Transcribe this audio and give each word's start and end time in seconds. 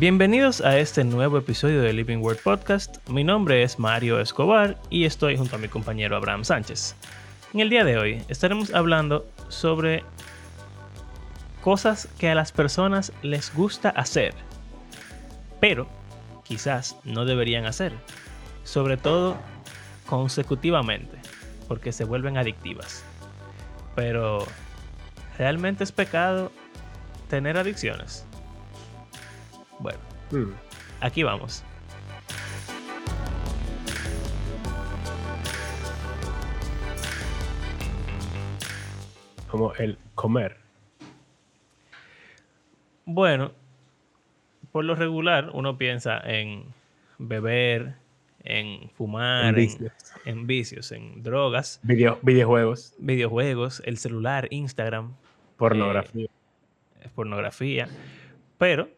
Bienvenidos 0.00 0.62
a 0.62 0.78
este 0.78 1.04
nuevo 1.04 1.36
episodio 1.36 1.82
de 1.82 1.92
Living 1.92 2.22
Word 2.22 2.38
Podcast. 2.38 3.06
Mi 3.10 3.22
nombre 3.22 3.62
es 3.62 3.78
Mario 3.78 4.18
Escobar 4.18 4.78
y 4.88 5.04
estoy 5.04 5.36
junto 5.36 5.56
a 5.56 5.58
mi 5.58 5.68
compañero 5.68 6.16
Abraham 6.16 6.42
Sánchez. 6.42 6.96
En 7.52 7.60
el 7.60 7.68
día 7.68 7.84
de 7.84 7.98
hoy 7.98 8.24
estaremos 8.30 8.72
hablando 8.72 9.28
sobre 9.50 10.02
cosas 11.60 12.08
que 12.18 12.30
a 12.30 12.34
las 12.34 12.50
personas 12.50 13.12
les 13.20 13.54
gusta 13.54 13.90
hacer, 13.90 14.32
pero 15.60 15.86
quizás 16.44 16.96
no 17.04 17.26
deberían 17.26 17.66
hacer, 17.66 17.92
sobre 18.64 18.96
todo 18.96 19.36
consecutivamente, 20.06 21.18
porque 21.68 21.92
se 21.92 22.04
vuelven 22.04 22.38
adictivas. 22.38 23.04
Pero, 23.94 24.46
¿realmente 25.36 25.84
es 25.84 25.92
pecado 25.92 26.50
tener 27.28 27.58
adicciones? 27.58 28.24
Hmm. 30.30 30.52
aquí 31.00 31.22
vamos. 31.22 31.64
Como 39.48 39.74
el 39.74 39.98
comer. 40.14 40.56
Bueno, 43.04 43.52
por 44.70 44.84
lo 44.84 44.94
regular 44.94 45.50
uno 45.52 45.76
piensa 45.76 46.20
en 46.20 46.64
beber, 47.18 47.94
en 48.44 48.88
fumar, 48.90 49.46
En 49.46 49.48
en, 49.48 49.54
vicios. 49.56 49.92
en 50.24 50.46
vicios, 50.46 50.92
en 50.92 51.22
drogas, 51.22 51.80
Video, 51.82 52.18
videojuegos, 52.22 52.94
videojuegos, 52.98 53.82
el 53.84 53.98
celular, 53.98 54.46
Instagram, 54.50 55.14
pornografía. 55.56 56.28
eh, 57.00 57.08
pornografía. 57.14 57.88
Pero, 58.58 58.88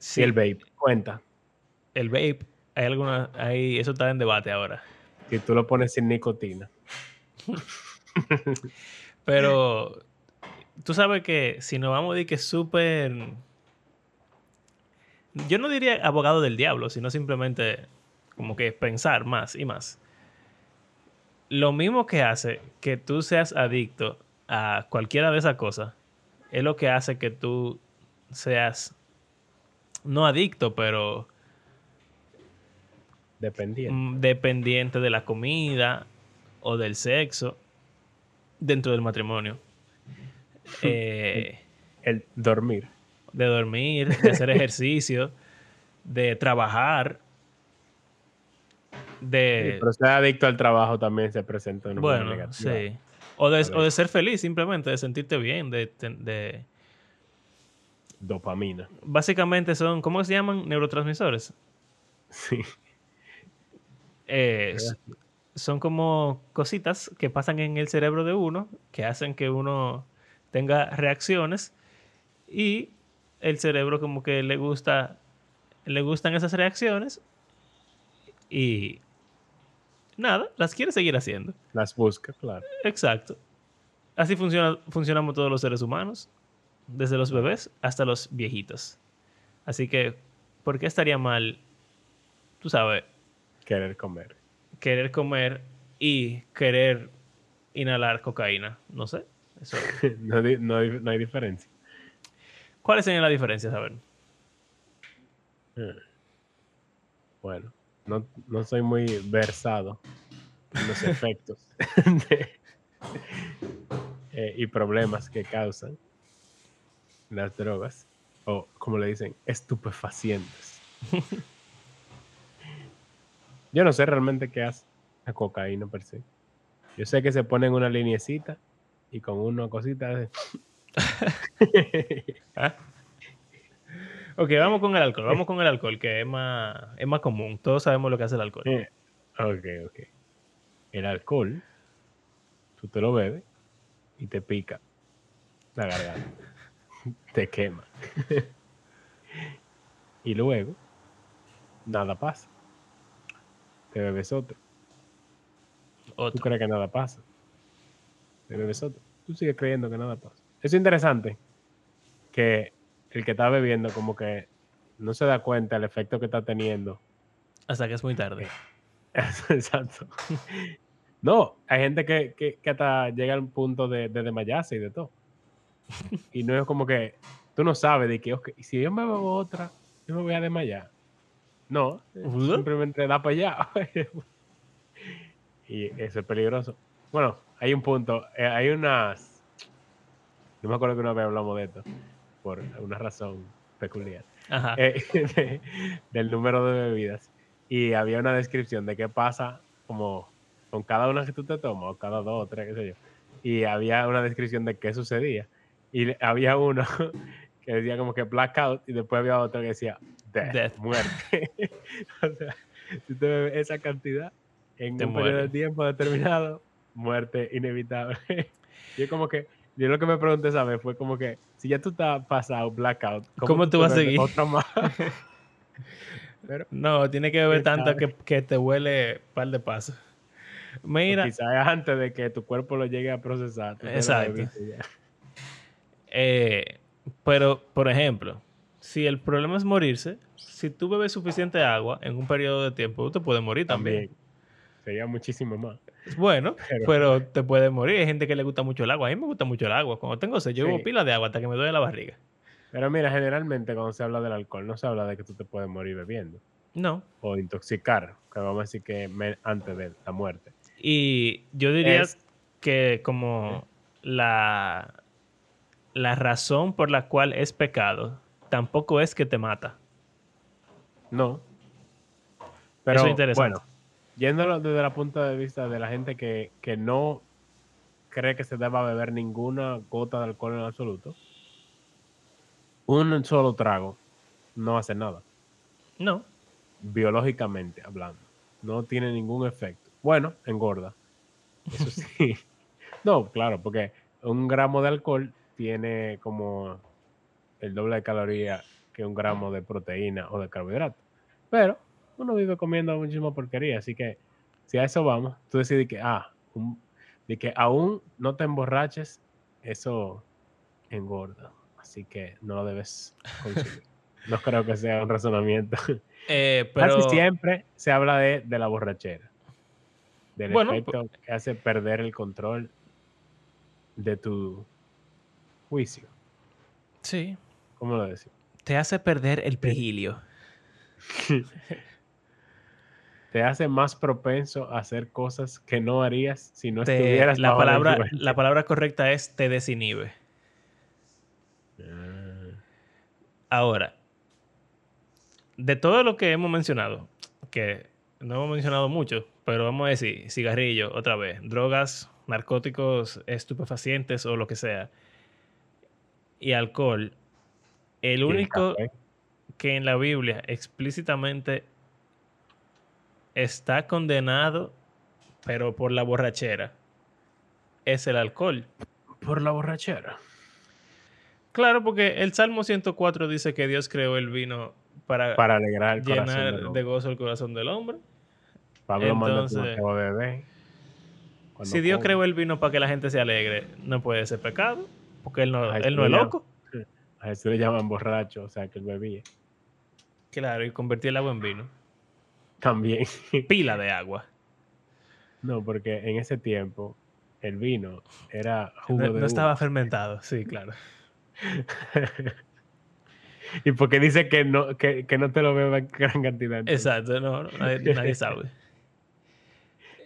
Sí, 0.00 0.22
el 0.22 0.32
vape. 0.32 0.60
Cuenta. 0.76 1.20
el 1.94 2.08
vape, 2.08 2.40
hay 2.74 2.84
alguna, 2.86 3.30
hay, 3.34 3.78
eso 3.78 3.92
está 3.92 4.10
en 4.10 4.18
debate 4.18 4.50
ahora. 4.50 4.82
Si 5.28 5.38
tú 5.38 5.54
lo 5.54 5.66
pones 5.66 5.92
sin 5.92 6.08
nicotina. 6.08 6.70
Pero 9.24 10.02
tú 10.82 10.94
sabes 10.94 11.22
que 11.22 11.58
si 11.60 11.78
nos 11.78 11.90
vamos 11.90 12.12
a 12.12 12.14
decir 12.14 12.26
que 12.26 12.34
es 12.36 12.44
súper. 12.44 13.12
Yo 15.48 15.58
no 15.58 15.68
diría 15.68 16.04
abogado 16.04 16.40
del 16.40 16.56
diablo, 16.56 16.90
sino 16.90 17.10
simplemente 17.10 17.86
como 18.36 18.56
que 18.56 18.72
pensar 18.72 19.26
más 19.26 19.54
y 19.54 19.66
más. 19.66 20.00
Lo 21.50 21.72
mismo 21.72 22.06
que 22.06 22.22
hace 22.22 22.62
que 22.80 22.96
tú 22.96 23.22
seas 23.22 23.52
adicto 23.52 24.18
a 24.48 24.86
cualquiera 24.88 25.30
de 25.30 25.38
esas 25.38 25.56
cosas 25.56 25.92
es 26.50 26.64
lo 26.64 26.74
que 26.74 26.88
hace 26.88 27.18
que 27.18 27.30
tú 27.30 27.78
seas 28.32 28.96
no 30.04 30.26
adicto, 30.26 30.74
pero 30.74 31.28
Dependiendo. 33.38 33.94
mm, 33.94 34.20
dependiente 34.20 35.00
de 35.00 35.10
la 35.10 35.24
comida 35.24 36.06
o 36.60 36.76
del 36.76 36.94
sexo 36.94 37.56
dentro 38.58 38.92
del 38.92 39.00
matrimonio. 39.00 39.58
Eh, 40.82 41.58
El 42.04 42.24
dormir. 42.36 42.86
de 43.32 43.44
dormir, 43.46 44.16
de 44.18 44.30
hacer 44.30 44.50
ejercicio, 44.50 45.32
de 46.04 46.36
trabajar, 46.36 47.18
de... 49.20 49.78
Pero 49.80 49.92
ser 49.92 50.06
adicto 50.08 50.46
al 50.46 50.56
trabajo 50.56 50.96
también 50.98 51.32
se 51.32 51.42
presenta 51.42 51.88
una 51.88 52.00
manera 52.00 52.24
bueno, 52.36 52.52
sí. 52.52 52.96
O 53.36 53.50
de, 53.50 53.66
o 53.74 53.82
de 53.82 53.90
ser 53.90 54.06
feliz 54.06 54.40
simplemente, 54.42 54.90
de 54.90 54.98
sentirte 54.98 55.38
bien, 55.38 55.70
de, 55.70 55.90
de... 55.98 56.64
Dopamina. 58.20 58.88
Básicamente 59.02 59.74
son, 59.74 60.02
¿cómo 60.02 60.22
se 60.22 60.34
llaman? 60.34 60.68
Neurotransmisores. 60.68 61.54
Sí. 62.28 62.60
Eh, 64.26 64.76
son 65.56 65.80
como 65.80 66.40
cositas 66.52 67.10
que 67.18 67.30
pasan 67.30 67.58
en 67.58 67.76
el 67.76 67.88
cerebro 67.88 68.22
de 68.22 68.32
uno 68.32 68.68
que 68.92 69.04
hacen 69.04 69.34
que 69.34 69.50
uno 69.50 70.06
tenga 70.52 70.86
reacciones 70.90 71.74
y 72.46 72.90
el 73.40 73.58
cerebro 73.58 73.98
como 73.98 74.22
que 74.22 74.44
le 74.44 74.56
gusta 74.56 75.18
le 75.84 76.02
gustan 76.02 76.34
esas 76.34 76.52
reacciones 76.52 77.20
y 78.48 79.00
nada, 80.16 80.50
las 80.56 80.74
quiere 80.74 80.92
seguir 80.92 81.16
haciendo. 81.16 81.54
Las 81.72 81.94
busca, 81.94 82.32
claro. 82.34 82.64
Exacto. 82.84 83.36
Así 84.16 84.36
funciona, 84.36 84.78
funcionamos 84.88 85.34
todos 85.34 85.50
los 85.50 85.60
seres 85.60 85.82
humanos, 85.82 86.28
desde 86.92 87.16
los 87.18 87.30
bebés 87.32 87.70
hasta 87.82 88.04
los 88.04 88.28
viejitos. 88.34 88.98
Así 89.64 89.88
que, 89.88 90.16
¿por 90.64 90.78
qué 90.78 90.86
estaría 90.86 91.18
mal, 91.18 91.58
tú 92.60 92.68
sabes, 92.70 93.04
Querer 93.64 93.96
comer. 93.96 94.36
querer 94.80 95.10
comer 95.10 95.62
y 95.98 96.40
querer 96.54 97.10
inhalar 97.74 98.20
cocaína. 98.22 98.78
No 98.88 99.06
sé. 99.06 99.26
Eso. 99.60 99.76
no, 100.20 100.40
no 100.42 100.76
hay- 100.76 101.00
no 101.00 101.10
hay 101.10 101.18
diferencia. 101.18 101.70
¿Cuáles 102.82 103.04
serían 103.04 103.22
las 103.22 103.30
diferencias? 103.30 103.72
A 103.74 103.80
ver. 103.80 103.92
Bueno, 107.42 107.72
no, 108.06 108.26
no 108.48 108.64
soy 108.64 108.82
muy 108.82 109.06
versado 109.30 110.00
en 110.72 110.88
los 110.88 111.02
efectos 111.04 111.68
de- 112.28 112.60
eh, 114.32 114.54
y 114.56 114.66
problemas 114.66 115.28
que 115.30 115.44
causan 115.44 115.96
las 117.30 117.56
drogas, 117.56 118.06
o 118.44 118.66
como 118.78 118.98
le 118.98 119.06
dicen, 119.06 119.34
estupefacientes. 119.46 120.80
Yo 123.72 123.84
no 123.84 123.92
sé 123.92 124.04
realmente 124.04 124.50
qué 124.50 124.64
hace 124.64 124.84
la 125.24 125.32
cocaína 125.32 125.86
per 125.86 126.02
se. 126.02 126.20
Yo 126.96 127.06
sé 127.06 127.22
que 127.22 127.32
se 127.32 127.44
pone 127.44 127.68
en 127.68 127.72
una 127.72 127.88
liniecita 127.88 128.58
y 129.10 129.20
con 129.20 129.38
una 129.38 129.68
cosita 129.68 130.08
de... 130.08 130.28
¿Ah? 132.56 132.74
Ok, 134.36 134.50
vamos 134.58 134.80
con 134.80 134.96
el 134.96 135.02
alcohol. 135.02 135.26
Vamos 135.26 135.46
con 135.46 135.60
el 135.60 135.66
alcohol, 135.66 135.98
que 135.98 136.20
es 136.20 136.26
más, 136.26 136.74
es 136.96 137.06
más 137.06 137.20
común. 137.20 137.58
Todos 137.58 137.82
sabemos 137.82 138.10
lo 138.10 138.18
que 138.18 138.24
hace 138.24 138.36
el 138.36 138.40
alcohol. 138.40 138.64
Eh, 138.66 138.88
ok, 139.38 139.86
ok. 139.86 140.08
El 140.92 141.06
alcohol, 141.06 141.62
tú 142.80 142.88
te 142.88 143.00
lo 143.00 143.12
bebes 143.12 143.44
y 144.18 144.26
te 144.26 144.40
pica 144.40 144.80
la 145.76 145.86
garganta. 145.86 146.39
te 147.32 147.48
quema. 147.48 147.84
y 150.24 150.34
luego, 150.34 150.74
nada 151.86 152.18
pasa. 152.18 152.48
Te 153.92 154.00
bebes 154.00 154.32
otro. 154.32 154.56
Tú 156.16 156.38
crees 156.38 156.60
que 156.60 156.68
nada 156.68 156.88
pasa. 156.88 157.22
Te 158.48 158.56
bebes 158.56 158.82
otro. 158.82 159.00
Tú 159.26 159.34
sigues 159.34 159.56
creyendo 159.56 159.88
que 159.90 159.98
nada 159.98 160.16
pasa. 160.16 160.42
Es 160.62 160.74
interesante 160.74 161.38
que 162.32 162.72
el 163.10 163.24
que 163.24 163.30
está 163.32 163.48
bebiendo 163.48 163.90
como 163.90 164.14
que 164.14 164.48
no 164.98 165.14
se 165.14 165.24
da 165.24 165.40
cuenta 165.40 165.76
del 165.76 165.84
efecto 165.84 166.20
que 166.20 166.26
está 166.26 166.42
teniendo 166.42 167.00
Hasta 167.66 167.88
que 167.88 167.94
es 167.94 168.04
muy 168.04 168.14
tarde. 168.14 168.46
Exacto. 169.14 170.06
No, 171.22 171.56
hay 171.66 171.80
gente 171.80 172.04
que, 172.04 172.34
que, 172.36 172.58
que 172.62 172.70
hasta 172.70 173.10
llega 173.10 173.34
al 173.34 173.48
punto 173.48 173.88
de, 173.88 174.08
de 174.08 174.22
desmayarse 174.22 174.76
y 174.76 174.78
de 174.78 174.90
todo. 174.90 175.10
Y 176.32 176.44
no 176.44 176.56
es 176.58 176.64
como 176.64 176.86
que 176.86 177.14
tú 177.54 177.64
no 177.64 177.74
sabes 177.74 178.08
de 178.08 178.20
que, 178.20 178.32
ok, 178.34 178.50
si 178.58 178.80
yo 178.80 178.90
me 178.92 179.02
bebo 179.04 179.34
otra, 179.34 179.72
yo 180.06 180.14
me 180.14 180.22
voy 180.22 180.34
a 180.34 180.40
desmayar. 180.40 180.90
No, 181.68 182.04
Ujú. 182.14 182.54
simplemente 182.54 183.06
da 183.06 183.20
para 183.22 183.32
allá. 183.34 183.70
y 185.66 185.86
eso 186.02 186.20
es 186.20 186.26
peligroso. 186.26 186.78
Bueno, 187.12 187.44
hay 187.58 187.74
un 187.74 187.82
punto, 187.82 188.24
eh, 188.36 188.46
hay 188.46 188.68
unas... 188.70 189.44
No 190.62 190.68
me 190.68 190.74
acuerdo 190.74 190.94
que 190.96 191.00
una 191.00 191.12
vez 191.12 191.24
hablamos 191.24 191.56
de 191.56 191.64
esto, 191.64 191.82
por 192.42 192.64
una 192.80 192.98
razón 192.98 193.52
peculiar 193.78 194.26
eh, 194.76 195.02
de- 195.36 195.60
del 196.10 196.30
número 196.30 196.66
de 196.66 196.90
bebidas 196.90 197.32
y 197.66 197.94
había 197.94 198.18
una 198.18 198.34
descripción 198.34 198.84
de 198.84 198.96
qué 198.96 199.08
pasa 199.08 199.64
como 199.86 200.34
con 200.68 200.82
cada 200.82 201.08
una 201.08 201.24
que 201.24 201.32
tú 201.32 201.44
te 201.46 201.56
tomas 201.58 201.84
o 201.94 201.96
cada 201.98 202.18
dos 202.22 202.44
o 202.44 202.48
tres, 202.48 202.68
qué 202.68 202.74
sé 202.74 202.88
yo. 202.88 202.94
Y 203.42 203.64
había 203.64 204.06
una 204.06 204.22
descripción 204.22 204.64
de 204.64 204.78
qué 204.78 204.92
sucedía. 204.92 205.48
Y 205.92 206.14
había 206.24 206.56
uno 206.56 206.84
que 207.62 207.74
decía 207.74 207.96
como 207.96 208.14
que 208.14 208.22
blackout 208.22 208.82
y 208.88 208.92
después 208.92 209.20
había 209.20 209.38
otro 209.38 209.60
que 209.60 209.68
decía 209.68 209.98
death, 210.32 210.52
Death. 210.52 210.76
muerte. 210.76 211.50
o 212.22 212.34
sea, 212.36 212.56
si 213.06 213.14
te 213.14 213.26
bebes 213.26 213.56
esa 213.56 213.78
cantidad 213.78 214.32
en 214.76 214.96
Te 214.96 215.04
un 215.04 215.14
periodo 215.14 215.36
de 215.38 215.48
tiempo 215.48 215.84
determinado, 215.84 216.62
muerte 216.94 217.48
inevitable. 217.52 218.18
yo 218.96 219.08
como 219.08 219.28
que, 219.28 219.46
yo 219.76 219.88
lo 219.88 219.98
que 219.98 220.06
me 220.06 220.18
pregunté 220.18 220.48
esa 220.48 220.64
vez 220.64 220.80
fue 220.80 220.96
como 220.96 221.18
que, 221.18 221.38
si 221.56 221.68
ya 221.68 221.78
tú 221.80 221.90
estás 221.90 222.24
pasado 222.26 222.70
blackout, 222.70 223.26
¿Cómo 223.38 223.64
tú 223.64 223.70
te 223.70 223.76
vas 223.78 223.92
a 223.92 223.96
seguir? 223.96 224.18
Más. 224.46 224.64
Pero 226.46 226.66
No, 226.70 227.10
tiene 227.10 227.30
que 227.30 227.38
beber 227.38 227.62
¿Quién 227.62 227.76
tanto 227.76 227.96
que, 227.96 228.14
que 228.24 228.42
te 228.42 228.56
huele 228.56 229.20
par 229.34 229.48
de 229.48 229.60
pasos. 229.60 229.98
Mira, 230.82 231.24
quizás 231.24 231.66
antes 231.66 231.98
de 231.98 232.12
que 232.12 232.30
tu 232.30 232.44
cuerpo 232.44 232.76
lo 232.76 232.86
llegue 232.86 233.10
a 233.10 233.20
procesar. 233.20 233.76
tú 233.76 233.86
Exacto. 233.86 234.42
Eh, 236.10 236.78
pero, 237.24 237.62
por 237.74 237.88
ejemplo, 237.88 238.40
si 238.80 239.06
el 239.06 239.20
problema 239.20 239.56
es 239.56 239.64
morirse, 239.64 240.18
si 240.36 240.70
tú 240.70 240.88
bebes 240.88 241.12
suficiente 241.12 241.62
agua 241.62 241.98
en 242.02 242.16
un 242.16 242.26
periodo 242.26 242.64
de 242.64 242.70
tiempo, 242.72 243.04
tú 243.04 243.10
te 243.12 243.20
puedes 243.20 243.42
morir 243.42 243.66
también. 243.66 244.08
También. 244.08 244.20
Sería 244.84 245.06
muchísimo 245.06 245.58
más. 245.58 245.78
Bueno, 246.16 246.56
Pero- 246.68 246.84
pero, 246.86 247.22
te 247.22 247.42
puedes 247.42 247.70
morir. 247.70 248.00
Hay 248.00 248.06
gente 248.06 248.26
que 248.26 248.34
le 248.34 248.42
gusta 248.42 248.62
mucho 248.62 248.84
el 248.84 248.90
agua. 248.90 249.08
A 249.08 249.10
mí 249.10 249.16
me 249.20 249.26
gusta 249.26 249.44
mucho 249.44 249.66
el 249.66 249.72
agua. 249.72 249.98
Cuando 250.00 250.18
tengo 250.18 250.40
sed, 250.40 250.52
yo 250.52 250.64
bebo 250.64 250.78
Sí. 250.78 250.84
pila 250.84 251.04
de 251.04 251.12
agua 251.12 251.26
hasta 251.28 251.40
que 251.40 251.46
me 251.48 251.54
duele 251.56 251.70
la 251.72 251.80
barriga. 251.80 252.16
Pero 252.72 252.90
mira, 252.90 253.10
generalmente 253.10 253.74
cuando 253.74 253.92
se 253.92 254.02
habla 254.02 254.20
del 254.22 254.32
alcohol, 254.32 254.66
no 254.66 254.76
se 254.78 254.86
habla 254.86 255.04
de 255.06 255.16
que 255.18 255.24
tú 255.24 255.34
te 255.34 255.44
puedes 255.44 255.68
morir 255.68 255.96
bebiendo 255.96 256.38
No. 256.74 257.02
o 257.20 257.36
intoxicar, 257.36 258.14
que 258.32 258.40
vamos 258.40 258.58
a 258.58 258.62
decir 258.62 258.82
que 258.82 259.10
antes 259.42 259.76
de 259.76 259.92
la 260.06 260.12
muerte. 260.12 260.52
Y 260.78 261.42
yo 261.52 261.72
diría 261.74 262.00
Es- 262.02 262.16
que 262.60 263.00
como 263.04 263.66
la, 264.02 264.94
la 265.94 266.14
razón 266.14 266.72
por 266.72 266.90
la 266.90 267.08
cual 267.08 267.32
es 267.32 267.52
pecado 267.52 268.18
tampoco 268.48 269.00
es 269.00 269.14
que 269.14 269.26
te 269.26 269.38
mata. 269.38 269.76
No. 271.10 271.40
Pero 272.84 272.98
Eso 273.00 273.06
es 273.06 273.10
interesante. 273.10 273.50
bueno, 273.58 273.64
yéndolo 274.16 274.60
desde 274.60 274.80
el 274.84 274.92
punto 274.92 275.22
de 275.22 275.36
vista 275.36 275.68
de 275.68 275.78
la 275.78 275.88
gente 275.88 276.16
que, 276.16 276.50
que 276.60 276.76
no 276.76 277.22
cree 278.08 278.34
que 278.36 278.44
se 278.44 278.56
deba 278.56 278.82
beber 278.84 279.12
ninguna 279.12 279.80
gota 279.90 280.18
de 280.18 280.24
alcohol 280.24 280.54
en 280.54 280.60
absoluto, 280.60 281.14
un 282.86 283.24
solo 283.24 283.54
trago 283.54 283.96
no 284.56 284.76
hace 284.76 284.94
nada, 284.94 285.22
No. 285.98 286.24
biológicamente 286.80 287.82
hablando. 287.84 288.18
No 288.62 288.82
tiene 288.82 289.12
ningún 289.12 289.46
efecto. 289.46 289.90
Bueno, 290.02 290.34
engorda. 290.44 290.92
Eso 291.66 291.90
sí. 291.90 292.34
no, 293.04 293.30
claro, 293.30 293.60
porque 293.62 293.92
un 294.22 294.48
gramo 294.48 294.82
de 294.82 294.88
alcohol 294.88 295.32
tiene 295.60 296.18
como 296.22 296.80
el 297.58 297.74
doble 297.74 297.96
de 297.96 298.02
calorías 298.02 298.64
que 298.94 299.04
un 299.04 299.12
gramo 299.12 299.52
de 299.52 299.60
proteína 299.60 300.30
o 300.30 300.40
de 300.40 300.48
carbohidrato. 300.48 300.96
Pero 301.50 301.76
uno 302.16 302.34
vive 302.34 302.56
comiendo 302.56 302.96
muchísima 302.96 303.34
porquería, 303.34 303.76
así 303.78 303.94
que 303.94 304.16
si 304.64 304.78
a 304.78 304.84
eso 304.84 305.04
vamos, 305.04 305.36
tú 305.50 305.58
decides 305.58 305.86
que, 305.86 306.00
ah, 306.00 306.26
un- 306.54 306.82
de 307.28 307.38
que 307.38 307.52
aún 307.54 308.00
no 308.16 308.36
te 308.36 308.44
emborraches, 308.44 309.20
eso 309.60 310.24
engorda. 310.88 311.52
Así 311.76 312.06
que 312.06 312.36
no 312.40 312.54
lo 312.54 312.64
debes 312.64 313.14
consumir. 313.42 313.82
no 314.28 314.38
creo 314.38 314.64
que 314.64 314.76
sea 314.78 315.02
un 315.02 315.10
razonamiento. 315.10 315.76
Eh, 316.32 316.70
pero 316.72 316.86
Casi 316.86 317.10
siempre 317.10 317.66
se 317.74 317.90
habla 317.92 318.16
de, 318.18 318.40
de 318.46 318.58
la 318.58 318.68
borrachera. 318.68 319.30
Del 320.36 320.52
Bueno, 320.52 320.72
efecto 320.72 321.02
que 321.26 321.32
hace 321.32 321.54
perder 321.54 322.00
el 322.00 322.14
control 322.14 322.70
de 323.96 324.16
tu 324.16 324.64
juicio. 325.70 326.06
sí, 327.00 327.38
¿Cómo 327.78 327.96
lo 327.96 328.06
decimos? 328.06 328.36
te 328.64 328.76
hace 328.76 328.98
perder 328.98 329.40
el 329.46 329.56
vigilio. 329.56 330.20
Te 333.32 333.42
hace 333.44 333.68
más 333.68 333.94
propenso 333.94 334.68
a 334.72 334.78
hacer 334.80 335.12
cosas 335.12 335.60
que 335.60 335.80
no 335.80 336.02
harías 336.02 336.50
si 336.52 336.72
no 336.72 336.82
Te- 336.82 336.96
estuvieras 336.98 337.38
la, 337.38 337.56
palabra, 337.56 337.96
la 338.10 338.34
palabra 338.34 338.64
correcta 338.64 339.12
es 339.12 339.36
te 339.36 339.48
desinhibe. 339.48 340.12
Ah, 341.80 342.48
Ahora, 343.50 343.94
de 345.56 345.76
todo 345.76 346.02
lo 346.02 346.16
que 346.16 346.32
hemos 346.32 346.50
mencionado, 346.50 347.08
que 347.50 347.86
no 348.18 348.34
hemos 348.34 348.50
mencionado 348.50 348.88
mucho, 348.88 349.26
pero 349.44 349.64
vamos 349.64 349.86
a 349.86 349.90
decir, 349.90 350.28
cigarrillo, 350.30 350.92
otra 350.94 351.14
vez, 351.16 351.38
drogas, 351.42 352.10
narcóticos, 352.26 353.20
estupefacientes 353.26 354.26
o 354.26 354.34
lo 354.36 354.46
que 354.48 354.56
sea, 354.56 354.90
y 356.40 356.52
alcohol, 356.52 357.12
el 358.02 358.24
único 358.24 358.74
que 359.58 359.76
en 359.76 359.84
la 359.84 359.96
Biblia 359.96 360.42
explícitamente 360.46 361.64
está 363.34 363.86
condenado, 363.86 364.72
pero 365.44 365.76
por 365.76 365.92
la 365.92 366.02
borrachera, 366.02 366.72
es 367.84 368.06
el 368.06 368.16
alcohol. 368.16 368.64
Por 369.20 369.42
la 369.42 369.50
borrachera. 369.50 370.16
Claro, 371.52 371.82
porque 371.82 372.22
el 372.22 372.32
Salmo 372.32 372.64
104 372.64 373.28
dice 373.28 373.54
que 373.54 373.66
Dios 373.66 373.88
creó 373.88 374.16
el 374.16 374.30
vino 374.30 374.72
para, 375.06 375.36
Para 375.36 375.56
alegrar 375.56 375.98
el 375.98 376.04
llenar 376.04 376.70
de 376.70 376.82
gozo 376.82 377.10
el 377.10 377.16
corazón 377.16 377.52
del 377.52 377.68
hombre. 377.68 377.98
Pablo 378.86 379.12
entonces, 379.12 379.78
a 379.78 379.92
beber. 379.92 380.42
si 381.62 381.80
Dios 381.80 381.98
come. 381.98 382.06
creó 382.06 382.24
el 382.24 382.34
vino 382.34 382.58
para 382.58 382.72
que 382.72 382.80
la 382.80 382.88
gente 382.88 383.10
se 383.10 383.20
alegre, 383.20 383.66
no 383.84 384.00
puede 384.00 384.26
ser 384.26 384.40
pecado, 384.40 384.88
porque 385.22 385.42
él 385.42 385.52
no, 385.52 385.74
él 385.74 385.82
eso 385.84 385.90
no 385.96 386.04
es 386.04 386.10
loco. 386.10 386.46
A 387.20 387.26
Jesús 387.26 387.52
le 387.52 387.58
llaman 387.58 387.88
borracho, 387.88 388.44
o 388.44 388.48
sea, 388.48 388.68
que 388.68 388.78
él 388.78 388.84
bebía. 388.86 389.22
Claro, 390.30 390.64
y 390.64 390.70
convertir 390.70 391.10
el 391.10 391.16
agua 391.18 391.32
en 391.32 391.40
vino. 391.40 391.64
También. 392.60 393.04
Pila 393.48 393.76
de 393.76 393.90
agua. 393.90 394.24
No, 395.42 395.62
porque 395.62 395.98
en 395.98 396.16
ese 396.18 396.38
tiempo 396.38 396.96
el 397.42 397.56
vino 397.56 398.02
era 398.30 398.72
jugo 398.82 399.00
No, 399.00 399.04
de 399.06 399.10
no 399.12 399.16
uva. 399.18 399.26
estaba 399.26 399.56
fermentado, 399.56 400.20
sí, 400.22 400.44
claro. 400.44 400.72
y 403.64 403.72
porque 403.72 404.00
dice 404.00 404.28
que 404.28 404.44
no, 404.44 404.76
que, 404.76 405.06
que 405.06 405.18
no 405.18 405.30
te 405.32 405.42
lo 405.42 405.54
beba 405.54 405.78
en 405.78 405.88
gran 405.88 406.22
cantidad. 406.22 406.60
entonces. 406.60 406.86
Exacto, 406.86 407.20
no, 407.20 407.44
no, 407.44 407.50
nadie, 407.58 407.78
nadie 407.94 408.14
sabe. 408.14 408.44
No. 408.44 408.50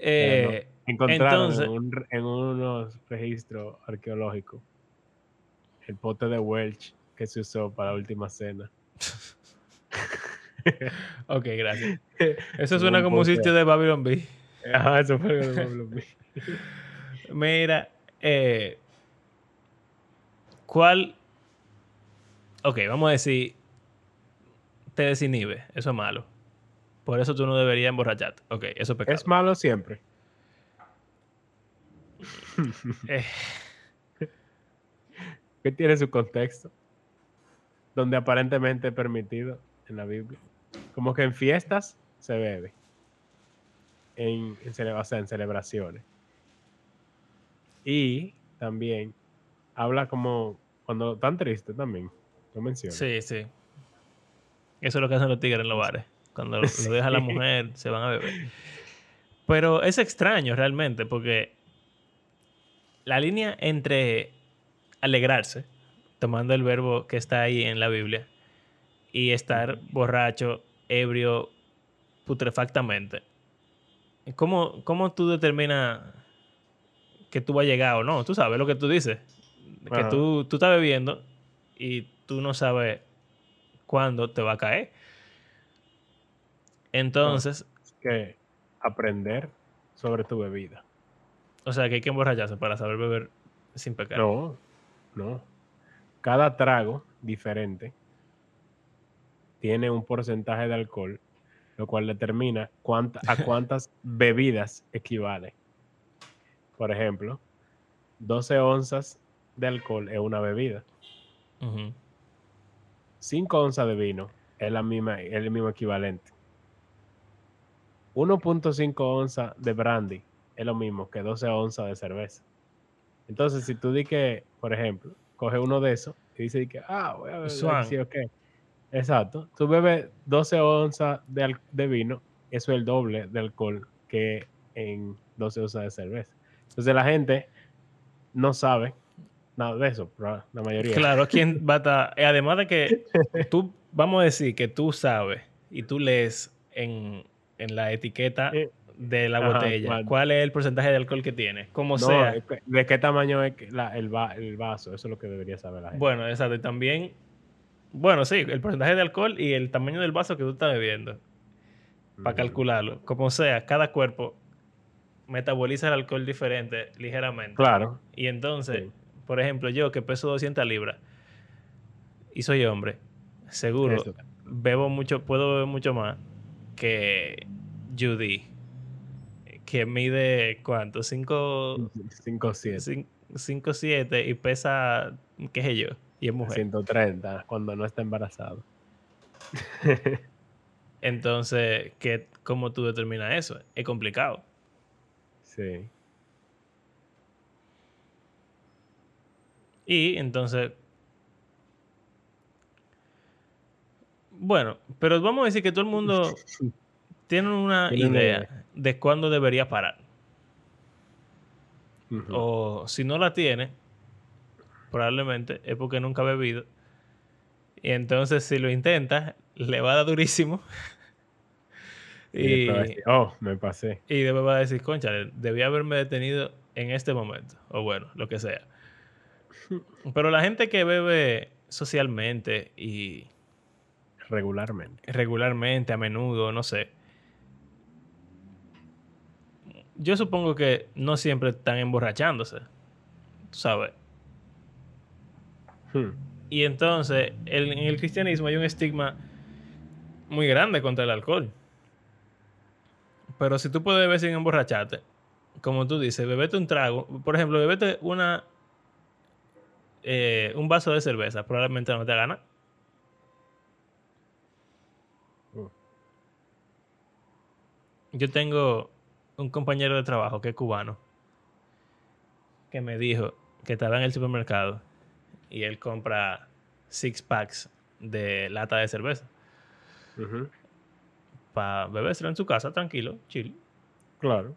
Eh, 0.00 0.68
Encontraron 0.86 1.50
entonces- 1.52 1.64
en, 1.64 1.70
un 1.70 1.92
re- 1.92 2.06
en 2.10 2.24
unos 2.24 2.98
registros 3.08 3.76
arqueológicos 3.86 4.60
el 5.86 5.96
pote 5.96 6.26
de 6.26 6.38
Welch 6.38 6.94
que 7.16 7.26
se 7.26 7.40
usó 7.40 7.70
para 7.70 7.90
la 7.90 7.96
última 7.96 8.28
cena. 8.28 8.70
ok, 11.28 11.46
gracias. 11.56 12.00
Eso 12.58 12.78
suena 12.78 13.02
como 13.02 13.18
un 13.18 13.24
sitio 13.24 13.52
de 13.52 13.64
Babylon 13.64 14.02
Bee. 14.02 14.26
Ajá, 14.72 15.00
eso 15.00 15.18
fue 15.18 15.40
habló 15.40 15.84
a 15.84 15.86
mí. 15.86 16.02
Mira, 17.30 17.90
eh, 18.20 18.78
¿cuál? 20.66 21.14
Ok, 22.62 22.78
vamos 22.88 23.08
a 23.08 23.12
decir, 23.12 23.54
te 24.94 25.02
desinhibe, 25.02 25.64
eso 25.74 25.90
es 25.90 25.96
malo. 25.96 26.24
Por 27.04 27.20
eso 27.20 27.34
tú 27.34 27.46
no 27.46 27.56
deberías 27.56 27.90
emborracharte. 27.90 28.42
Ok, 28.48 28.64
eso 28.76 28.92
es 28.94 28.98
pecado. 28.98 29.14
Es 29.14 29.26
malo 29.26 29.54
siempre. 29.54 30.00
Eh, 33.08 33.24
que 35.64 35.72
tiene 35.72 35.96
su 35.96 36.10
contexto, 36.10 36.70
donde 37.94 38.18
aparentemente 38.18 38.88
es 38.88 38.94
permitido 38.94 39.58
en 39.88 39.96
la 39.96 40.04
Biblia. 40.04 40.38
Como 40.92 41.14
que 41.14 41.22
en 41.22 41.34
fiestas 41.34 41.98
se 42.18 42.36
bebe, 42.36 42.74
en, 44.14 44.58
en, 44.62 44.72
cele- 44.74 44.92
o 44.92 45.02
sea, 45.04 45.18
en 45.18 45.26
celebraciones. 45.26 46.04
Y 47.82 48.34
también 48.58 49.14
habla 49.74 50.06
como 50.06 50.60
cuando 50.84 51.18
tan 51.18 51.38
triste 51.38 51.72
también, 51.72 52.10
lo 52.54 52.60
menciona. 52.60 52.94
sí, 52.94 53.22
sí. 53.22 53.46
Eso 54.82 54.98
es 54.98 55.00
lo 55.02 55.08
que 55.08 55.14
hacen 55.14 55.30
los 55.30 55.40
tigres 55.40 55.62
en 55.62 55.68
los 55.70 55.78
bares. 55.78 56.04
Cuando 56.34 56.60
lo, 56.60 56.62
lo 56.84 56.92
deja 56.92 57.10
la 57.10 57.20
mujer, 57.20 57.70
se 57.74 57.88
van 57.88 58.02
a 58.02 58.10
beber. 58.10 58.50
Pero 59.46 59.82
es 59.82 59.96
extraño 59.96 60.56
realmente, 60.56 61.06
porque 61.06 61.56
la 63.04 63.18
línea 63.20 63.56
entre 63.60 64.43
alegrarse, 65.04 65.66
tomando 66.18 66.54
el 66.54 66.62
verbo 66.62 67.06
que 67.06 67.18
está 67.18 67.42
ahí 67.42 67.62
en 67.62 67.78
la 67.78 67.88
Biblia, 67.88 68.26
y 69.12 69.30
estar 69.30 69.78
borracho, 69.90 70.62
ebrio, 70.88 71.50
putrefactamente. 72.24 73.22
¿Cómo, 74.34 74.82
cómo 74.84 75.12
tú 75.12 75.28
determinas 75.28 76.00
que 77.30 77.40
tú 77.40 77.52
vas 77.52 77.64
a 77.64 77.66
llegar 77.66 77.96
o 77.96 78.04
no? 78.04 78.24
Tú 78.24 78.34
sabes 78.34 78.58
lo 78.58 78.66
que 78.66 78.74
tú 78.74 78.88
dices. 78.88 79.18
Que 79.94 80.04
tú, 80.04 80.46
tú 80.46 80.56
estás 80.56 80.70
bebiendo 80.70 81.22
y 81.76 82.02
tú 82.24 82.40
no 82.40 82.54
sabes 82.54 83.00
cuándo 83.86 84.30
te 84.30 84.40
va 84.40 84.52
a 84.52 84.56
caer. 84.56 84.90
Entonces, 86.92 87.66
que 88.00 88.36
aprender 88.80 89.50
sobre 89.94 90.24
tu 90.24 90.38
bebida. 90.38 90.82
o 91.64 91.72
sea, 91.72 91.88
que 91.90 91.96
hay 91.96 92.00
que 92.00 92.08
emborracharse 92.08 92.56
para 92.56 92.78
saber 92.78 92.96
beber 92.96 93.30
sin 93.74 93.94
pecar. 93.94 94.18
No, 94.18 94.56
no. 95.14 95.42
Cada 96.20 96.56
trago 96.56 97.04
diferente 97.20 97.92
tiene 99.60 99.90
un 99.90 100.04
porcentaje 100.04 100.68
de 100.68 100.74
alcohol, 100.74 101.20
lo 101.76 101.86
cual 101.86 102.06
determina 102.06 102.70
cuánta- 102.82 103.20
a 103.26 103.36
cuántas 103.50 103.90
bebidas 104.02 104.84
equivale. 104.92 105.54
Por 106.76 106.90
ejemplo, 106.90 107.40
12 108.18 108.58
onzas 108.58 109.18
de 109.56 109.66
alcohol 109.68 110.08
es 110.08 110.18
una 110.18 110.40
bebida. 110.40 110.84
Ujú. 111.60 111.92
5 113.20 113.60
onzas 113.62 113.86
de 113.86 113.94
vino 113.94 114.30
es, 114.58 114.70
la 114.70 114.82
misma, 114.82 115.20
es 115.22 115.32
el 115.34 115.50
mismo 115.50 115.68
equivalente. 115.68 116.30
1.5 118.14 119.04
onzas 119.16 119.52
de 119.56 119.72
brandy 119.72 120.22
es 120.56 120.66
lo 120.66 120.74
mismo 120.74 121.10
que 121.10 121.22
12 121.22 121.48
onzas 121.48 121.86
de 121.88 121.96
cerveza. 121.96 122.44
Entonces, 123.28 123.64
si 123.64 123.74
tú 123.74 123.92
di 123.92 124.04
que, 124.04 124.44
por 124.60 124.72
ejemplo, 124.72 125.12
coge 125.36 125.58
uno 125.58 125.80
de 125.80 125.92
esos 125.92 126.14
y 126.36 126.44
dice 126.44 126.66
que, 126.66 126.80
ah, 126.86 127.16
voy 127.18 127.30
a 127.30 127.38
beber, 127.38 127.50
sí, 127.84 127.96
ok. 127.96 128.14
Exacto. 128.92 129.48
Tú 129.56 129.66
bebes 129.66 130.08
12 130.26 130.60
onzas 130.60 131.20
de, 131.26 131.56
de 131.72 131.86
vino, 131.86 132.22
eso 132.50 132.72
es 132.72 132.78
el 132.78 132.84
doble 132.84 133.26
de 133.26 133.40
alcohol 133.40 133.88
que 134.08 134.46
en 134.74 135.16
12 135.36 135.62
onzas 135.62 135.82
de 135.82 135.90
cerveza. 135.90 136.32
Entonces 136.68 136.94
la 136.94 137.04
gente 137.04 137.48
no 138.32 138.54
sabe 138.54 138.94
nada 139.56 139.76
de 139.76 139.88
eso, 139.88 140.10
la 140.18 140.62
mayoría. 140.62 140.94
Claro, 140.94 141.26
¿quién 141.28 141.66
va 141.68 141.74
a 141.74 141.76
estar? 141.78 142.20
Además 142.20 142.58
de 142.58 142.66
que 142.66 143.04
tú, 143.50 143.72
vamos 143.92 144.20
a 144.20 144.24
decir 144.24 144.54
que 144.54 144.68
tú 144.68 144.92
sabes 144.92 145.42
y 145.70 145.82
tú 145.82 145.98
lees 145.98 146.54
en, 146.72 147.24
en 147.58 147.74
la 147.74 147.92
etiqueta 147.92 148.50
Eh, 148.52 148.70
de 148.96 149.28
la 149.28 149.38
ajá, 149.38 149.48
botella 149.54 149.86
cuál. 149.86 150.04
cuál 150.06 150.30
es 150.30 150.42
el 150.44 150.52
porcentaje 150.52 150.88
de 150.90 150.96
alcohol 150.96 151.22
que 151.22 151.32
tiene. 151.32 151.68
Como 151.72 151.94
no, 151.94 151.98
sea. 151.98 152.34
¿de 152.66 152.86
qué 152.86 152.98
tamaño 152.98 153.42
es 153.42 153.72
la- 153.72 153.96
el, 153.96 154.14
va- 154.14 154.34
el 154.36 154.56
vaso? 154.56 154.94
Eso 154.94 155.08
es 155.08 155.10
lo 155.10 155.18
que 155.18 155.26
debería 155.26 155.58
saber 155.58 155.82
la 155.82 155.88
gente. 155.90 155.98
Bueno, 155.98 156.28
exacto. 156.28 156.54
Y 156.54 156.60
también, 156.60 157.12
bueno, 157.92 158.24
sí, 158.24 158.36
el 158.48 158.60
porcentaje 158.60 158.94
de 158.94 159.00
alcohol 159.00 159.38
y 159.40 159.52
el 159.54 159.70
tamaño 159.70 160.00
del 160.00 160.12
vaso 160.12 160.36
que 160.36 160.44
tú 160.44 160.50
estás 160.50 160.72
bebiendo. 160.72 161.18
Para 162.22 162.30
Ujú. 162.30 162.36
calcularlo. 162.36 163.00
Como 163.04 163.30
sea, 163.30 163.66
cada 163.66 163.90
cuerpo 163.90 164.36
metaboliza 165.26 165.88
el 165.88 165.94
alcohol 165.94 166.24
diferente 166.24 166.92
ligeramente. 166.98 167.54
Claro. 167.54 167.98
Y 168.14 168.28
entonces, 168.28 168.84
Sí. 168.84 168.90
por 169.26 169.40
ejemplo, 169.40 169.70
yo 169.70 169.90
que 169.90 170.02
peso 170.02 170.28
200 170.28 170.64
libras 170.66 170.98
y 172.32 172.42
soy 172.42 172.64
hombre, 172.66 172.98
seguro 173.48 173.96
Eso. 173.96 174.14
bebo 174.44 174.88
mucho, 174.88 175.24
puedo 175.24 175.54
beber 175.54 175.66
mucho 175.66 175.94
más 175.94 176.16
que 176.76 177.46
Judy, 177.98 178.44
que 179.64 179.86
mide 179.86 180.60
cuánto, 180.62 181.02
5, 181.02 181.90
5 182.08 182.54
7. 182.54 183.06
5, 183.36 183.74
7 183.74 184.28
y 184.28 184.34
pesa, 184.34 185.16
qué 185.52 185.62
sé 185.62 185.76
yo, 185.76 185.88
y 186.20 186.28
es 186.28 186.34
mujer. 186.34 186.54
130 186.54 187.44
cuando 187.46 187.74
no 187.74 187.84
está 187.84 188.02
embarazado. 188.02 188.62
Entonces, 191.00 191.92
¿qué, 191.98 192.28
¿cómo 192.42 192.72
tú 192.72 192.84
determinas 192.84 193.34
eso? 193.34 193.60
Es 193.74 193.84
complicado. 193.84 194.42
Sí. 195.42 195.88
Y 199.86 200.16
entonces. 200.16 200.72
Bueno, 204.30 204.78
pero 204.98 205.20
vamos 205.20 205.42
a 205.42 205.46
decir 205.46 205.62
que 205.62 205.72
todo 205.72 205.82
el 205.82 205.90
mundo 205.90 206.34
tiene 207.34 207.52
una 207.52 207.90
idea 207.92 208.64
de 208.76 208.98
cuándo 209.00 209.28
debería 209.28 209.68
parar. 209.68 209.98
O 212.30 212.84
si 212.86 213.02
no 213.02 213.18
la 213.18 213.34
tiene, 213.34 213.72
probablemente 214.92 215.60
es 215.64 215.74
porque 215.74 215.98
nunca 215.98 216.22
ha 216.22 216.26
bebido. 216.26 216.64
Y 217.82 217.90
entonces, 217.90 218.44
si 218.44 218.58
lo 218.58 218.70
intenta, 218.70 219.34
le 219.56 219.80
va 219.80 219.94
a 219.94 219.96
dar 219.96 220.06
durísimo. 220.06 220.62
Y 222.36 222.66
decir, 222.66 223.02
oh, 223.06 223.32
me 223.38 223.56
pasé. 223.56 224.00
y 224.08 224.22
después 224.22 224.44
va 224.44 224.56
a 224.56 224.58
decir, 224.58 224.82
concha, 224.82 225.08
debía 225.34 225.66
haberme 225.66 225.94
detenido 225.94 226.50
en 226.74 226.90
este 226.90 227.14
momento. 227.14 227.54
O 227.68 227.82
bueno, 227.82 228.08
lo 228.16 228.26
que 228.26 228.40
sea. 228.40 228.66
Pero 230.14 230.32
la 230.32 230.40
gente 230.40 230.68
que 230.68 230.82
bebe 230.82 231.52
socialmente 231.68 232.72
y 232.76 233.28
Regularmente. 234.28 235.12
regularmente, 235.12 235.92
a 235.92 235.96
menudo, 235.96 236.50
no 236.50 236.64
sé. 236.64 236.90
Yo 239.96 240.16
supongo 240.16 240.54
que 240.54 240.88
no 240.94 241.16
siempre 241.16 241.50
están 241.50 241.78
emborrachándose. 241.78 242.58
¿Sabes? 243.50 243.92
Hmm. 245.92 246.10
Y 246.50 246.64
entonces, 246.64 247.32
el- 247.46 247.72
en 247.72 247.78
el 247.78 247.96
cristianismo 247.98 248.48
hay 248.48 248.56
un 248.56 248.64
estigma 248.64 249.16
muy 250.28 250.46
grande 250.48 250.82
contra 250.82 251.04
el 251.04 251.10
alcohol. 251.10 251.50
Pero 253.38 253.58
si 253.58 253.68
tú 253.70 253.82
puedes 253.82 254.00
beber 254.00 254.20
sin 254.20 254.30
emborracharte, 254.30 255.00
como 255.60 255.86
tú 255.86 255.98
dices, 255.98 256.26
bebete 256.26 256.56
un 256.56 256.66
trago, 256.66 257.06
por 257.24 257.36
ejemplo, 257.36 257.58
bebete 257.58 257.98
una 258.00 258.44
eh, 260.02 260.52
un 260.56 260.68
vaso 260.68 260.92
de 260.92 261.00
cerveza, 261.00 261.46
probablemente 261.46 261.92
no 261.92 262.04
te 262.04 262.14
gana. 262.14 262.38
Uh. 265.54 265.68
Yo 268.12 268.30
tengo 268.30 268.90
un 269.36 269.50
compañero 269.50 269.96
de 269.96 270.02
trabajo 270.02 270.40
que 270.40 270.50
es 270.50 270.54
cubano 270.54 270.98
que 272.70 272.80
me 272.80 272.98
dijo 272.98 273.34
que 273.64 273.74
estaba 273.74 273.96
en 273.98 274.02
el 274.02 274.12
supermercado 274.12 274.80
y 275.50 275.62
él 275.62 275.78
compra 275.78 276.48
six 276.88 277.22
packs 277.22 277.70
de 278.00 278.48
lata 278.50 278.76
de 278.76 278.88
cerveza 278.88 279.26
Ujú. 280.18 280.48
para 281.52 281.86
bebérselo 281.86 282.30
en 282.30 282.36
su 282.36 282.46
casa 282.46 282.72
tranquilo, 282.72 283.18
chill. 283.28 283.56
Claro. 284.18 284.56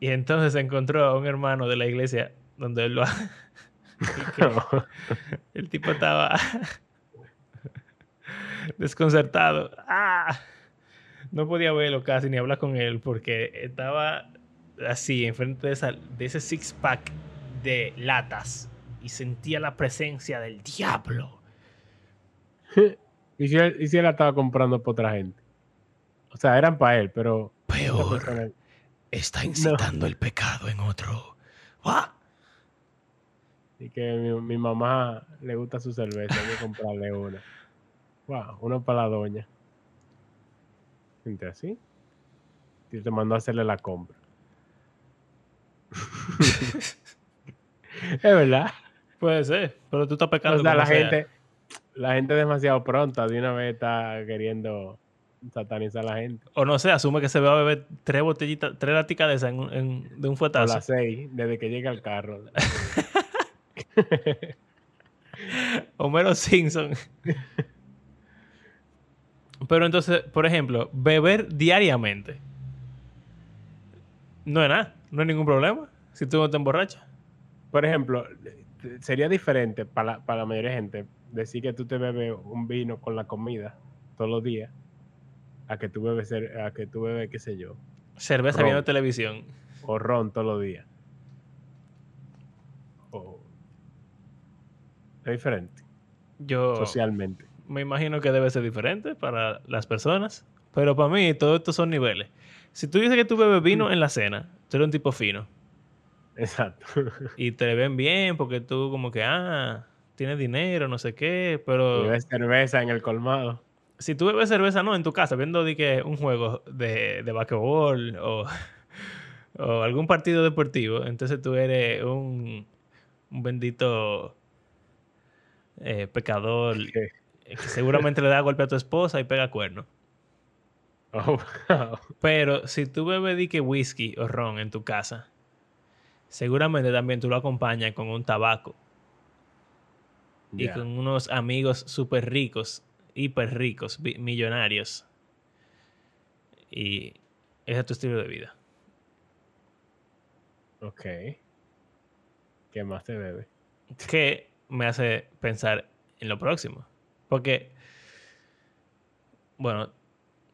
Y 0.00 0.08
entonces 0.08 0.54
encontró 0.54 1.04
a 1.04 1.16
un 1.16 1.26
hermano 1.26 1.68
de 1.68 1.76
la 1.76 1.86
iglesia 1.86 2.32
donde 2.56 2.86
él 2.86 2.94
lo 2.94 3.04
ha... 3.04 3.12
el 5.54 5.68
tipo 5.68 5.90
estaba 5.90 6.34
desconcertado. 8.78 9.70
¡Ah! 9.86 10.40
No 11.32 11.46
podía 11.46 11.72
verlo 11.72 12.02
casi 12.02 12.28
ni 12.28 12.36
hablar 12.36 12.58
con 12.58 12.76
él 12.76 13.00
porque 13.00 13.50
estaba 13.54 14.30
así 14.86 15.26
enfrente 15.26 15.68
de, 15.68 15.72
esa, 15.72 15.92
de 15.92 16.24
ese 16.24 16.40
six 16.40 16.72
pack 16.80 17.12
de 17.62 17.92
latas 17.96 18.68
y 19.02 19.08
sentía 19.10 19.60
la 19.60 19.76
presencia 19.76 20.40
del 20.40 20.62
diablo. 20.62 21.40
¿Y 23.38 23.48
si, 23.48 23.56
él, 23.56 23.76
¿Y 23.80 23.88
si 23.88 23.96
él 23.96 24.04
la 24.04 24.10
estaba 24.10 24.34
comprando 24.34 24.82
por 24.82 24.92
otra 24.92 25.12
gente? 25.12 25.40
O 26.32 26.36
sea, 26.36 26.58
eran 26.58 26.78
para 26.78 26.98
él, 26.98 27.10
pero... 27.10 27.52
Peor, 27.66 28.52
está 29.10 29.44
incitando 29.44 30.06
el 30.06 30.16
pecado 30.16 30.68
en 30.68 30.80
otro. 30.80 31.36
¡Ah! 31.84 32.12
Y 33.78 33.88
que 33.90 34.12
mi, 34.12 34.40
mi 34.40 34.58
mamá 34.58 35.26
le 35.40 35.54
gusta 35.54 35.80
su 35.80 35.92
cerveza, 35.92 36.34
hay 36.38 36.54
que 36.54 36.60
comprarle 36.60 37.12
una. 37.12 37.42
Wow, 38.26 38.58
una 38.60 38.78
para 38.78 39.02
la 39.02 39.08
doña. 39.08 39.46
Gente 41.24 41.46
así. 41.46 41.78
Y 42.92 43.00
te 43.00 43.10
mandó 43.10 43.34
a 43.34 43.38
hacerle 43.38 43.64
la 43.64 43.76
compra. 43.76 44.16
es 48.12 48.22
verdad. 48.22 48.70
Puede 49.18 49.44
ser, 49.44 49.76
pero 49.90 50.08
tú 50.08 50.14
estás 50.14 50.28
pecando. 50.28 50.60
O 50.60 50.62
sea, 50.62 50.74
la 50.74 50.86
sea. 50.86 50.96
gente, 50.96 51.26
la 51.94 52.14
gente 52.14 52.34
demasiado 52.34 52.82
pronta 52.82 53.26
de 53.26 53.38
una 53.38 53.52
vez 53.52 53.74
está 53.74 54.22
queriendo 54.26 54.98
satanizar 55.52 56.02
a 56.04 56.14
la 56.14 56.16
gente. 56.16 56.44
O 56.54 56.64
no 56.64 56.78
sé, 56.78 56.90
asume 56.90 57.20
que 57.20 57.28
se 57.28 57.40
va 57.40 57.52
a 57.52 57.62
beber 57.62 57.86
tres 58.04 58.22
botellitas, 58.22 58.72
tres 58.78 58.94
laticas 58.94 59.28
de 59.28 59.34
esa 59.34 59.48
en 59.48 60.08
de 60.20 60.28
un 60.28 60.34
A 60.34 60.38
fuetazo. 60.38 60.74
las 60.74 60.86
seis, 60.86 61.28
desde 61.32 61.58
que 61.58 61.68
llega 61.68 61.90
el 61.90 62.00
carro. 62.02 62.44
Homero 65.98 66.34
Simpson. 66.34 66.92
Pero 69.68 69.86
entonces, 69.86 70.22
por 70.22 70.46
ejemplo, 70.46 70.88
beber 70.92 71.54
diariamente 71.54 72.38
no 74.44 74.62
es 74.62 74.68
nada, 74.68 74.94
no 75.10 75.20
hay 75.20 75.26
ningún 75.28 75.46
problema 75.46 75.88
si 76.12 76.26
tú 76.26 76.38
no 76.38 76.50
te 76.50 76.56
emborrachas. 76.56 77.02
Por 77.70 77.84
ejemplo, 77.84 78.24
sería 79.00 79.28
diferente 79.28 79.84
para 79.84 80.12
la, 80.14 80.20
para 80.24 80.40
la 80.40 80.46
mayoría 80.46 80.70
de 80.70 80.76
gente 80.76 81.06
decir 81.30 81.62
que 81.62 81.72
tú 81.72 81.86
te 81.86 81.98
bebes 81.98 82.34
un 82.44 82.66
vino 82.66 82.96
con 82.98 83.14
la 83.16 83.24
comida 83.24 83.76
todos 84.16 84.30
los 84.30 84.42
días 84.42 84.72
a 85.68 85.78
que 85.78 85.88
tú 85.88 86.02
bebes, 86.02 86.32
a 86.32 86.72
que 86.72 86.86
tú 86.86 87.02
bebes, 87.02 87.30
qué 87.30 87.38
sé 87.38 87.56
yo, 87.56 87.76
Cerveza 88.16 88.58
Ron. 88.58 88.64
viendo 88.66 88.82
televisión. 88.84 89.44
o 89.82 89.98
ron 89.98 90.32
todos 90.32 90.46
los 90.46 90.60
días. 90.62 90.84
O- 93.12 93.38
Es 95.24 95.32
diferente 95.32 95.82
Yo 96.38 96.74
socialmente. 96.76 97.44
Me 97.70 97.80
imagino 97.82 98.20
que 98.20 98.32
debe 98.32 98.50
ser 98.50 98.62
diferente 98.62 99.14
para 99.14 99.62
las 99.66 99.86
personas, 99.86 100.46
pero 100.74 100.96
para 100.96 101.08
mí 101.08 101.34
todo 101.34 101.56
esto 101.56 101.72
son 101.72 101.90
niveles. 101.90 102.28
Si 102.72 102.88
tú 102.88 102.98
dices 102.98 103.16
que 103.16 103.24
tú 103.24 103.36
bebes 103.36 103.62
vino 103.62 103.90
en 103.90 104.00
la 104.00 104.08
cena, 104.08 104.50
tú 104.68 104.76
eres 104.76 104.86
un 104.86 104.90
tipo 104.92 105.12
fino. 105.12 105.48
Exacto. 106.36 106.86
y 107.36 107.52
te 107.52 107.74
ven 107.74 107.96
bien 107.96 108.36
porque 108.36 108.60
tú 108.60 108.90
como 108.90 109.10
que, 109.10 109.22
ah, 109.24 109.86
tienes 110.14 110.38
dinero, 110.38 110.88
no 110.88 110.98
sé 110.98 111.14
qué, 111.14 111.62
pero 111.66 112.02
Bebes 112.02 112.26
cerveza 112.28 112.82
en 112.82 112.88
el 112.90 113.02
colmado. 113.02 113.64
si 113.98 114.14
tú 114.14 114.26
bebes 114.26 114.48
cerveza, 114.48 114.82
no, 114.82 114.94
en 114.94 115.02
tu 115.02 115.12
casa, 115.12 115.36
viendo 115.36 115.64
de 115.64 115.76
que 115.76 116.02
un 116.02 116.16
juego 116.16 116.62
de, 116.70 117.22
de 117.22 117.32
basquetbol 117.32 118.16
o, 118.20 118.46
o 119.58 119.82
algún 119.82 120.06
partido 120.06 120.42
deportivo, 120.44 121.06
entonces 121.06 121.40
tú 121.42 121.54
eres 121.54 122.02
un, 122.04 122.66
un 123.30 123.42
bendito 123.42 124.36
eh, 125.80 126.06
pecador 126.06 126.76
que 126.92 127.19
seguramente 127.56 128.22
le 128.22 128.28
da 128.28 128.40
golpe 128.40 128.62
a 128.62 128.68
tu 128.68 128.76
esposa 128.76 129.20
y 129.20 129.24
pega 129.24 129.50
cuerno. 129.50 129.86
Oh, 131.12 131.40
wow. 131.68 131.98
Pero 132.20 132.68
si 132.68 132.86
tú 132.86 133.04
bebes 133.04 133.36
de 133.36 133.48
que 133.48 133.60
whisky 133.60 134.14
o 134.16 134.28
ron 134.28 134.60
en 134.60 134.70
tu 134.70 134.84
casa, 134.84 135.26
seguramente 136.28 136.92
también 136.92 137.18
tú 137.18 137.28
lo 137.28 137.34
acompañas 137.34 137.94
con 137.94 138.06
un 138.06 138.22
tabaco 138.22 138.76
y 140.56 140.68
con 140.68 140.86
unos 140.86 141.28
amigos 141.30 141.80
súper 141.88 142.30
ricos 142.30 142.84
hiper 143.14 143.56
ricos, 143.56 144.00
millonarios. 144.00 145.06
Y 146.70 147.14
ese 147.66 147.80
es 147.80 147.86
tu 147.86 147.92
estilo 147.92 148.18
de 148.18 148.28
vida. 148.28 148.54
Ok. 150.80 151.02
¿Qué 152.72 152.84
más 152.84 153.04
te 153.04 153.16
bebe? 153.16 153.48
Que 154.08 154.48
me 154.68 154.86
hace 154.86 155.28
pensar 155.40 155.88
en 156.20 156.28
lo 156.28 156.38
próximo. 156.38 156.86
Porque, 157.30 157.70
bueno, 159.56 159.92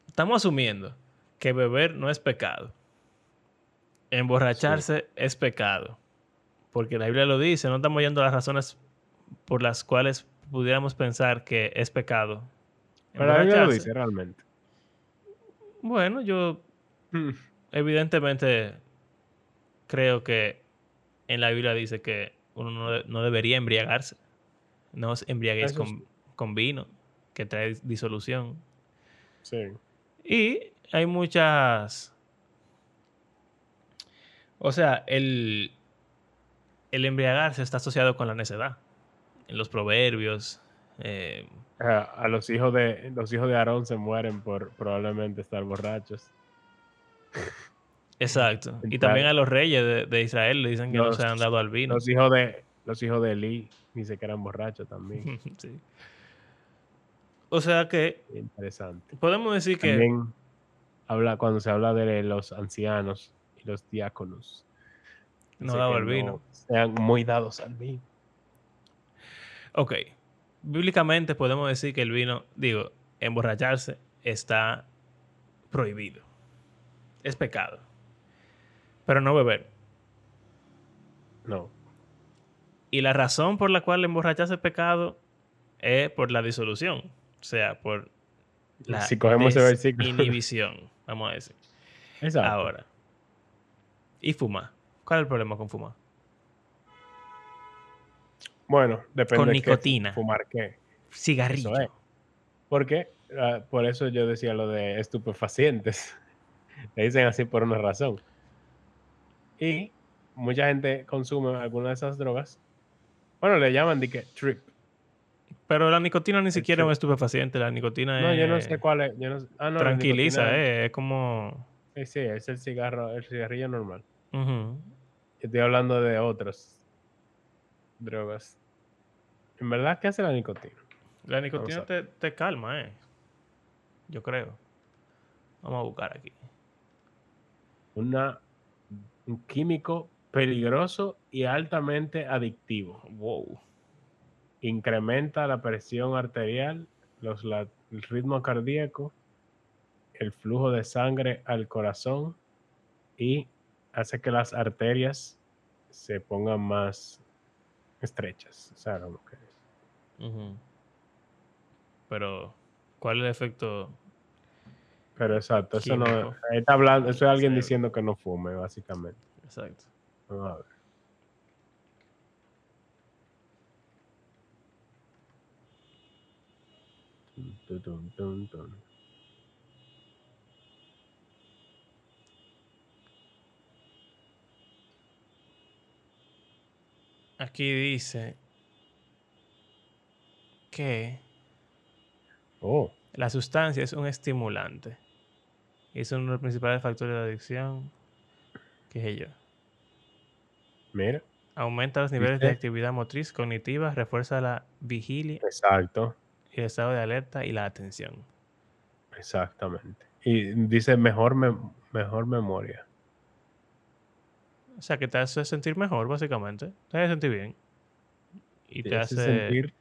estamos 0.06 0.42
asumiendo 0.42 0.95
que 1.38 1.54
beber 1.54 1.95
no 1.95 2.11
es 2.11 2.18
pecado. 2.21 2.71
Emborracharse 4.11 5.09
es 5.16 5.37
pecado. 5.37 5.99
Porque 6.73 6.99
la 6.99 7.06
Biblia 7.06 7.25
lo 7.25 7.38
dice, 7.38 7.68
no 7.68 7.76
estamos 7.76 8.02
yendo 8.02 8.21
a 8.21 8.25
las 8.25 8.35
razones 8.35 8.76
por 9.47 9.62
las 9.62 9.85
cuales 9.85 10.26
pudiéramos 10.50 10.95
pensar 10.95 11.45
que 11.45 11.73
es 11.75 11.90
pecado. 11.90 12.45
Pero 13.14 13.26
la 13.26 13.38
Biblia 13.38 13.64
lo 13.64 13.73
dice 13.73 13.95
realmente. 13.95 14.45
Bueno, 15.80 16.21
yo 16.21 16.61
evidentemente 17.73 18.75
creo 19.87 20.23
que 20.23 20.61
en 21.26 21.40
la 21.40 21.49
Biblia 21.52 21.73
dice 21.73 22.02
que 22.02 22.35
uno 22.54 22.71
no, 22.71 23.02
no 23.04 23.23
debería 23.23 23.56
embriagarse. 23.56 24.18
No 24.92 25.12
os 25.12 25.26
embriaguéis 25.26 25.73
con, 25.73 26.04
con 26.37 26.55
vino, 26.55 26.87
que 27.35 27.47
trae 27.47 27.75
disolución. 27.83 28.57
Sí. 29.43 29.73
Y 30.25 30.61
hay 30.93 31.07
muchas... 31.07 32.12
O 34.59 34.73
sea, 34.73 35.05
el, 35.07 35.71
el 36.93 37.05
embriagarse 37.05 37.62
está 37.62 37.76
asociado 37.78 38.16
con 38.16 38.26
la 38.26 38.35
necedad. 38.35 38.78
En 39.49 39.59
los 39.59 39.69
proverbios. 39.69 40.61
eh, 40.99 41.47
A, 41.78 42.00
a 42.00 42.28
los 42.28 42.49
hijos 42.50 42.73
de 42.73 43.12
los 43.14 43.33
hijos 43.33 43.49
de 43.49 43.57
Aarón 43.57 43.85
se 43.87 43.97
mueren 43.97 44.40
por 44.40 44.71
probablemente 44.71 45.43
estar 45.43 45.62
borrachos. 45.64 46.31
exacto. 48.19 48.81
Y 48.85 48.99
también 48.99 49.26
a 49.26 49.33
los 49.35 49.49
reyes 49.49 49.85
de, 49.85 50.07
de 50.07 50.23
Israel 50.23 50.62
le 50.62 50.71
dicen 50.71 50.90
que 50.90 50.99
no 50.99 51.05
Los- 51.07 51.16
se 51.16 51.26
han 51.26 51.38
dado 51.38 51.59
al 51.59 51.69
vino. 51.69 51.95
Los 51.95 52.09
hijos 52.09 52.31
de 52.31 52.64
los 52.87 53.02
hijos 53.02 53.21
de 53.23 53.33
Eli 53.33 53.69
dice 53.95 54.16
que 54.16 54.25
eran 54.25 54.43
borrachos 54.43 54.88
también. 54.88 55.38
Sí. 55.59 55.78
O 57.56 57.60
sea 57.62 57.88
que 57.88 58.22
Interesante. 58.34 59.16
podemos 59.16 59.54
decir 59.54 59.78
que 59.78 59.88
También 59.88 60.34
habla 61.08 61.38
cuando 61.38 61.58
se 61.58 61.70
habla 61.70 61.94
de 61.94 62.22
los 62.22 62.52
ancianos 62.52 63.32
y 63.56 63.66
los 63.66 63.88
diáconos. 63.88 64.66
no 65.58 65.72
que 65.72 65.96
el 65.96 66.04
vino. 66.04 66.42
sean 66.50 66.92
muy 66.92 67.25
dados 67.25 67.60
al 67.60 67.72
vino. 67.72 68.02
Ok. 69.72 69.94
Bíblicamente 70.60 71.34
podemos 71.34 71.66
decir 71.70 71.94
que 71.94 72.02
el 72.02 72.10
vino, 72.10 72.44
digo, 72.56 72.92
emborracharse 73.20 73.98
está 74.22 74.84
prohibido. 75.70 76.22
Es 77.22 77.36
pecado. 77.36 77.78
Pero 79.06 79.22
no 79.22 79.34
beber. 79.34 79.70
No. 81.46 81.70
Y 82.90 83.00
la 83.00 83.14
razón 83.14 83.56
por 83.56 83.70
la 83.70 83.80
cual 83.80 84.04
emborracharse 84.04 84.52
es 84.52 84.60
pecado 84.60 85.18
es 85.78 86.10
por 86.10 86.30
la 86.30 86.42
disolución. 86.42 87.15
O 87.46 87.48
sea, 87.48 87.80
por 87.80 88.10
la 88.86 89.02
si 89.02 89.16
cogemos 89.16 89.54
ese 89.54 89.90
inhibición, 89.90 90.90
vamos 91.06 91.30
a 91.30 91.34
decir. 91.34 91.54
Exacto. 92.20 92.50
Ahora. 92.50 92.84
¿Y 94.20 94.32
fumar? 94.32 94.70
¿Cuál 95.04 95.20
es 95.20 95.22
el 95.22 95.28
problema 95.28 95.56
con 95.56 95.68
fumar? 95.70 95.92
Bueno, 98.66 99.00
depende 99.14 99.37
Con 99.37 99.48
de 99.48 99.54
qué 99.54 99.61
fu- 99.61 99.70
nicotina. 99.70 100.12
fumar 100.12 100.46
qué. 100.50 100.76
Cigarrillo. 101.12 101.78
Es. 101.78 101.88
Porque 102.68 103.12
ah, 103.38 103.61
por 103.70 103.87
eso 103.87 104.09
yo 104.09 104.26
decía 104.26 104.52
lo 104.52 104.66
de 104.66 104.98
estupefacientes. 104.98 106.16
Le 106.96 107.04
dicen 107.04 107.28
así 107.28 107.44
por 107.44 107.62
una 107.62 107.78
razón. 107.78 108.20
Y 109.61 109.92
mucha 110.35 110.66
gente 110.66 111.06
consume 111.06 111.54
alguna 111.56 111.88
de 111.90 111.94
esas 111.94 112.18
drogas. 112.18 112.59
Bueno, 113.40 113.59
le 113.59 113.72
llaman 113.72 114.00
de 114.00 114.11
que 114.11 114.22
trip. 114.22 114.59
Pero 115.66 115.90
la 115.90 115.98
nicotina 116.00 116.40
ni 116.40 116.50
siquiera 116.52 116.83
es 116.83 116.87
un 116.87 116.92
estupefaciente. 116.92 117.59
La 117.59 117.70
nicotina 117.70 118.20
No, 118.20 118.35
yo 118.35 118.46
no 118.46 118.57
es- 118.57 118.66
sé 118.66 118.79
cuál 118.79 119.00
es. 119.00 119.12
yo 119.18 119.31
no 119.31 119.40
sé- 119.40 119.48
ah, 119.59 119.70
no, 119.70 119.79
tranquiliza, 119.79 120.42
nicotina- 120.42 120.57
eh, 120.59 120.85
es 120.87 120.92
como... 120.92 121.66
Sí, 121.94 122.07
sí, 122.07 122.20
es 122.20 122.48
el 122.48 122.59
cigarro, 122.59 123.11
el 123.16 123.24
cigarrillo 123.24 123.68
normal. 123.68 124.05
Estoy 125.40 125.61
hablando 125.61 126.00
de 126.00 126.18
otras 126.18 126.85
drogas. 127.98 128.59
¿En 129.59 129.70
verdad 129.70 129.98
qué 130.00 130.09
hace 130.09 130.22
la 130.22 130.33
nicotina? 130.33 130.74
La 131.24 131.40
nicotina 131.40 131.85
te, 131.87 132.02
te 132.05 132.35
calma, 132.35 132.81
eh. 132.83 132.92
Yo 134.09 134.22
creo. 134.22 134.59
Vamos 135.62 135.81
a 135.81 135.83
buscar 135.83 136.16
aquí. 136.18 136.33
Una, 137.94 138.38
un 139.26 139.46
químico 139.46 140.11
peligroso 140.31 141.18
y 141.31 141.44
altamente 141.44 142.26
adictivo. 142.26 143.02
Wow. 143.11 143.59
Incrementa 144.66 145.46
la 145.46 145.62
presión 145.62 146.16
arterial, 146.16 146.88
los, 147.20 147.44
la- 147.44 147.68
el 147.92 148.02
ritmo 148.02 148.42
cardíaco, 148.42 149.12
el 150.14 150.33
flujo 150.33 150.72
de 150.72 150.83
sangre 150.83 151.40
al 151.44 151.68
corazón 151.68 152.35
y 153.16 153.46
hace 153.92 154.20
que 154.20 154.33
las 154.33 154.52
arterias 154.52 155.38
se 155.90 156.18
pongan 156.20 156.61
más 156.61 157.20
estrechas. 158.00 158.72
O 158.74 158.76
sea, 158.76 158.98
como 159.00 159.20
que- 159.24 160.24
Ujú. 160.24 160.57
Pero, 162.09 162.52
¿cuál 162.98 163.18
es 163.18 163.22
el 163.24 163.31
efecto? 163.31 163.90
Pero 165.16 165.37
exacto, 165.37 165.79
eso 165.79 165.96
no 165.96 166.35
está 166.52 166.72
hablando, 166.72 167.09
eso 167.11 167.24
es 167.24 167.31
alguien 167.31 167.55
diciendo 167.55 167.92
que 167.92 168.02
no 168.02 168.16
fume, 168.16 168.52
básicamente. 168.55 169.20
Exacto. 169.44 169.85
Vamos 170.29 170.50
a 170.50 170.57
ver. 170.57 170.66
Tum, 177.66 178.11
tum. 178.16 178.48
Aquí 187.38 187.72
dice 187.72 188.37
que 190.70 191.20
Oh, 192.61 192.98
la 193.12 193.31
sustancia 193.31 193.83
es 193.83 193.92
un 193.92 194.07
estimulante. 194.07 194.98
Y 195.92 196.00
es 196.02 196.12
uno 196.12 196.26
de 196.26 196.31
los 196.33 196.40
principales 196.40 196.83
factores 196.83 197.14
de 197.16 197.22
adicción. 197.22 197.92
¿Qué 198.88 199.00
sé 199.02 199.16
yo? 199.16 199.26
mira, 200.92 201.22
Aumenta 201.57 202.00
los 202.02 202.12
niveles 202.12 202.40
de 202.40 202.48
actividad 202.50 202.92
motriz 202.92 203.33
cognitiva, 203.33 203.90
refuerza 203.90 204.40
la 204.40 204.68
vigilia 204.79 205.42
exacto, 205.42 206.14
el 206.61 206.66
estado 206.66 206.92
de 206.92 207.01
alerta 207.01 207.45
y 207.45 207.53
la 207.53 207.64
atención. 207.66 208.25
exactamente. 209.19 210.07
Y 210.25 210.53
dice 210.66 210.97
mejor, 210.97 211.35
mem- 211.35 211.73
mejor 211.92 212.27
memoria. 212.27 212.87
O 214.79 214.83
sea, 214.83 214.99
que 214.99 215.09
te 215.09 215.19
hace 215.19 215.45
sentir 215.45 215.77
mejor, 215.77 216.09
básicamente. 216.09 216.73
Te 216.88 216.99
hace 216.99 217.09
sentir 217.09 217.31
bien. 217.31 217.57
Y 218.69 218.83
Te 218.83 218.90
te 218.90 218.97
hace 218.97 219.16
hace... 219.16 219.19
sentir 219.19 219.75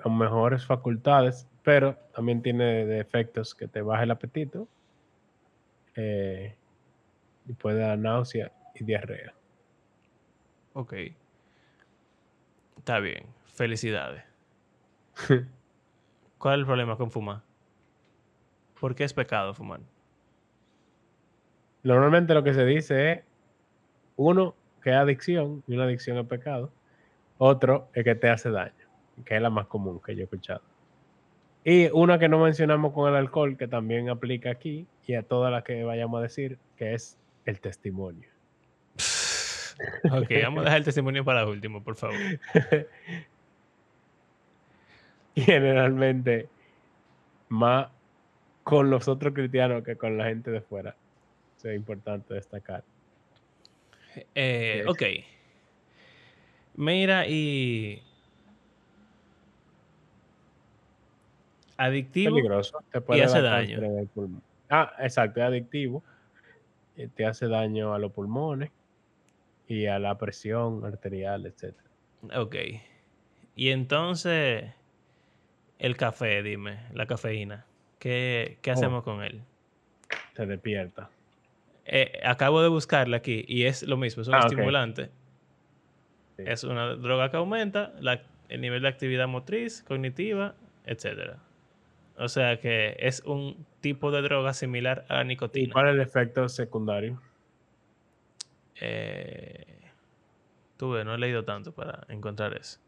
con 0.00 0.16
mejores 0.16 0.64
facultades, 0.64 1.48
pero 1.64 1.96
también 2.14 2.42
tiene 2.42 2.86
de 2.86 3.00
efectos 3.00 3.54
que 3.56 3.66
te 3.66 3.82
baja 3.82 4.04
el 4.04 4.12
apetito 4.12 4.68
eh, 5.96 6.54
y 7.46 7.52
puede 7.54 7.80
dar 7.80 7.98
náusea 7.98 8.52
y 8.74 8.84
diarrea. 8.84 9.34
Ok. 10.74 10.94
Está 12.76 12.98
bien. 12.98 13.26
Felicidades. 13.44 14.24
¿Cuál 16.40 16.54
es 16.54 16.60
el 16.60 16.66
problema 16.66 16.96
con 16.96 17.10
fumar? 17.10 17.42
¿Por 18.80 18.94
qué 18.94 19.04
es 19.04 19.12
pecado 19.12 19.52
fumar? 19.52 19.80
Normalmente 21.82 22.32
lo 22.32 22.42
que 22.42 22.54
se 22.54 22.64
dice 22.64 23.12
es, 23.12 23.20
uno, 24.16 24.54
que 24.82 24.88
es 24.88 24.96
adicción, 24.96 25.62
y 25.66 25.74
una 25.74 25.84
adicción 25.84 26.16
es 26.16 26.26
pecado. 26.26 26.72
Otro 27.36 27.90
es 27.92 28.04
que 28.04 28.14
te 28.14 28.30
hace 28.30 28.50
daño, 28.50 28.72
que 29.26 29.36
es 29.36 29.42
la 29.42 29.50
más 29.50 29.66
común 29.66 30.00
que 30.00 30.14
yo 30.14 30.22
he 30.22 30.24
escuchado. 30.24 30.62
Y 31.62 31.90
una 31.90 32.18
que 32.18 32.30
no 32.30 32.42
mencionamos 32.42 32.94
con 32.94 33.10
el 33.10 33.16
alcohol, 33.16 33.58
que 33.58 33.68
también 33.68 34.08
aplica 34.08 34.50
aquí, 34.50 34.86
y 35.06 35.16
a 35.16 35.22
todas 35.22 35.52
las 35.52 35.62
que 35.62 35.84
vayamos 35.84 36.20
a 36.20 36.22
decir, 36.22 36.58
que 36.78 36.94
es 36.94 37.18
el 37.44 37.60
testimonio. 37.60 38.30
Ok, 40.10 40.30
vamos 40.42 40.60
a 40.60 40.64
dejar 40.64 40.78
el 40.78 40.84
testimonio 40.84 41.22
para 41.22 41.46
último, 41.46 41.84
por 41.84 41.96
favor. 41.96 42.16
Y 45.34 45.40
generalmente 45.42 46.48
más 47.48 47.88
con 48.64 48.90
los 48.90 49.08
otros 49.08 49.34
cristianos 49.34 49.82
que 49.82 49.96
con 49.96 50.16
la 50.16 50.26
gente 50.26 50.50
de 50.50 50.60
fuera. 50.60 50.94
Eso 51.56 51.68
es 51.68 51.76
importante 51.76 52.34
destacar. 52.34 52.84
Eh, 54.34 54.84
ok. 54.86 55.02
Mira, 56.74 57.26
y 57.26 58.02
adictivo 61.76 62.36
peligroso. 62.36 62.78
Te 62.90 62.98
y 62.98 63.00
puede 63.00 63.22
hace 63.24 63.42
dar 63.42 63.66
daño. 63.66 63.80
Ah, 64.68 64.92
exacto, 65.00 65.40
es 65.40 65.46
adictivo. 65.46 66.02
eh, 66.96 67.08
Te 67.14 67.26
hace 67.26 67.48
daño 67.48 67.94
a 67.94 67.98
los 67.98 68.12
pulmones 68.12 68.70
y 69.66 69.86
a 69.86 69.98
la 69.98 70.16
presión 70.16 70.84
arterial, 70.84 71.46
etc. 71.46 71.74
Ok. 72.36 72.56
Y 73.56 73.70
entonces, 73.70 74.72
el 75.80 75.96
café, 75.96 76.42
dime, 76.42 76.78
la 76.94 77.06
cafeína. 77.06 77.64
¿Qué, 77.98 78.58
qué 78.62 78.70
Oh. 78.70 78.74
hacemos 78.74 79.02
con 79.02 79.22
él? 79.22 79.42
Se 80.34 80.46
despierta. 80.46 81.10
Eh, 81.84 82.20
acabo 82.24 82.62
de 82.62 82.68
buscarla 82.68 83.16
aquí 83.18 83.44
y 83.48 83.64
es 83.64 83.82
lo 83.82 83.96
mismo, 83.96 84.22
es 84.22 84.28
un 84.28 84.34
Ah, 84.36 84.40
estimulante. 84.46 85.10
Sí. 86.36 86.44
Es 86.46 86.62
una 86.64 86.94
droga 86.94 87.30
que 87.30 87.36
aumenta 87.36 87.92
la- 88.00 88.22
el 88.48 88.60
nivel 88.60 88.82
de 88.82 88.88
actividad 88.88 89.26
motriz, 89.28 89.82
cognitiva, 89.82 90.54
etc. 90.86 91.36
O 92.16 92.28
sea 92.28 92.60
que 92.60 92.96
es 93.00 93.20
un 93.24 93.66
tipo 93.80 94.10
de 94.10 94.22
droga 94.22 94.52
similar 94.54 95.04
a 95.08 95.16
la 95.16 95.22
¿Y 95.22 95.26
nicotina. 95.26 95.72
cuál 95.72 95.88
es 95.88 95.94
el 95.94 96.00
efecto 96.00 96.48
secundario? 96.48 97.20
Eh, 98.80 99.64
tuve, 100.76 101.04
no 101.04 101.14
he 101.14 101.18
leído 101.18 101.44
tanto 101.44 101.72
para 101.72 102.04
encontrar 102.08 102.56
eso. 102.56 102.80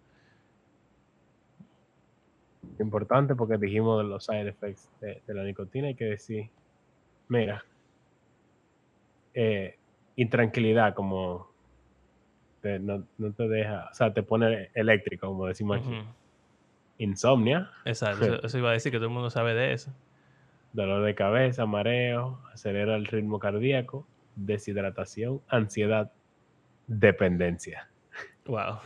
Importante 2.79 3.35
porque 3.35 3.59
dijimos 3.59 4.03
de 4.03 4.09
los 4.09 4.25
side 4.25 4.48
effects 4.48 4.90
de, 5.01 5.22
de 5.27 5.35
la 5.35 5.44
nicotina. 5.44 5.88
Hay 5.88 5.94
que 5.94 6.05
decir, 6.07 6.51
mira, 7.29 7.64
eh, 9.35 9.77
intranquilidad, 10.16 10.94
como 10.94 11.48
te- 12.61 12.79
no, 12.79 13.05
no 13.18 13.33
te 13.33 13.48
deja, 13.48 13.88
o 13.90 13.94
sea, 13.94 14.12
te 14.12 14.22
pone 14.22 14.70
eléctrico, 14.75 15.27
como 15.29 15.46
decimos 15.46 15.79
aquí. 15.79 15.88
Ujú, 15.90 16.07
Insomnia, 16.98 17.70
Exacto, 17.85 18.25
eso, 18.37 18.46
eso 18.46 18.59
iba 18.59 18.70
a 18.70 18.75
decir 18.75 18.92
que 18.92 18.98
todo 18.98 19.07
el 19.09 19.12
mundo 19.14 19.31
sabe 19.31 19.55
de 19.55 19.72
eso. 19.72 19.92
dolor 20.72 21.05
de 21.05 21.14
cabeza, 21.14 21.66
mareo, 21.66 22.40
acelera 22.53 22.96
el 22.96 23.07
ritmo 23.07 23.38
cardíaco, 23.38 24.07
deshidratación, 24.37 25.40
ansiedad, 25.48 26.12
dependencia. 26.87 27.88
Wow. 28.46 28.81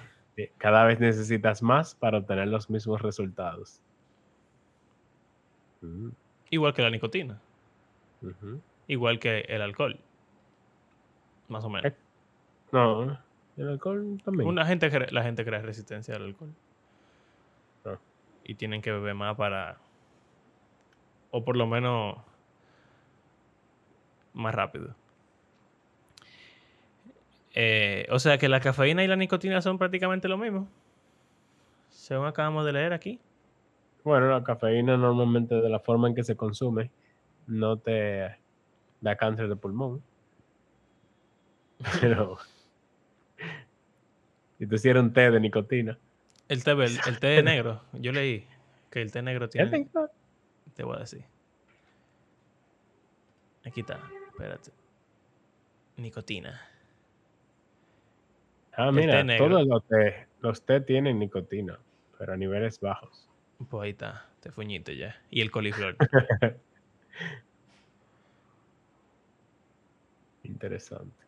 Cada 0.59 0.85
vez 0.85 1.01
necesitas 1.01 1.62
más 1.62 1.94
para 1.94 2.18
obtener 2.18 2.49
los 2.49 2.68
mismos 2.68 3.01
resultados. 3.01 3.81
Mm, 5.81 6.11
Igual 6.51 6.75
que 6.75 6.83
la 6.83 6.90
nicotina, 6.90 7.40
igual 8.87 9.18
que 9.18 9.40
el 9.40 9.62
alcohol. 9.62 9.99
Más 11.49 11.64
o 11.64 11.68
menos. 11.70 11.92
Eh, 11.92 11.96
No, 12.72 13.18
el 13.57 13.68
alcohol 13.68 14.20
también. 14.25 14.49
Una 14.49 14.66
gente 14.66 14.90
la 15.11 15.22
gente 15.22 15.44
crea 15.44 15.61
resistencia 15.61 16.14
al 16.16 16.25
alcohol. 16.25 16.55
Ah. 17.85 17.99
Y 18.44 18.55
tienen 18.55 18.83
que 18.83 18.92
beber 18.92 19.14
más 19.14 19.37
para. 19.37 19.79
O 21.31 21.44
por 21.44 21.57
lo 21.57 21.66
menos. 21.66 22.18
Más 24.35 24.55
rápido. 24.55 24.94
Eh, 27.59 28.07
o 28.11 28.19
sea 28.19 28.37
que 28.37 28.49
la 28.51 28.61
cafeína 28.61 29.03
y 29.03 29.09
la 29.09 29.16
nicotina 29.16 29.62
son 29.62 29.79
prácticamente 29.79 30.29
lo 30.29 30.37
mismo. 30.37 30.69
Según 31.88 32.27
acabamos 32.27 32.66
de 32.66 32.73
leer 32.75 32.92
aquí. 32.92 33.19
Bueno, 34.05 34.29
la 34.31 34.45
cafeína 34.45 34.97
normalmente 34.99 35.55
de 35.55 35.69
la 35.71 35.81
forma 35.81 36.07
en 36.09 36.14
que 36.14 36.23
se 36.23 36.37
consume 36.37 36.90
no 37.47 37.79
te 37.79 38.37
da 39.01 39.16
cáncer 39.16 39.49
de 39.49 39.57
pulmón. 39.57 40.03
Pero 42.01 42.38
si 44.59 44.66
tú 44.66 44.75
hicieras 44.75 45.03
un 45.03 45.12
té 45.12 45.31
de 45.31 45.40
nicotina, 45.40 45.99
El 46.49 46.62
té, 46.62 46.75
ver- 46.75 46.90
el 47.07 47.19
té 47.19 47.42
negro. 47.42 47.83
Yo 47.95 48.12
leí 48.12 48.47
que 48.90 49.01
el 49.03 49.11
té 49.12 49.23
negro 49.23 49.49
tiene. 49.49 49.88
Te 50.75 50.85
voy 50.85 50.97
a 50.97 51.01
decir. 51.01 51.25
Aquí 53.64 53.81
está. 53.81 53.99
Espérate. 54.31 54.71
Nicotina. 55.97 56.61
Ah, 58.76 58.92
mira, 58.92 59.24
todos 59.36 59.66
los 59.66 59.84
té, 59.86 60.26
los 60.40 60.62
té 60.62 60.80
tienen 60.80 61.18
nicotina, 61.18 61.78
pero 62.18 62.32
a 62.34 62.36
niveles 62.36 62.80
bajos. 62.80 63.28
Pues 63.68 63.82
ahí 63.82 63.90
está. 63.90 64.26
Te 64.40 64.50
fuñiste 64.50 64.96
ya. 64.96 65.16
Y 65.30 65.40
el 65.40 65.50
coliflor. 65.50 65.96
Interesante. 70.44 71.24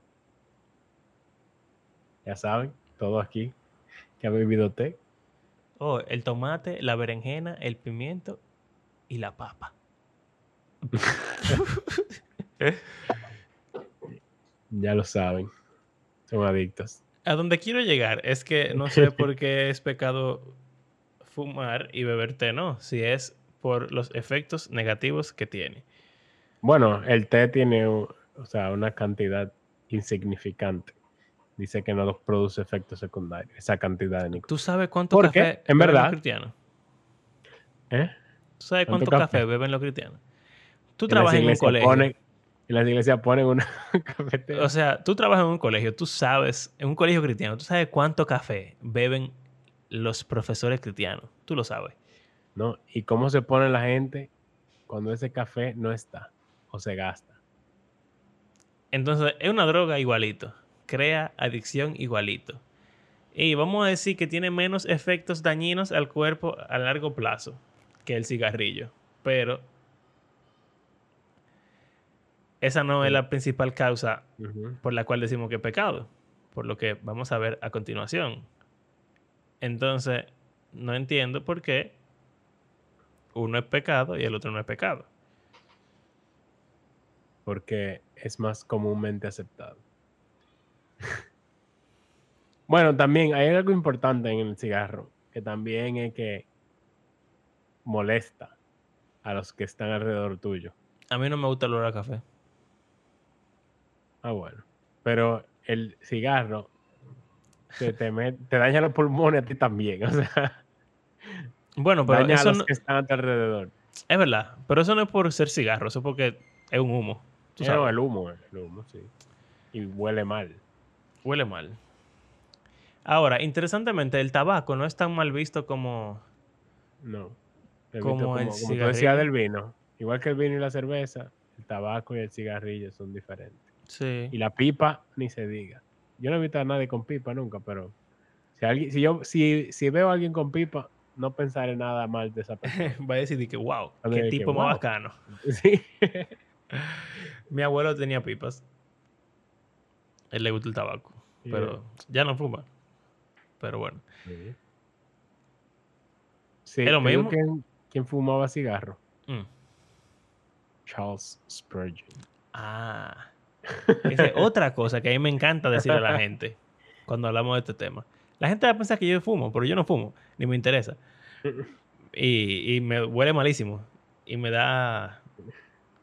Ya 2.24 2.36
saben, 2.36 2.72
todo 2.98 3.20
aquí 3.20 3.52
que 4.20 4.26
ha 4.26 4.30
bebido 4.30 4.70
té. 4.70 4.98
Oh, 5.78 6.00
el 6.00 6.24
tomate, 6.24 6.82
la 6.82 6.96
berenjena, 6.96 7.54
el 7.54 7.76
pimiento 7.76 8.38
y 9.08 9.18
la 9.18 9.36
papa. 9.36 9.72
Ya 14.70 14.94
lo 14.94 15.02
saben. 15.02 15.48
Son 16.26 16.44
adictos. 16.44 17.02
A 17.28 17.34
donde 17.34 17.58
quiero 17.58 17.80
llegar 17.80 18.22
es 18.24 18.42
que 18.42 18.72
no 18.74 18.88
sé 18.88 19.10
por 19.10 19.36
qué 19.36 19.68
es 19.68 19.82
pecado 19.82 20.54
fumar 21.20 21.90
y 21.92 22.04
beber 22.04 22.32
té, 22.32 22.54
no. 22.54 22.80
Si 22.80 23.02
es 23.02 23.36
por 23.60 23.92
los 23.92 24.10
efectos 24.14 24.70
negativos 24.70 25.34
que 25.34 25.46
tiene. 25.46 25.84
Bueno, 26.62 27.04
el 27.04 27.26
té 27.28 27.48
tiene 27.48 27.86
o 27.86 28.08
sea, 28.44 28.70
una 28.70 28.92
cantidad 28.92 29.52
insignificante. 29.88 30.94
Dice 31.58 31.82
que 31.82 31.92
no 31.92 32.18
produce 32.24 32.62
efectos 32.62 33.00
secundarios, 33.00 33.58
esa 33.58 33.76
cantidad 33.76 34.22
de 34.22 34.30
nicotina. 34.30 34.48
¿Tú 34.48 34.56
sabes 34.56 34.88
cuánto 34.88 35.14
¿Por 35.14 35.30
qué? 35.30 35.40
café 35.40 35.62
En 35.66 35.78
verdad. 35.78 36.02
los 36.04 36.10
cristianos? 36.12 36.52
¿Eh? 37.90 38.10
¿Tú 38.56 38.66
sabes 38.66 38.86
¿Cuánto 38.86 39.04
cuánto 39.04 39.24
café? 39.26 39.38
café? 39.38 39.44
beben 39.44 39.70
los 39.70 39.80
cristianos? 39.82 40.18
Tú 40.96 41.04
En 41.04 41.10
trabajas 41.10 41.40
en 41.40 41.46
un 41.46 41.56
colegio. 41.56 42.14
En 42.68 42.74
las 42.74 42.86
iglesias 42.86 43.20
ponen 43.20 43.46
una 43.46 43.66
cafetera. 44.04 44.64
O 44.64 44.68
sea, 44.68 45.02
tú 45.02 45.14
trabajas 45.14 45.44
en 45.44 45.50
un 45.50 45.58
colegio, 45.58 45.94
tú 45.94 46.06
sabes, 46.06 46.74
en 46.78 46.88
un 46.88 46.94
colegio 46.94 47.22
cristiano, 47.22 47.56
tú 47.56 47.64
sabes 47.64 47.88
cuánto 47.88 48.26
café 48.26 48.76
beben 48.80 49.32
los 49.88 50.22
profesores 50.24 50.80
cristianos. 50.80 51.24
Tú 51.44 51.56
lo 51.56 51.64
sabes. 51.64 51.94
¿no? 52.58 52.76
¿Y 52.92 53.04
cómo 53.04 53.30
se 53.30 53.40
pone 53.40 53.68
la 53.68 53.82
gente 53.82 54.30
cuando 54.88 55.12
ese 55.12 55.30
café 55.30 55.74
no 55.76 55.92
está 55.92 56.32
o 56.72 56.80
se 56.80 56.96
gasta? 56.96 57.34
Entonces, 58.90 59.34
es 59.38 59.48
una 59.48 59.64
droga 59.64 60.00
igualito. 60.00 60.52
Crea 60.86 61.32
adicción 61.36 61.94
igualito. 61.96 62.60
Y 63.32 63.54
vamos 63.54 63.86
a 63.86 63.90
decir 63.90 64.16
que 64.16 64.26
tiene 64.26 64.50
menos 64.50 64.86
efectos 64.86 65.44
dañinos 65.44 65.92
al 65.92 66.08
cuerpo 66.08 66.56
a 66.68 66.78
largo 66.78 67.14
plazo 67.14 67.56
que 68.04 68.16
el 68.16 68.24
cigarrillo. 68.24 68.90
Pero 69.22 69.60
esa 72.60 72.82
no 72.84 73.04
es 73.04 73.12
la 73.12 73.28
principal 73.28 73.74
causa 73.74 74.24
por 74.82 74.92
la 74.92 75.04
cual 75.04 75.20
decimos 75.20 75.48
que 75.48 75.56
es 75.56 75.60
pecado. 75.60 76.08
Por 76.54 76.66
lo 76.66 76.76
que 76.76 76.94
vamos 76.94 77.30
a 77.30 77.38
ver 77.38 77.58
a 77.62 77.70
continuación. 77.70 78.44
Entonces, 79.60 80.24
no 80.72 80.94
entiendo 80.94 81.44
por 81.44 81.62
qué 81.62 81.92
uno 83.34 83.58
es 83.58 83.64
pecado 83.64 84.18
y 84.18 84.24
el 84.24 84.34
otro 84.34 84.50
no 84.50 84.58
es 84.58 84.66
pecado. 84.66 85.06
Porque 87.44 88.02
es 88.16 88.40
más 88.40 88.64
comúnmente 88.64 89.26
aceptado. 89.28 89.78
bueno, 92.66 92.96
también 92.96 93.34
hay 93.34 93.48
algo 93.48 93.70
importante 93.70 94.30
en 94.30 94.40
el 94.40 94.56
cigarro, 94.56 95.10
que 95.32 95.40
también 95.40 95.96
es 95.96 96.12
que 96.12 96.46
molesta 97.84 98.56
a 99.22 99.32
los 99.32 99.52
que 99.52 99.64
están 99.64 99.90
alrededor 99.90 100.38
tuyo. 100.38 100.72
A 101.10 101.18
mí 101.18 101.28
no 101.30 101.36
me 101.36 101.46
gusta 101.46 101.66
el 101.66 101.74
olor 101.74 101.86
a 101.86 101.92
café. 101.92 102.20
Ah, 104.22 104.32
bueno. 104.32 104.64
Pero 105.02 105.44
el 105.64 105.96
cigarro 106.02 106.70
te, 107.78 107.92
te, 107.92 108.10
met- 108.10 108.38
te 108.48 108.58
daña 108.58 108.80
los 108.80 108.92
pulmones 108.92 109.42
a 109.42 109.46
ti 109.46 109.54
también. 109.54 110.02
O 110.04 110.10
sea, 110.10 110.64
Bueno, 111.76 112.04
pero 112.06 112.20
daña 112.20 112.34
a 112.34 112.38
eso 112.40 112.48
los 112.50 112.58
no- 112.58 112.64
que 112.66 112.72
están 112.72 112.96
a 112.96 113.06
tu 113.06 113.14
alrededor. 113.14 113.70
es 114.08 114.18
verdad. 114.18 114.56
Pero 114.66 114.82
eso 114.82 114.94
no 114.94 115.02
es 115.02 115.08
por 115.08 115.32
ser 115.32 115.48
cigarro, 115.48 115.88
eso 115.88 116.00
es 116.00 116.02
porque 116.02 116.38
es 116.70 116.80
un 116.80 116.90
humo. 116.90 117.22
Tú 117.54 117.62
Eh, 117.62 117.66
sabes, 117.66 117.80
no, 117.80 117.88
el 117.88 117.98
humo, 117.98 118.30
el 118.30 118.58
humo, 118.58 118.84
sí. 118.88 119.00
Y 119.72 119.84
huele 119.86 120.24
mal. 120.24 120.54
huele 121.24 121.44
mal. 121.44 121.76
Ahora, 123.04 123.42
interesantemente, 123.42 124.20
el 124.20 124.32
tabaco 124.32 124.76
no 124.76 124.84
es 124.84 124.96
tan 124.96 125.12
mal 125.14 125.32
visto 125.32 125.66
como... 125.66 126.20
No. 127.02 127.28
Como 127.28 127.34
visto 127.92 127.98
el 127.98 128.02
como, 128.02 128.34
como 128.34 128.74
tú 128.74 128.86
decías 128.86 129.16
del 129.16 129.30
vino. 129.30 129.74
Igual 129.98 130.20
que 130.20 130.28
el 130.30 130.34
vino 130.34 130.56
y 130.56 130.58
la 130.60 130.70
cerveza, 130.70 131.32
el 131.56 131.64
tabaco 131.64 132.14
y 132.16 132.20
el 132.20 132.30
cigarrillo 132.30 132.90
son 132.92 133.12
diferentes. 133.12 133.67
Sí. 133.88 134.28
Y 134.30 134.38
la 134.38 134.50
pipa, 134.50 135.04
ni 135.16 135.28
se 135.30 135.46
diga. 135.48 135.82
Yo 136.18 136.30
no 136.30 136.36
he 136.36 136.40
visto 136.40 136.58
a 136.60 136.64
nadie 136.64 136.86
con 136.88 137.04
pipa 137.04 137.34
nunca, 137.34 137.58
pero 137.60 137.90
si, 138.60 138.64
alguien, 138.66 138.92
si, 138.92 139.00
yo, 139.00 139.20
si, 139.24 139.72
si 139.72 139.90
veo 139.90 140.08
a 140.10 140.12
alguien 140.12 140.32
con 140.32 140.52
pipa, 140.52 140.88
no 141.16 141.32
pensaré 141.34 141.74
nada 141.74 142.06
mal 142.06 142.32
de 142.32 142.42
esa 142.42 142.56
persona. 142.60 142.96
Va 143.10 143.16
a 143.16 143.18
decir 143.18 143.36
de 143.38 143.48
que, 143.48 143.56
wow, 143.56 143.90
a 144.02 144.10
qué 144.10 144.22
que, 144.22 144.28
tipo 144.30 144.52
más 144.54 144.64
"Wow". 144.64 144.72
bacano. 144.74 145.12
sí. 145.50 145.82
Mi 147.50 147.62
abuelo 147.62 147.94
tenía 147.96 148.22
pipas. 148.22 148.62
Él 150.30 150.42
le 150.44 150.50
gusta 150.50 150.68
el 150.68 150.74
tabaco. 150.74 151.12
Pero 151.44 151.82
ya 152.08 152.24
no 152.24 152.36
fuma. 152.36 152.62
Pero 153.60 153.78
bueno. 153.78 154.00
Sí, 156.64 156.82
¿Es 156.82 156.90
lo 156.92 157.00
mismo? 157.00 157.30
que 157.30 157.38
quién 157.90 158.06
fumaba 158.06 158.46
cigarro? 158.48 158.98
Mm. 159.26 159.44
Charles 160.84 161.40
Spurgeon. 161.48 162.06
Ah. 162.52 163.30
Esa 164.04 164.26
es 164.26 164.32
otra 164.36 164.74
cosa 164.74 165.00
que 165.00 165.08
a 165.08 165.12
mí 165.12 165.18
me 165.18 165.28
encanta 165.28 165.70
decirle 165.70 165.98
a 165.98 166.12
la 166.12 166.18
gente 166.18 166.56
cuando 167.06 167.28
hablamos 167.28 167.56
de 167.56 167.60
este 167.60 167.74
tema. 167.74 168.04
La 168.38 168.48
gente 168.48 168.66
va 168.66 168.72
a 168.72 168.76
pensar 168.76 168.98
que 168.98 169.06
yo 169.06 169.20
fumo, 169.20 169.52
pero 169.52 169.64
yo 169.64 169.74
no 169.74 169.84
fumo, 169.84 170.14
ni 170.36 170.46
me 170.46 170.56
interesa. 170.56 170.96
Y, 172.12 172.76
y 172.76 172.80
me 172.80 173.04
huele 173.04 173.32
malísimo. 173.32 173.82
Y 174.24 174.36
me 174.36 174.50
da 174.50 175.22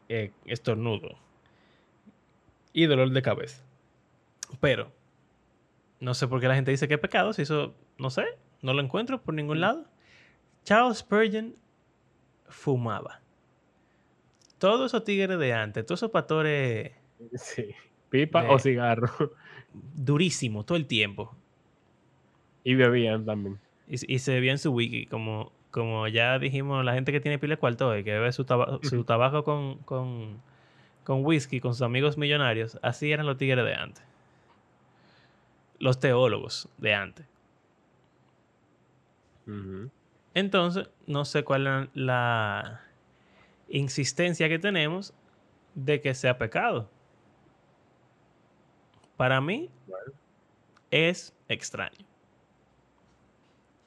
eh, 0.09 0.31
estornudo. 0.45 1.17
Y 2.73 2.85
dolor 2.85 3.11
de 3.11 3.21
cabeza. 3.21 3.63
Pero, 4.59 4.91
no 5.99 6.13
sé 6.13 6.27
por 6.27 6.41
qué 6.41 6.47
la 6.47 6.55
gente 6.55 6.71
dice 6.71 6.87
que 6.87 6.95
es 6.95 6.99
pecado, 6.99 7.33
si 7.33 7.43
eso, 7.43 7.73
no 7.97 8.09
sé, 8.09 8.25
no 8.61 8.73
lo 8.73 8.81
encuentro 8.81 9.21
por 9.21 9.33
ningún 9.33 9.61
lado. 9.61 9.85
Charles 10.63 10.99
Spurgeon 10.99 11.55
fumaba. 12.47 13.21
Todos 14.57 14.91
esos 14.91 15.03
tigres 15.03 15.37
de 15.39 15.53
antes, 15.53 15.85
todos 15.85 15.99
esos 15.99 16.11
pastores 16.11 16.93
Sí. 17.35 17.67
Pipa 18.09 18.43
De- 18.43 18.49
o 18.49 18.59
cigarro. 18.59 19.09
durísimos 19.95 20.65
todo 20.65 20.77
el 20.77 20.85
tiempo. 20.85 21.35
Y 22.63 22.75
bebían 22.75 23.25
también. 23.25 23.59
Y, 23.87 24.15
y 24.15 24.19
se 24.19 24.33
bebía 24.33 24.51
en 24.51 24.57
su 24.57 24.71
wiki, 24.73 25.05
como, 25.07 25.51
como 25.71 26.07
ya 26.07 26.39
dijimos, 26.39 26.83
la 26.85 26.93
gente 26.93 27.11
que 27.11 27.19
tiene 27.19 27.37
pila 27.39 27.55
de 27.55 27.59
cuarto 27.59 27.95
y 27.97 28.03
que 28.03 28.11
bebe 28.13 28.31
su, 28.31 28.45
taba- 28.45 28.79
su 28.83 29.03
tabaco 29.03 29.43
con, 29.43 29.77
con, 29.79 30.41
con 31.03 31.25
whisky, 31.25 31.59
con 31.59 31.73
sus 31.73 31.81
amigos 31.83 32.17
millonarios, 32.17 32.79
así 32.81 33.11
eran 33.11 33.25
los 33.25 33.37
tigres 33.37 33.65
de 33.65 33.75
antes. 33.75 34.03
Los 35.79 35.99
teólogos 35.99 36.69
de 36.77 36.93
antes. 36.93 37.25
Entonces, 40.33 40.89
no 41.05 41.23
sé 41.25 41.43
cuál 41.43 41.67
es 41.67 41.89
la 41.93 42.81
insistencia 43.69 44.49
que 44.49 44.57
tenemos 44.59 45.13
de 45.75 46.01
que 46.01 46.13
sea 46.15 46.37
pecado. 46.37 46.89
Para 49.17 49.41
mí 49.41 49.69
Bueno. 49.87 50.13
es 50.91 51.33
extraño. 51.47 52.05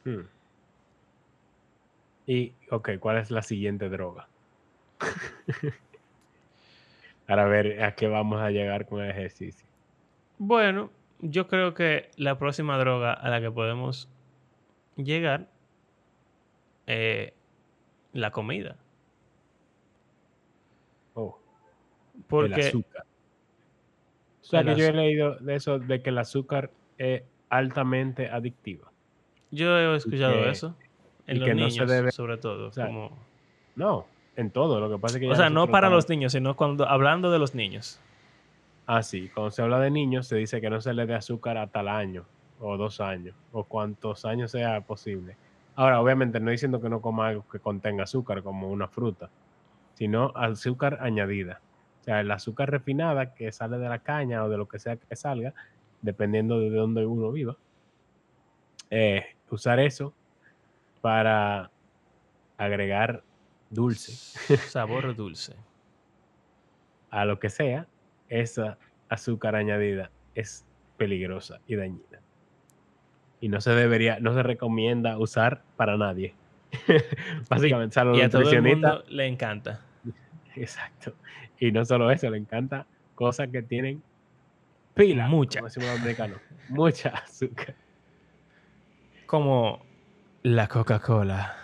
Hmm. 0.05 0.23
Y, 2.27 2.55
ok, 2.71 2.91
¿cuál 3.01 3.19
es 3.19 3.31
la 3.31 3.43
siguiente 3.43 3.89
droga? 3.89 4.29
Para 7.27 7.45
ver 7.47 7.83
a 7.83 7.95
qué 7.95 8.07
vamos 8.09 8.41
a 8.41 8.51
llegar 8.51 8.87
con 8.87 9.01
el 9.03 9.11
ejercicio. 9.11 9.67
Bueno, 10.39 10.91
yo 11.21 11.49
creo 11.49 11.75
que 11.75 12.11
la 12.17 12.39
próxima 12.39 12.79
droga 12.79 13.13
a 13.13 13.29
la 13.29 13.41
que 13.41 13.51
podemos 13.51 14.09
llegar 14.97 15.49
es 16.87 17.33
la 18.13 18.31
comida. 18.31 18.77
Oh, 21.15 21.39
el 22.15 22.23
Porque 22.29 22.61
azúcar. 22.69 23.05
O 24.49 24.51
sea, 24.51 24.65
que 24.65 24.77
yo 24.77 24.87
he 24.87 24.93
leído 24.93 25.37
de 25.37 25.55
eso, 25.57 25.79
de 25.79 26.01
que 26.03 26.11
el 26.11 26.19
azúcar 26.19 26.71
es 26.97 27.23
altamente 27.51 28.29
adictiva. 28.31 28.91
yo 29.51 29.77
he 29.79 29.97
escuchado 29.97 30.33
que- 30.35 30.51
eso 30.51 30.75
y 31.27 31.33
en 31.33 31.39
los 31.41 31.49
que 31.49 31.55
no 31.55 31.71
se 31.71 31.81
niños, 31.81 31.91
debe- 31.91 32.11
sobre 32.13 32.37
todo. 32.39 32.73
sea, 32.73 32.87
como- 32.87 33.19
No, 33.77 34.07
en 34.37 34.51
todo. 34.51 34.81
Lo 34.81 34.91
que 34.91 34.99
pasa 34.99 35.17
es 35.17 35.21
que 35.21 35.29
o 35.31 35.35
sea, 35.35 35.51
no 35.51 35.67
para 35.69 35.87
estamos- 35.89 36.05
los 36.05 36.09
niños, 36.11 36.33
sino 36.33 36.57
cuando 36.57 36.89
hablando 36.89 37.31
de 37.31 37.39
los 37.39 37.55
niños. 37.55 38.01
Ah, 38.87 39.03
sí. 39.03 39.31
Cuando 39.35 39.51
se 39.51 39.63
habla 39.63 39.79
de 39.81 39.91
niños, 39.91 40.27
se 40.27 40.37
dice 40.37 40.61
que 40.61 40.71
no 40.71 40.81
se 40.81 40.95
le 40.95 41.07
dé 41.07 41.15
azúcar 41.15 41.59
hasta 41.59 41.81
el 41.81 41.89
año, 41.89 42.25
o 42.59 42.77
dos 42.77 43.01
años, 43.01 43.37
o 43.53 43.65
cuantos 43.65 44.25
años 44.25 44.51
sea 44.51 44.81
posible. 44.81 45.37
Ahora, 45.77 46.01
obviamente, 46.01 46.41
no 46.41 46.51
diciendo 46.51 46.81
que 46.81 46.89
no 46.89 47.01
coma 47.01 47.29
algo 47.29 47.45
que 47.53 47.61
contenga 47.61 48.05
azúcar, 48.05 48.43
como 48.43 48.69
una 48.71 48.89
fruta, 48.89 49.29
sino 49.95 50.33
azúcar 50.35 50.99
añadida. 51.03 51.61
Sea, 52.09 52.21
el 52.21 52.31
azúcar 52.31 52.71
refinada 52.71 53.35
que 53.35 53.53
sale 53.53 53.77
de 53.77 53.87
la 53.87 53.99
caña 53.99 54.43
o 54.43 54.49
de 54.49 54.57
lo 54.57 54.67
que 54.67 54.79
sea 54.79 54.97
que 54.97 55.15
salga, 55.15 55.53
dependiendo 56.01 56.59
de 56.59 56.71
dónde 56.71 57.05
uno 57.05 57.31
viva. 57.31 57.55
eh, 58.89 59.27
usar 59.51 59.79
eso 59.79 60.15
para 61.03 61.71
agregar 62.57 63.23
dulce 63.69 64.13
Sabor 64.71 65.15
dulce. 65.17 65.55
a 67.11 67.27
lo 67.27 67.39
que 67.39 67.51
sea, 67.51 67.87
esa 68.31 68.79
azúcar 69.11 69.55
añadida 69.55 70.11
es 70.35 70.65
peligrosa 70.97 71.61
y 71.67 71.77
dañina. 71.77 72.23
Y 73.39 73.51
no 73.51 73.61
se 73.61 73.73
debería, 73.73 74.19
no 74.19 74.33
se 74.33 74.43
recomienda 74.43 75.19
usar 75.19 75.63
para 75.77 75.99
nadie. 75.99 76.35
Básicamente, 77.51 77.93
o 77.93 77.95
sea, 77.95 78.05
los 78.05 78.17
Y 78.17 78.23
a 78.23 78.31
todo 78.31 78.51
el 78.51 78.63
mundo 78.63 79.05
le 79.09 79.27
encanta. 79.27 79.83
Exacto. 80.61 81.15
Y 81.61 81.73
no 81.73 81.85
solo 81.85 82.11
eso, 82.11 82.29
le 82.31 82.39
encanta 82.39 82.87
cosas 83.15 83.49
que 83.49 83.63
tienen 83.63 84.03
pila. 84.95 85.27
Mucha. 85.29 85.61
como 85.61 85.69
decimos 85.69 85.89
los 85.91 86.01
americanos. 86.01 86.41
Mucha 86.69 87.09
azúcar. 87.11 87.75
Como 89.27 89.81
la 90.43 90.69
Coca-Cola. 90.69 91.57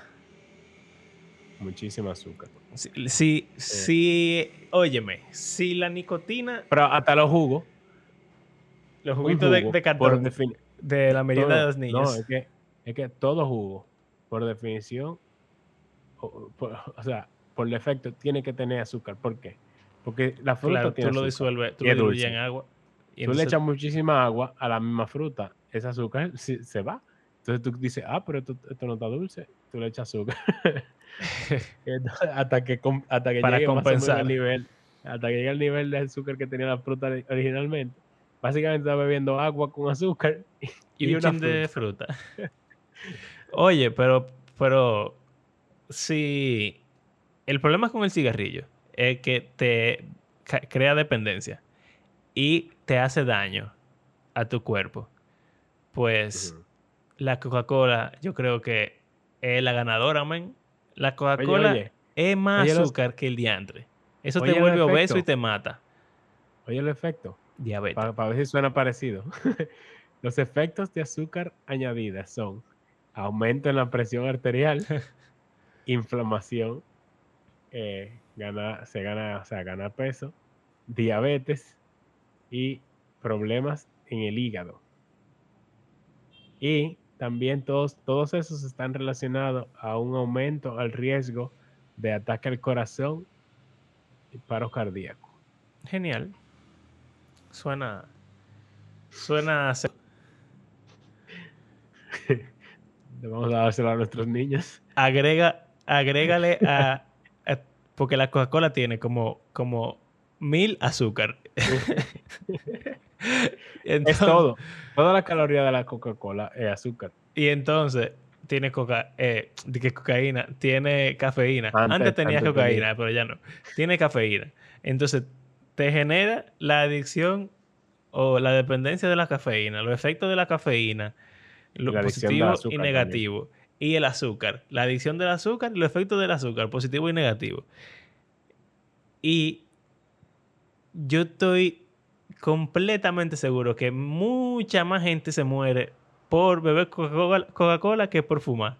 Muchísima 1.60 2.12
azúcar. 2.12 2.50
Si, 2.74 2.90
si, 3.08 3.48
si- 3.56 4.50
óyeme, 4.72 5.22
si 5.30 5.74
la 5.74 5.88
nicotina, 5.88 6.64
Pero 6.68 6.84
hasta 6.86 7.14
los 7.14 7.30
jugos. 7.30 7.64
los 9.04 9.16
juguitos 9.16 9.50
de, 9.50 9.60
jugo, 9.60 9.72
de 9.72 9.82
cartón 9.82 10.24
de 10.80 11.12
la 11.12 11.22
merienda 11.24 11.56
de 11.60 11.66
los 11.66 11.78
niños. 11.78 12.02
No, 12.02 12.14
es 12.20 12.26
que, 12.26 12.48
es 12.84 12.94
que 12.94 13.08
todo 13.08 13.46
jugo, 13.46 13.86
por 14.28 14.44
definición, 14.44 15.18
o, 16.20 16.50
por- 16.56 16.76
o 16.96 17.02
sea, 17.02 17.28
por 17.54 17.68
defecto, 17.68 18.12
tiene 18.12 18.42
que 18.42 18.52
tener 18.52 18.80
azúcar. 18.80 19.16
¿Por 19.16 19.38
qué? 19.40 19.56
Porque 20.04 20.34
la 20.42 20.56
fruta 20.56 20.72
claro, 20.74 20.88
tú 20.90 20.94
tiene 20.96 21.12
lo 21.12 21.24
disuelves, 21.24 21.76
tú 21.76 21.84
lo 21.84 21.90
es 21.90 21.96
diluyes 21.96 22.22
dulce. 22.22 22.34
en 22.36 22.36
agua. 22.42 22.64
y 23.16 23.24
Tú 23.24 23.32
le 23.32 23.42
echas 23.44 23.60
muchísima 23.60 24.24
agua 24.24 24.54
a 24.58 24.68
la 24.68 24.80
misma 24.80 25.06
fruta. 25.06 25.52
Ese 25.70 25.88
azúcar 25.88 26.32
se, 26.36 26.62
se 26.62 26.82
va. 26.82 27.02
Entonces 27.38 27.62
tú 27.62 27.78
dices, 27.78 28.04
ah, 28.06 28.24
pero 28.24 28.38
esto, 28.38 28.56
esto 28.70 28.86
no 28.86 28.94
está 28.94 29.06
dulce. 29.06 29.48
Tú 29.70 29.78
le 29.78 29.86
echas 29.86 30.08
azúcar. 30.08 30.36
Entonces, 31.86 32.28
hasta 32.32 32.64
que, 32.64 32.80
hasta 33.08 33.32
que 33.32 33.40
Para 33.40 33.56
llegue 33.58 33.66
compensar. 33.66 34.18
al 34.20 34.26
nivel, 34.28 34.66
hasta 35.04 35.28
que 35.28 35.34
llegue 35.34 35.48
al 35.50 35.58
nivel 35.58 35.90
de 35.90 35.98
azúcar 35.98 36.36
que 36.36 36.46
tenía 36.46 36.66
la 36.66 36.78
fruta 36.78 37.08
ori- 37.08 37.24
originalmente. 37.30 37.98
Básicamente 38.42 38.88
está 38.88 38.94
bebiendo 38.96 39.38
agua 39.40 39.70
con 39.72 39.90
azúcar 39.90 40.38
y, 40.60 40.68
y 40.98 41.06
un 41.14 41.18
una 41.20 41.30
chin 41.30 41.40
de 41.40 41.68
fruta. 41.68 42.06
Oye, 43.52 43.90
pero, 43.90 44.26
pero 44.58 45.14
si 45.88 46.83
el 47.46 47.60
problema 47.60 47.90
con 47.90 48.04
el 48.04 48.10
cigarrillo 48.10 48.66
es 48.94 49.20
que 49.20 49.48
te 49.56 50.04
crea 50.68 50.94
dependencia 50.94 51.62
y 52.34 52.72
te 52.84 52.98
hace 52.98 53.24
daño 53.24 53.72
a 54.34 54.46
tu 54.46 54.62
cuerpo, 54.62 55.08
pues 55.92 56.56
la 57.16 57.40
Coca-Cola 57.40 58.12
yo 58.20 58.34
creo 58.34 58.60
que 58.60 59.00
es 59.40 59.62
la 59.62 59.72
ganadora, 59.72 60.24
man. 60.24 60.54
La 60.94 61.16
Coca-Cola 61.16 61.92
es 62.16 62.36
más 62.36 62.62
Oye, 62.62 62.74
los- 62.74 62.82
azúcar 62.84 63.14
que 63.14 63.26
el 63.26 63.36
diantre. 63.36 63.86
Eso 64.22 64.40
Oye, 64.40 64.52
te 64.52 64.58
el 64.58 64.62
vuelve 64.62 64.80
obeso 64.80 65.18
y 65.18 65.22
te 65.22 65.36
mata. 65.36 65.80
Oye 66.66 66.78
el 66.78 66.88
efecto. 66.88 67.38
Diabetes. 67.56 67.94
para, 67.94 68.28
ver 68.28 68.38
si 68.38 68.46
suena 68.46 68.74
parecido. 68.74 69.24
Los 70.22 70.38
efectos 70.38 70.92
de 70.92 71.02
azúcar 71.02 71.52
añadida 71.66 72.26
son 72.26 72.64
aumento 73.12 73.68
en 73.70 73.76
la 73.76 73.90
presión 73.90 74.26
arterial, 74.26 74.84
inflamación, 75.86 76.82
eh, 77.76 78.16
gana, 78.36 78.86
se 78.86 79.02
gana, 79.02 79.38
o 79.42 79.44
sea, 79.44 79.64
gana 79.64 79.90
peso, 79.90 80.32
diabetes 80.86 81.76
y 82.50 82.80
problemas 83.20 83.88
en 84.06 84.20
el 84.20 84.38
hígado. 84.38 84.80
Y 86.60 86.96
también 87.18 87.62
todos, 87.62 87.96
todos 88.04 88.32
esos 88.32 88.62
están 88.64 88.94
relacionados 88.94 89.66
a 89.80 89.98
un 89.98 90.14
aumento 90.14 90.78
al 90.78 90.92
riesgo 90.92 91.52
de 91.96 92.12
ataque 92.12 92.48
al 92.48 92.60
corazón 92.60 93.26
y 94.32 94.38
paro 94.38 94.70
cardíaco. 94.70 95.28
Genial. 95.86 96.32
Suena. 97.50 98.04
Suena. 99.10 99.70
a 99.70 99.74
ser- 99.74 99.90
Vamos 103.22 103.52
a 103.52 103.56
dárselo 103.58 103.90
a 103.90 103.96
nuestros 103.96 104.26
niños. 104.26 104.80
Agrega, 104.94 105.66
agrégale 105.86 106.58
a, 106.66 106.92
a- 106.92 107.03
Porque 107.94 108.16
la 108.16 108.30
Coca-Cola 108.30 108.72
tiene 108.72 108.98
como, 108.98 109.40
como 109.52 109.98
mil 110.40 110.76
azúcar. 110.80 111.38
Es 113.84 113.96
Entonces- 113.96 114.18
todo. 114.26 114.56
Toda 114.94 115.12
la 115.12 115.22
caloría 115.24 115.64
de 115.64 115.72
la 115.72 115.84
Coca-Cola 115.84 116.52
es 116.54 116.66
azúcar. 116.66 117.10
Y 117.34 117.48
entonces 117.48 118.12
tiene 118.46 118.70
coca, 118.70 119.12
eh, 119.18 119.52
cocaína, 119.94 120.46
tiene 120.58 121.16
cafeína. 121.16 121.70
Antes, 121.72 121.94
Antes- 121.96 122.14
tenía 122.14 122.38
antes 122.38 122.52
cocaína, 122.52 122.80
tenía. 122.80 122.96
pero 122.96 123.10
ya 123.10 123.24
no. 123.24 123.38
Tiene 123.76 123.96
cafeína. 123.98 124.50
Entonces 124.82 125.24
te 125.74 125.90
genera 125.90 126.46
la 126.58 126.82
adicción 126.82 127.50
o 128.10 128.38
la 128.38 128.52
dependencia 128.52 129.08
de 129.08 129.16
la 129.16 129.26
cafeína, 129.26 129.82
los 129.82 129.92
efectos 129.94 130.28
de 130.30 130.36
la 130.36 130.46
cafeína, 130.46 131.14
lo 131.74 131.92
la 131.92 132.02
positivo 132.02 132.52
y 132.70 132.78
negativo. 132.78 133.50
Y 133.78 133.96
el 133.96 134.04
azúcar. 134.04 134.64
La 134.70 134.82
adicción 134.82 135.18
del 135.18 135.28
azúcar 135.28 135.72
y 135.74 135.78
los 135.78 135.90
efectos 135.90 136.20
del 136.20 136.30
azúcar, 136.30 136.70
positivo 136.70 137.08
y 137.08 137.12
negativo. 137.12 137.64
Y 139.22 139.62
yo 140.92 141.22
estoy 141.22 141.82
completamente 142.40 143.36
seguro 143.36 143.74
que 143.74 143.90
mucha 143.90 144.84
más 144.84 145.02
gente 145.02 145.32
se 145.32 145.44
muere 145.44 145.92
por 146.28 146.62
beber 146.62 146.88
Coca-Cola 146.88 148.10
que 148.10 148.22
por 148.22 148.40
fumar. 148.40 148.76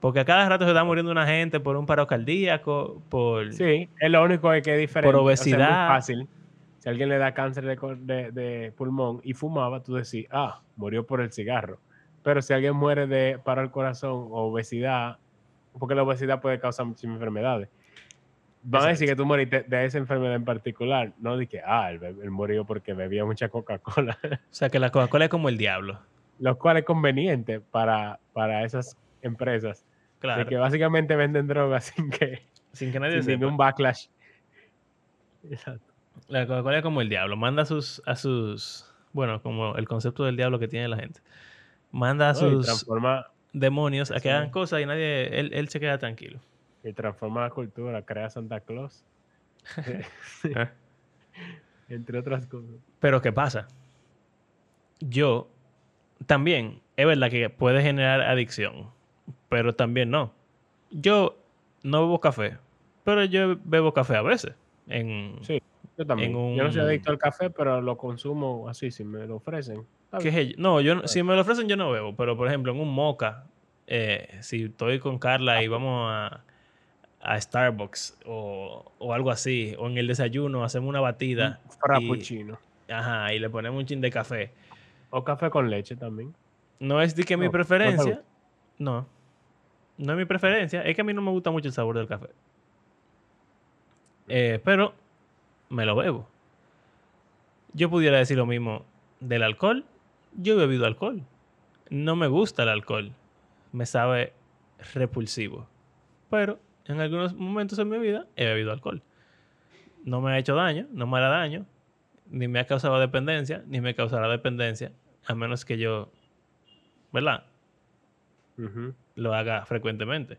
Porque 0.00 0.20
a 0.20 0.24
cada 0.24 0.48
rato 0.48 0.64
se 0.64 0.70
está 0.70 0.84
muriendo 0.84 1.10
una 1.10 1.26
gente 1.26 1.60
por 1.60 1.76
un 1.76 1.86
paro 1.86 2.06
cardíaco, 2.06 3.02
por... 3.08 3.52
Sí, 3.54 3.88
es 3.98 4.10
lo 4.10 4.22
único 4.22 4.50
que 4.50 4.58
es 4.58 4.78
diferente. 4.78 5.10
Por 5.10 5.16
obesidad. 5.16 5.88
fácil. 5.88 6.28
Si 6.80 6.88
alguien 6.90 7.08
le 7.08 7.16
da 7.16 7.32
cáncer 7.32 7.64
de, 7.64 8.30
de, 8.30 8.72
pulmón 8.76 9.20
y 9.24 9.32
fumaba, 9.32 9.82
tú 9.82 9.94
decís, 9.94 10.26
ah, 10.30 10.60
murió 10.76 11.06
por 11.06 11.22
el 11.22 11.32
cigarro. 11.32 11.78
Pero 12.24 12.42
si 12.42 12.52
alguien 12.52 12.74
muere 12.74 13.06
de 13.06 13.38
paro 13.38 13.60
al 13.60 13.70
corazón 13.70 14.28
o 14.30 14.48
obesidad, 14.48 15.18
porque 15.78 15.94
la 15.94 16.02
obesidad 16.02 16.40
puede 16.40 16.58
causar 16.58 16.86
muchas 16.86 17.04
enfermedades, 17.04 17.68
van 18.62 18.84
a 18.84 18.88
decir 18.88 19.06
que 19.06 19.14
tú 19.14 19.26
moriste 19.26 19.62
de 19.62 19.84
esa 19.84 19.98
enfermedad 19.98 20.34
en 20.34 20.44
particular, 20.44 21.12
no 21.18 21.36
de 21.36 21.46
que, 21.46 21.60
ah, 21.64 21.92
él, 21.92 22.30
murió 22.30 22.64
porque 22.64 22.94
bebía 22.94 23.24
mucha 23.24 23.48
Coca-Cola. 23.48 24.18
O 24.24 24.54
sea, 24.54 24.70
que 24.70 24.78
la 24.78 24.90
Coca-Cola 24.90 25.26
es 25.26 25.30
como 25.30 25.50
el 25.50 25.58
diablo. 25.58 26.00
Lo 26.40 26.58
cual 26.58 26.78
es 26.78 26.84
conveniente 26.84 27.60
para, 27.60 28.18
para 28.32 28.64
esas 28.64 28.96
empresas. 29.20 29.84
Claro. 30.18 30.44
De 30.44 30.48
que 30.48 30.56
básicamente 30.56 31.14
venden 31.16 31.46
drogas 31.46 31.84
sin 31.94 32.10
que, 32.10 32.42
sin 32.72 32.90
que 32.90 32.98
nadie 32.98 33.22
sin 33.22 33.38
ningún 33.38 33.58
backlash. 33.58 34.06
Exacto. 35.50 35.92
La 36.28 36.46
Coca-Cola 36.46 36.78
es 36.78 36.82
como 36.82 37.02
el 37.02 37.10
diablo. 37.10 37.36
Manda 37.36 37.62
a 37.62 37.66
sus, 37.66 38.02
a 38.06 38.16
sus. 38.16 38.90
Bueno, 39.12 39.42
como 39.42 39.76
el 39.76 39.86
concepto 39.86 40.24
del 40.24 40.36
diablo 40.36 40.58
que 40.58 40.68
tiene 40.68 40.88
la 40.88 40.96
gente. 40.96 41.20
Manda 41.94 42.30
a 42.30 42.34
sus 42.34 42.84
demonios 43.52 44.10
a 44.10 44.18
que 44.18 44.28
hagan 44.28 44.50
cosas 44.50 44.80
y 44.80 44.86
nadie. 44.86 45.38
Él, 45.38 45.52
él 45.54 45.68
se 45.68 45.78
queda 45.78 45.96
tranquilo. 45.96 46.40
Y 46.82 46.92
transforma 46.92 47.42
la 47.42 47.50
cultura, 47.50 48.02
crea 48.02 48.28
Santa 48.28 48.60
Claus. 48.60 49.04
Eh. 50.44 50.68
Entre 51.88 52.18
otras 52.18 52.46
cosas. 52.46 52.74
Pero 52.98 53.22
¿qué 53.22 53.32
pasa? 53.32 53.68
Yo 54.98 55.48
también, 56.26 56.80
es 56.96 57.06
verdad 57.06 57.30
que 57.30 57.48
puede 57.48 57.80
generar 57.80 58.22
adicción, 58.22 58.90
pero 59.48 59.74
también 59.74 60.10
no. 60.10 60.32
Yo 60.90 61.38
no 61.84 62.00
bebo 62.00 62.20
café, 62.20 62.58
pero 63.04 63.24
yo 63.24 63.56
bebo 63.64 63.94
café 63.94 64.16
a 64.16 64.22
veces. 64.22 64.54
En, 64.88 65.38
sí, 65.42 65.62
yo 65.96 66.04
también. 66.04 66.32
Yo 66.32 66.64
no 66.64 66.72
soy 66.72 66.82
adicto 66.82 67.12
al 67.12 67.18
café, 67.18 67.50
pero 67.50 67.80
lo 67.80 67.96
consumo 67.96 68.68
así, 68.68 68.90
si 68.90 69.04
me 69.04 69.26
lo 69.26 69.36
ofrecen. 69.36 69.86
No, 70.58 70.80
yo 70.80 71.06
si 71.06 71.22
me 71.22 71.34
lo 71.34 71.40
ofrecen 71.40 71.68
yo 71.68 71.76
no 71.76 71.90
bebo, 71.90 72.14
pero 72.14 72.36
por 72.36 72.48
ejemplo 72.48 72.72
en 72.72 72.80
un 72.80 72.92
moca, 72.92 73.44
eh, 73.86 74.38
si 74.40 74.64
estoy 74.64 74.98
con 74.98 75.18
Carla 75.18 75.62
y 75.62 75.68
vamos 75.68 76.10
a, 76.10 76.44
a 77.20 77.40
Starbucks 77.40 78.18
o, 78.26 78.92
o, 78.98 79.14
algo 79.14 79.30
así, 79.30 79.74
o 79.78 79.86
en 79.88 79.98
el 79.98 80.06
desayuno 80.06 80.64
hacemos 80.64 80.88
una 80.88 81.00
batida. 81.00 81.60
frappuccino. 81.80 82.58
ajá, 82.88 83.32
y 83.34 83.38
le 83.38 83.50
ponemos 83.50 83.78
un 83.78 83.86
chin 83.86 84.00
de 84.00 84.10
café. 84.10 84.52
O 85.10 85.24
café 85.24 85.50
con 85.50 85.70
leche 85.70 85.96
también. 85.96 86.34
No 86.80 87.00
es 87.00 87.14
de 87.14 87.24
que 87.24 87.36
mi 87.36 87.48
preferencia. 87.48 88.22
No. 88.78 89.06
No 89.96 90.12
es 90.12 90.18
mi 90.18 90.24
preferencia. 90.24 90.82
Es 90.82 90.94
que 90.94 91.00
a 91.02 91.04
mí 91.04 91.14
no 91.14 91.22
me 91.22 91.30
gusta 91.30 91.50
mucho 91.50 91.68
el 91.68 91.74
sabor 91.74 91.96
del 91.96 92.08
café. 92.08 92.28
Eh, 94.28 94.60
pero 94.64 94.94
me 95.68 95.86
lo 95.86 95.94
bebo. 95.94 96.28
Yo 97.72 97.90
pudiera 97.90 98.18
decir 98.18 98.36
lo 98.36 98.46
mismo 98.46 98.84
del 99.20 99.42
alcohol. 99.42 99.84
Yo 100.36 100.54
he 100.54 100.56
bebido 100.56 100.86
alcohol. 100.86 101.22
No 101.90 102.16
me 102.16 102.26
gusta 102.26 102.64
el 102.64 102.68
alcohol. 102.68 103.12
Me 103.72 103.86
sabe 103.86 104.32
repulsivo. 104.94 105.68
Pero 106.30 106.58
en 106.86 107.00
algunos 107.00 107.34
momentos 107.34 107.78
en 107.78 107.88
mi 107.88 107.98
vida 107.98 108.26
he 108.36 108.44
bebido 108.44 108.72
alcohol. 108.72 109.02
No 110.04 110.20
me 110.20 110.32
ha 110.32 110.38
hecho 110.38 110.54
daño, 110.54 110.86
no 110.92 111.06
me 111.06 111.18
hará 111.18 111.28
daño, 111.28 111.66
ni 112.30 112.48
me 112.48 112.60
ha 112.60 112.66
causado 112.66 112.98
dependencia, 112.98 113.64
ni 113.66 113.80
me 113.80 113.94
causará 113.94 114.28
dependencia, 114.28 114.92
a 115.26 115.34
menos 115.34 115.64
que 115.64 115.78
yo, 115.78 116.10
¿verdad? 117.12 117.44
Lo 119.14 119.34
haga 119.34 119.64
frecuentemente. 119.64 120.38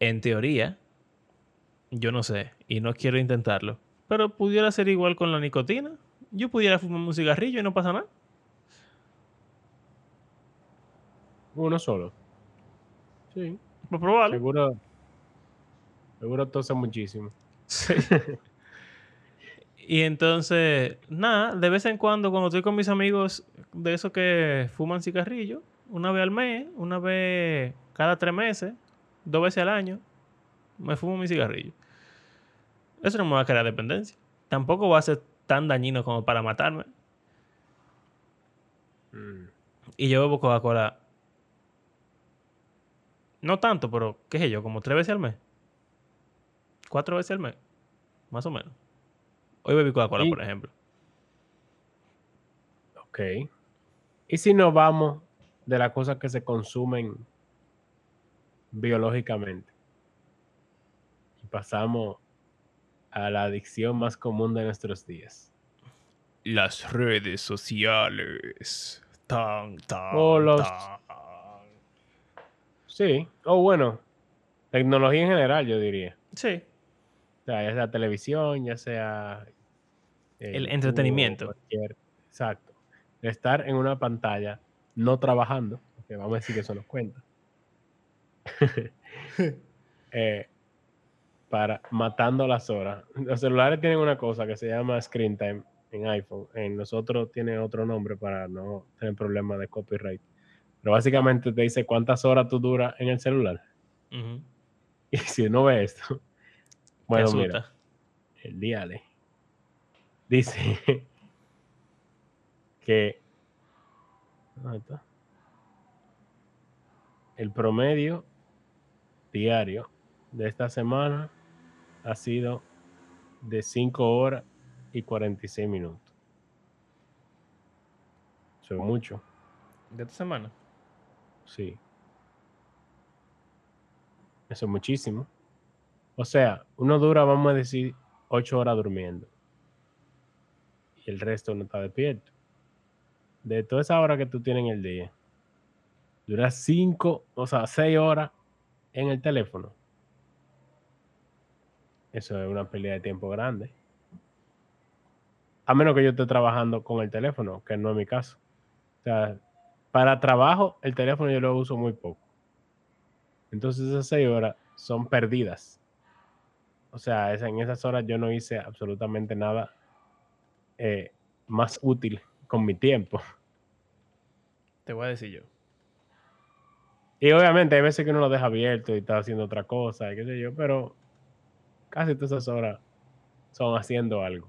En 0.00 0.20
teoría, 0.20 0.78
yo 1.90 2.10
no 2.10 2.22
sé, 2.22 2.52
y 2.66 2.80
no 2.80 2.94
quiero 2.94 3.18
intentarlo, 3.18 3.78
pero 4.08 4.30
pudiera 4.30 4.70
ser 4.72 4.88
igual 4.88 5.14
con 5.14 5.30
la 5.30 5.40
nicotina. 5.40 5.92
Yo 6.32 6.48
pudiera 6.48 6.78
fumar 6.80 7.00
un 7.00 7.14
cigarrillo 7.14 7.60
y 7.60 7.62
no 7.62 7.72
pasa 7.72 7.92
nada. 7.92 8.06
Uno 11.54 11.78
solo. 11.78 12.12
Sí. 13.32 13.58
Pues 13.88 14.00
probarlo. 14.00 14.36
Seguro, 14.36 14.76
seguro 16.18 16.48
tose 16.48 16.74
muchísimo. 16.74 17.30
Sí. 17.66 17.94
y 19.78 20.02
entonces, 20.02 20.98
nada, 21.08 21.54
de 21.54 21.70
vez 21.70 21.84
en 21.86 21.98
cuando, 21.98 22.30
cuando 22.30 22.48
estoy 22.48 22.62
con 22.62 22.74
mis 22.74 22.88
amigos 22.88 23.46
de 23.72 23.94
esos 23.94 24.12
que 24.12 24.68
fuman 24.72 25.02
cigarrillo, 25.02 25.62
una 25.90 26.12
vez 26.12 26.22
al 26.22 26.30
mes, 26.30 26.66
una 26.76 26.98
vez 26.98 27.74
cada 27.92 28.18
tres 28.18 28.34
meses, 28.34 28.74
dos 29.24 29.42
veces 29.42 29.62
al 29.62 29.68
año, 29.68 30.00
me 30.78 30.96
fumo 30.96 31.16
mi 31.16 31.28
cigarrillo. 31.28 31.72
Eso 33.02 33.18
no 33.18 33.24
me 33.24 33.32
va 33.32 33.40
a 33.40 33.44
crear 33.44 33.64
dependencia. 33.64 34.16
Tampoco 34.48 34.88
va 34.88 34.98
a 34.98 35.02
ser 35.02 35.22
tan 35.46 35.68
dañino 35.68 36.04
como 36.04 36.24
para 36.24 36.42
matarme. 36.42 36.84
Mm. 39.12 39.44
Y 39.96 40.08
yo 40.08 40.22
bebo 40.22 40.40
Coca-Cola. 40.40 40.98
No 43.44 43.60
tanto, 43.60 43.90
pero 43.90 44.18
qué 44.30 44.38
sé 44.38 44.48
yo, 44.48 44.62
como 44.62 44.80
tres 44.80 44.96
veces 44.96 45.10
al 45.10 45.18
mes. 45.18 45.34
Cuatro 46.88 47.16
veces 47.16 47.32
al 47.32 47.40
mes. 47.40 47.54
Más 48.30 48.46
o 48.46 48.50
menos. 48.50 48.72
Hoy 49.64 49.74
bebí 49.74 49.92
Coca-Cola, 49.92 50.24
por 50.26 50.40
ejemplo. 50.40 50.70
Ok. 53.02 53.20
¿Y 54.28 54.38
si 54.38 54.54
nos 54.54 54.72
vamos 54.72 55.22
de 55.66 55.78
las 55.78 55.92
cosas 55.92 56.16
que 56.16 56.30
se 56.30 56.42
consumen 56.42 57.14
biológicamente? 58.70 59.70
Y 61.42 61.46
pasamos 61.48 62.16
a 63.10 63.28
la 63.28 63.42
adicción 63.42 63.96
más 63.96 64.16
común 64.16 64.54
de 64.54 64.64
nuestros 64.64 65.06
días. 65.06 65.52
Las 66.44 66.90
redes 66.90 67.42
sociales. 67.42 69.04
Tan, 69.26 69.76
tan, 69.76 70.16
o 70.16 70.38
los... 70.38 70.66
Sí, 72.94 73.26
o 73.44 73.60
bueno, 73.60 73.98
tecnología 74.70 75.22
en 75.22 75.28
general, 75.28 75.66
yo 75.66 75.80
diría. 75.80 76.16
Sí. 76.36 76.62
O 77.42 77.44
sea, 77.44 77.64
ya 77.64 77.74
sea 77.74 77.90
televisión, 77.90 78.64
ya 78.64 78.76
sea... 78.76 79.44
el 80.38 80.68
entretenimiento. 80.68 81.56
Exacto. 82.28 82.72
Estar 83.20 83.68
en 83.68 83.74
una 83.74 83.98
pantalla 83.98 84.60
no 84.94 85.18
trabajando, 85.18 85.80
porque 85.96 86.14
vamos 86.14 86.34
a 86.34 86.36
decir 86.36 86.54
que 86.54 86.60
eso 86.60 86.72
nos 86.72 86.86
cuenta. 86.86 87.20
eh, 90.12 90.46
para 91.50 91.82
matando 91.90 92.46
las 92.46 92.70
horas. 92.70 93.02
Los 93.16 93.40
celulares 93.40 93.80
tienen 93.80 93.98
una 93.98 94.16
cosa 94.16 94.46
que 94.46 94.56
se 94.56 94.68
llama 94.68 95.00
screen 95.00 95.36
time 95.36 95.64
en 95.90 96.06
iPhone. 96.06 96.46
En 96.54 96.76
nosotros 96.76 97.32
tiene 97.32 97.58
otro 97.58 97.86
nombre 97.86 98.16
para 98.16 98.46
no 98.46 98.86
tener 99.00 99.16
problemas 99.16 99.58
de 99.58 99.66
copyright. 99.66 100.20
Pero 100.84 100.92
básicamente 100.92 101.50
te 101.50 101.62
dice 101.62 101.86
cuántas 101.86 102.26
horas 102.26 102.46
tú 102.46 102.58
duras 102.58 102.94
en 102.98 103.08
el 103.08 103.18
celular. 103.18 103.62
Y 105.10 105.16
si 105.16 105.48
no 105.48 105.64
ves 105.64 105.94
esto, 105.94 106.20
bueno, 107.06 107.32
mira, 107.32 107.72
el 108.42 108.60
diale 108.60 109.02
dice 110.28 111.06
que 112.80 113.18
el 117.38 117.50
promedio 117.50 118.26
diario 119.32 119.88
de 120.32 120.48
esta 120.48 120.68
semana 120.68 121.30
ha 122.04 122.14
sido 122.14 122.62
de 123.40 123.62
5 123.62 124.18
horas 124.18 124.44
y 124.92 125.02
46 125.02 125.66
minutos. 125.66 126.14
Eso 128.62 128.74
es 128.74 128.80
mucho. 128.80 129.22
¿De 129.90 130.02
esta 130.02 130.14
semana? 130.14 130.52
Sí. 131.44 131.78
Eso 134.48 134.66
es 134.66 134.70
muchísimo. 134.70 135.26
O 136.16 136.24
sea, 136.24 136.64
uno 136.76 136.98
dura, 136.98 137.24
vamos 137.24 137.52
a 137.52 137.54
decir, 137.54 137.94
8 138.28 138.58
horas 138.58 138.76
durmiendo. 138.76 139.26
Y 140.96 141.10
el 141.10 141.20
resto 141.20 141.54
no 141.54 141.64
está 141.64 141.80
despierto. 141.80 142.32
De 143.42 143.62
toda 143.62 143.82
esa 143.82 144.00
hora 144.00 144.16
que 144.16 144.26
tú 144.26 144.40
tienes 144.40 144.64
en 144.64 144.70
el 144.70 144.82
día, 144.82 145.12
dura 146.26 146.50
5, 146.50 147.24
o 147.34 147.46
sea, 147.46 147.66
6 147.66 147.98
horas 147.98 148.30
en 148.92 149.08
el 149.08 149.20
teléfono 149.20 149.72
eso 152.14 152.40
es 152.40 152.48
una 152.48 152.70
pérdida 152.70 152.92
de 152.92 153.00
tiempo 153.00 153.28
grande. 153.28 153.74
A 155.66 155.74
menos 155.74 155.96
que 155.96 156.04
yo 156.04 156.10
esté 156.10 156.24
trabajando 156.26 156.84
con 156.84 157.02
el 157.02 157.10
teléfono, 157.10 157.64
que 157.64 157.76
no 157.76 157.90
es 157.90 157.96
mi 157.96 158.06
caso. 158.06 158.38
O 159.00 159.02
sea, 159.02 159.36
para 159.94 160.18
trabajo, 160.18 160.76
el 160.82 160.92
teléfono 160.96 161.30
yo 161.30 161.38
lo 161.38 161.56
uso 161.56 161.76
muy 161.76 161.92
poco. 161.92 162.18
Entonces 163.52 163.86
esas 163.86 164.08
seis 164.08 164.26
horas 164.26 164.56
son 164.74 165.06
perdidas. 165.06 165.80
O 166.90 166.98
sea, 166.98 167.32
en 167.32 167.60
esas 167.60 167.84
horas 167.84 168.04
yo 168.04 168.18
no 168.18 168.32
hice 168.32 168.58
absolutamente 168.58 169.36
nada 169.36 169.72
eh, 170.78 171.12
más 171.46 171.78
útil 171.80 172.20
con 172.48 172.64
mi 172.64 172.74
tiempo. 172.74 173.22
Te 174.82 174.92
voy 174.92 175.06
a 175.06 175.08
decir 175.10 175.30
yo. 175.30 175.42
Y 177.20 177.30
obviamente 177.30 177.76
hay 177.76 177.82
veces 177.82 178.04
que 178.04 178.10
uno 178.10 178.18
lo 178.18 178.28
deja 178.28 178.46
abierto 178.46 178.96
y 178.96 178.98
está 178.98 179.18
haciendo 179.18 179.44
otra 179.44 179.62
cosa, 179.62 180.12
y 180.12 180.16
qué 180.16 180.24
sé 180.24 180.40
yo, 180.40 180.52
pero 180.56 180.96
casi 181.90 182.16
todas 182.16 182.32
esas 182.32 182.48
horas 182.48 182.80
son 183.52 183.78
haciendo 183.78 184.24
algo. 184.24 184.48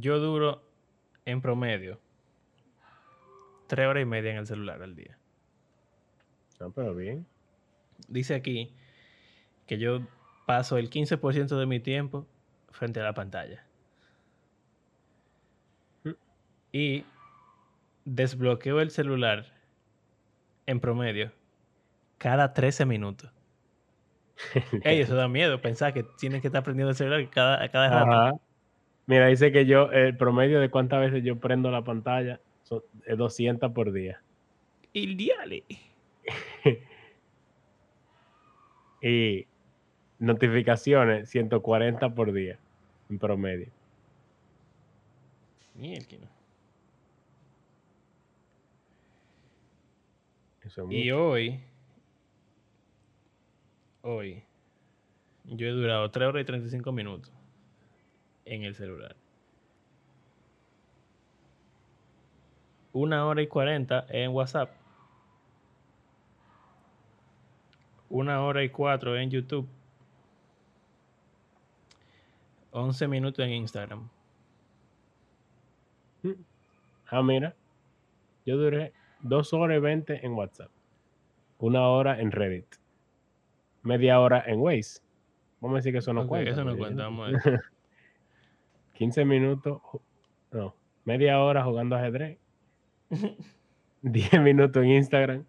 Yo 0.00 0.18
duro 0.18 0.62
en 1.24 1.40
promedio 1.40 2.00
tres 3.66 3.86
horas 3.86 4.02
y 4.02 4.06
media 4.06 4.30
en 4.32 4.38
el 4.38 4.46
celular 4.46 4.82
al 4.82 4.94
día. 4.94 5.18
No, 6.60 6.70
pero 6.70 6.94
bien. 6.94 7.26
Dice 8.08 8.34
aquí 8.34 8.72
que 9.66 9.78
yo 9.78 10.00
paso 10.46 10.78
el 10.78 10.90
15% 10.90 11.58
de 11.58 11.66
mi 11.66 11.80
tiempo 11.80 12.26
frente 12.70 13.00
a 13.00 13.04
la 13.04 13.14
pantalla. 13.14 13.64
Mm. 16.04 16.10
Y 16.72 17.04
desbloqueo 18.04 18.80
el 18.80 18.90
celular 18.90 19.46
en 20.66 20.80
promedio 20.80 21.32
cada 22.18 22.54
13 22.54 22.86
minutos. 22.86 23.30
Ey, 24.82 25.00
eso 25.00 25.14
da 25.14 25.28
miedo, 25.28 25.60
pensar 25.60 25.92
que 25.92 26.02
tienes 26.18 26.40
que 26.40 26.48
estar 26.48 26.62
prendiendo 26.62 26.90
el 26.90 26.96
celular 26.96 27.28
cada, 27.30 27.68
cada 27.68 28.04
rato. 28.04 28.40
Mira, 29.06 29.26
dice 29.26 29.52
que 29.52 29.66
yo, 29.66 29.90
el 29.90 30.16
promedio 30.16 30.60
de 30.60 30.70
cuántas 30.70 31.00
veces 31.00 31.22
yo 31.22 31.38
prendo 31.38 31.70
la 31.70 31.84
pantalla 31.84 32.40
es 33.04 33.18
200 33.18 33.72
por 33.72 33.92
día. 33.92 34.22
El 34.94 35.16
diale. 35.16 35.64
y 39.02 39.46
notificaciones, 40.18 41.28
140 41.28 42.14
por 42.14 42.32
día, 42.32 42.58
en 43.10 43.18
promedio. 43.18 43.68
y 50.88 51.10
hoy, 51.10 51.60
hoy, 54.00 54.42
yo 55.44 55.66
he 55.66 55.70
durado 55.70 56.10
3 56.10 56.28
horas 56.28 56.42
y 56.42 56.46
35 56.46 56.92
minutos 56.92 57.33
en 58.44 58.64
el 58.64 58.74
celular. 58.74 59.16
Una 62.92 63.26
hora 63.26 63.42
y 63.42 63.48
40 63.48 64.06
en 64.08 64.30
WhatsApp. 64.32 64.70
Una 68.08 68.42
hora 68.42 68.62
y 68.62 68.68
cuatro 68.68 69.16
en 69.16 69.30
YouTube. 69.30 69.66
11 72.70 73.08
minutos 73.08 73.44
en 73.44 73.52
Instagram. 73.52 74.08
Ah, 77.06 77.22
mira. 77.22 77.54
Yo 78.46 78.56
duré 78.56 78.92
2 79.20 79.52
horas 79.54 79.78
y 79.78 79.80
20 79.80 80.26
en 80.26 80.32
WhatsApp. 80.34 80.70
Una 81.58 81.88
hora 81.88 82.20
en 82.20 82.30
Reddit. 82.30 82.76
Media 83.82 84.20
hora 84.20 84.44
en 84.46 84.60
Waze. 84.60 85.00
Vamos 85.60 85.76
a 85.76 85.78
decir 85.78 85.92
que 85.92 85.98
eso 85.98 86.12
no 86.12 86.26
cuenta. 86.26 86.50
Eso 86.50 86.64
no 86.64 86.76
cuenta, 86.76 87.08
15 88.94 89.24
minutos. 89.24 89.80
No. 90.50 90.74
Media 91.04 91.40
hora 91.40 91.62
jugando 91.62 91.96
ajedrez. 91.96 92.38
10 94.02 94.40
minutos 94.40 94.82
en 94.82 94.90
Instagram. 94.90 95.44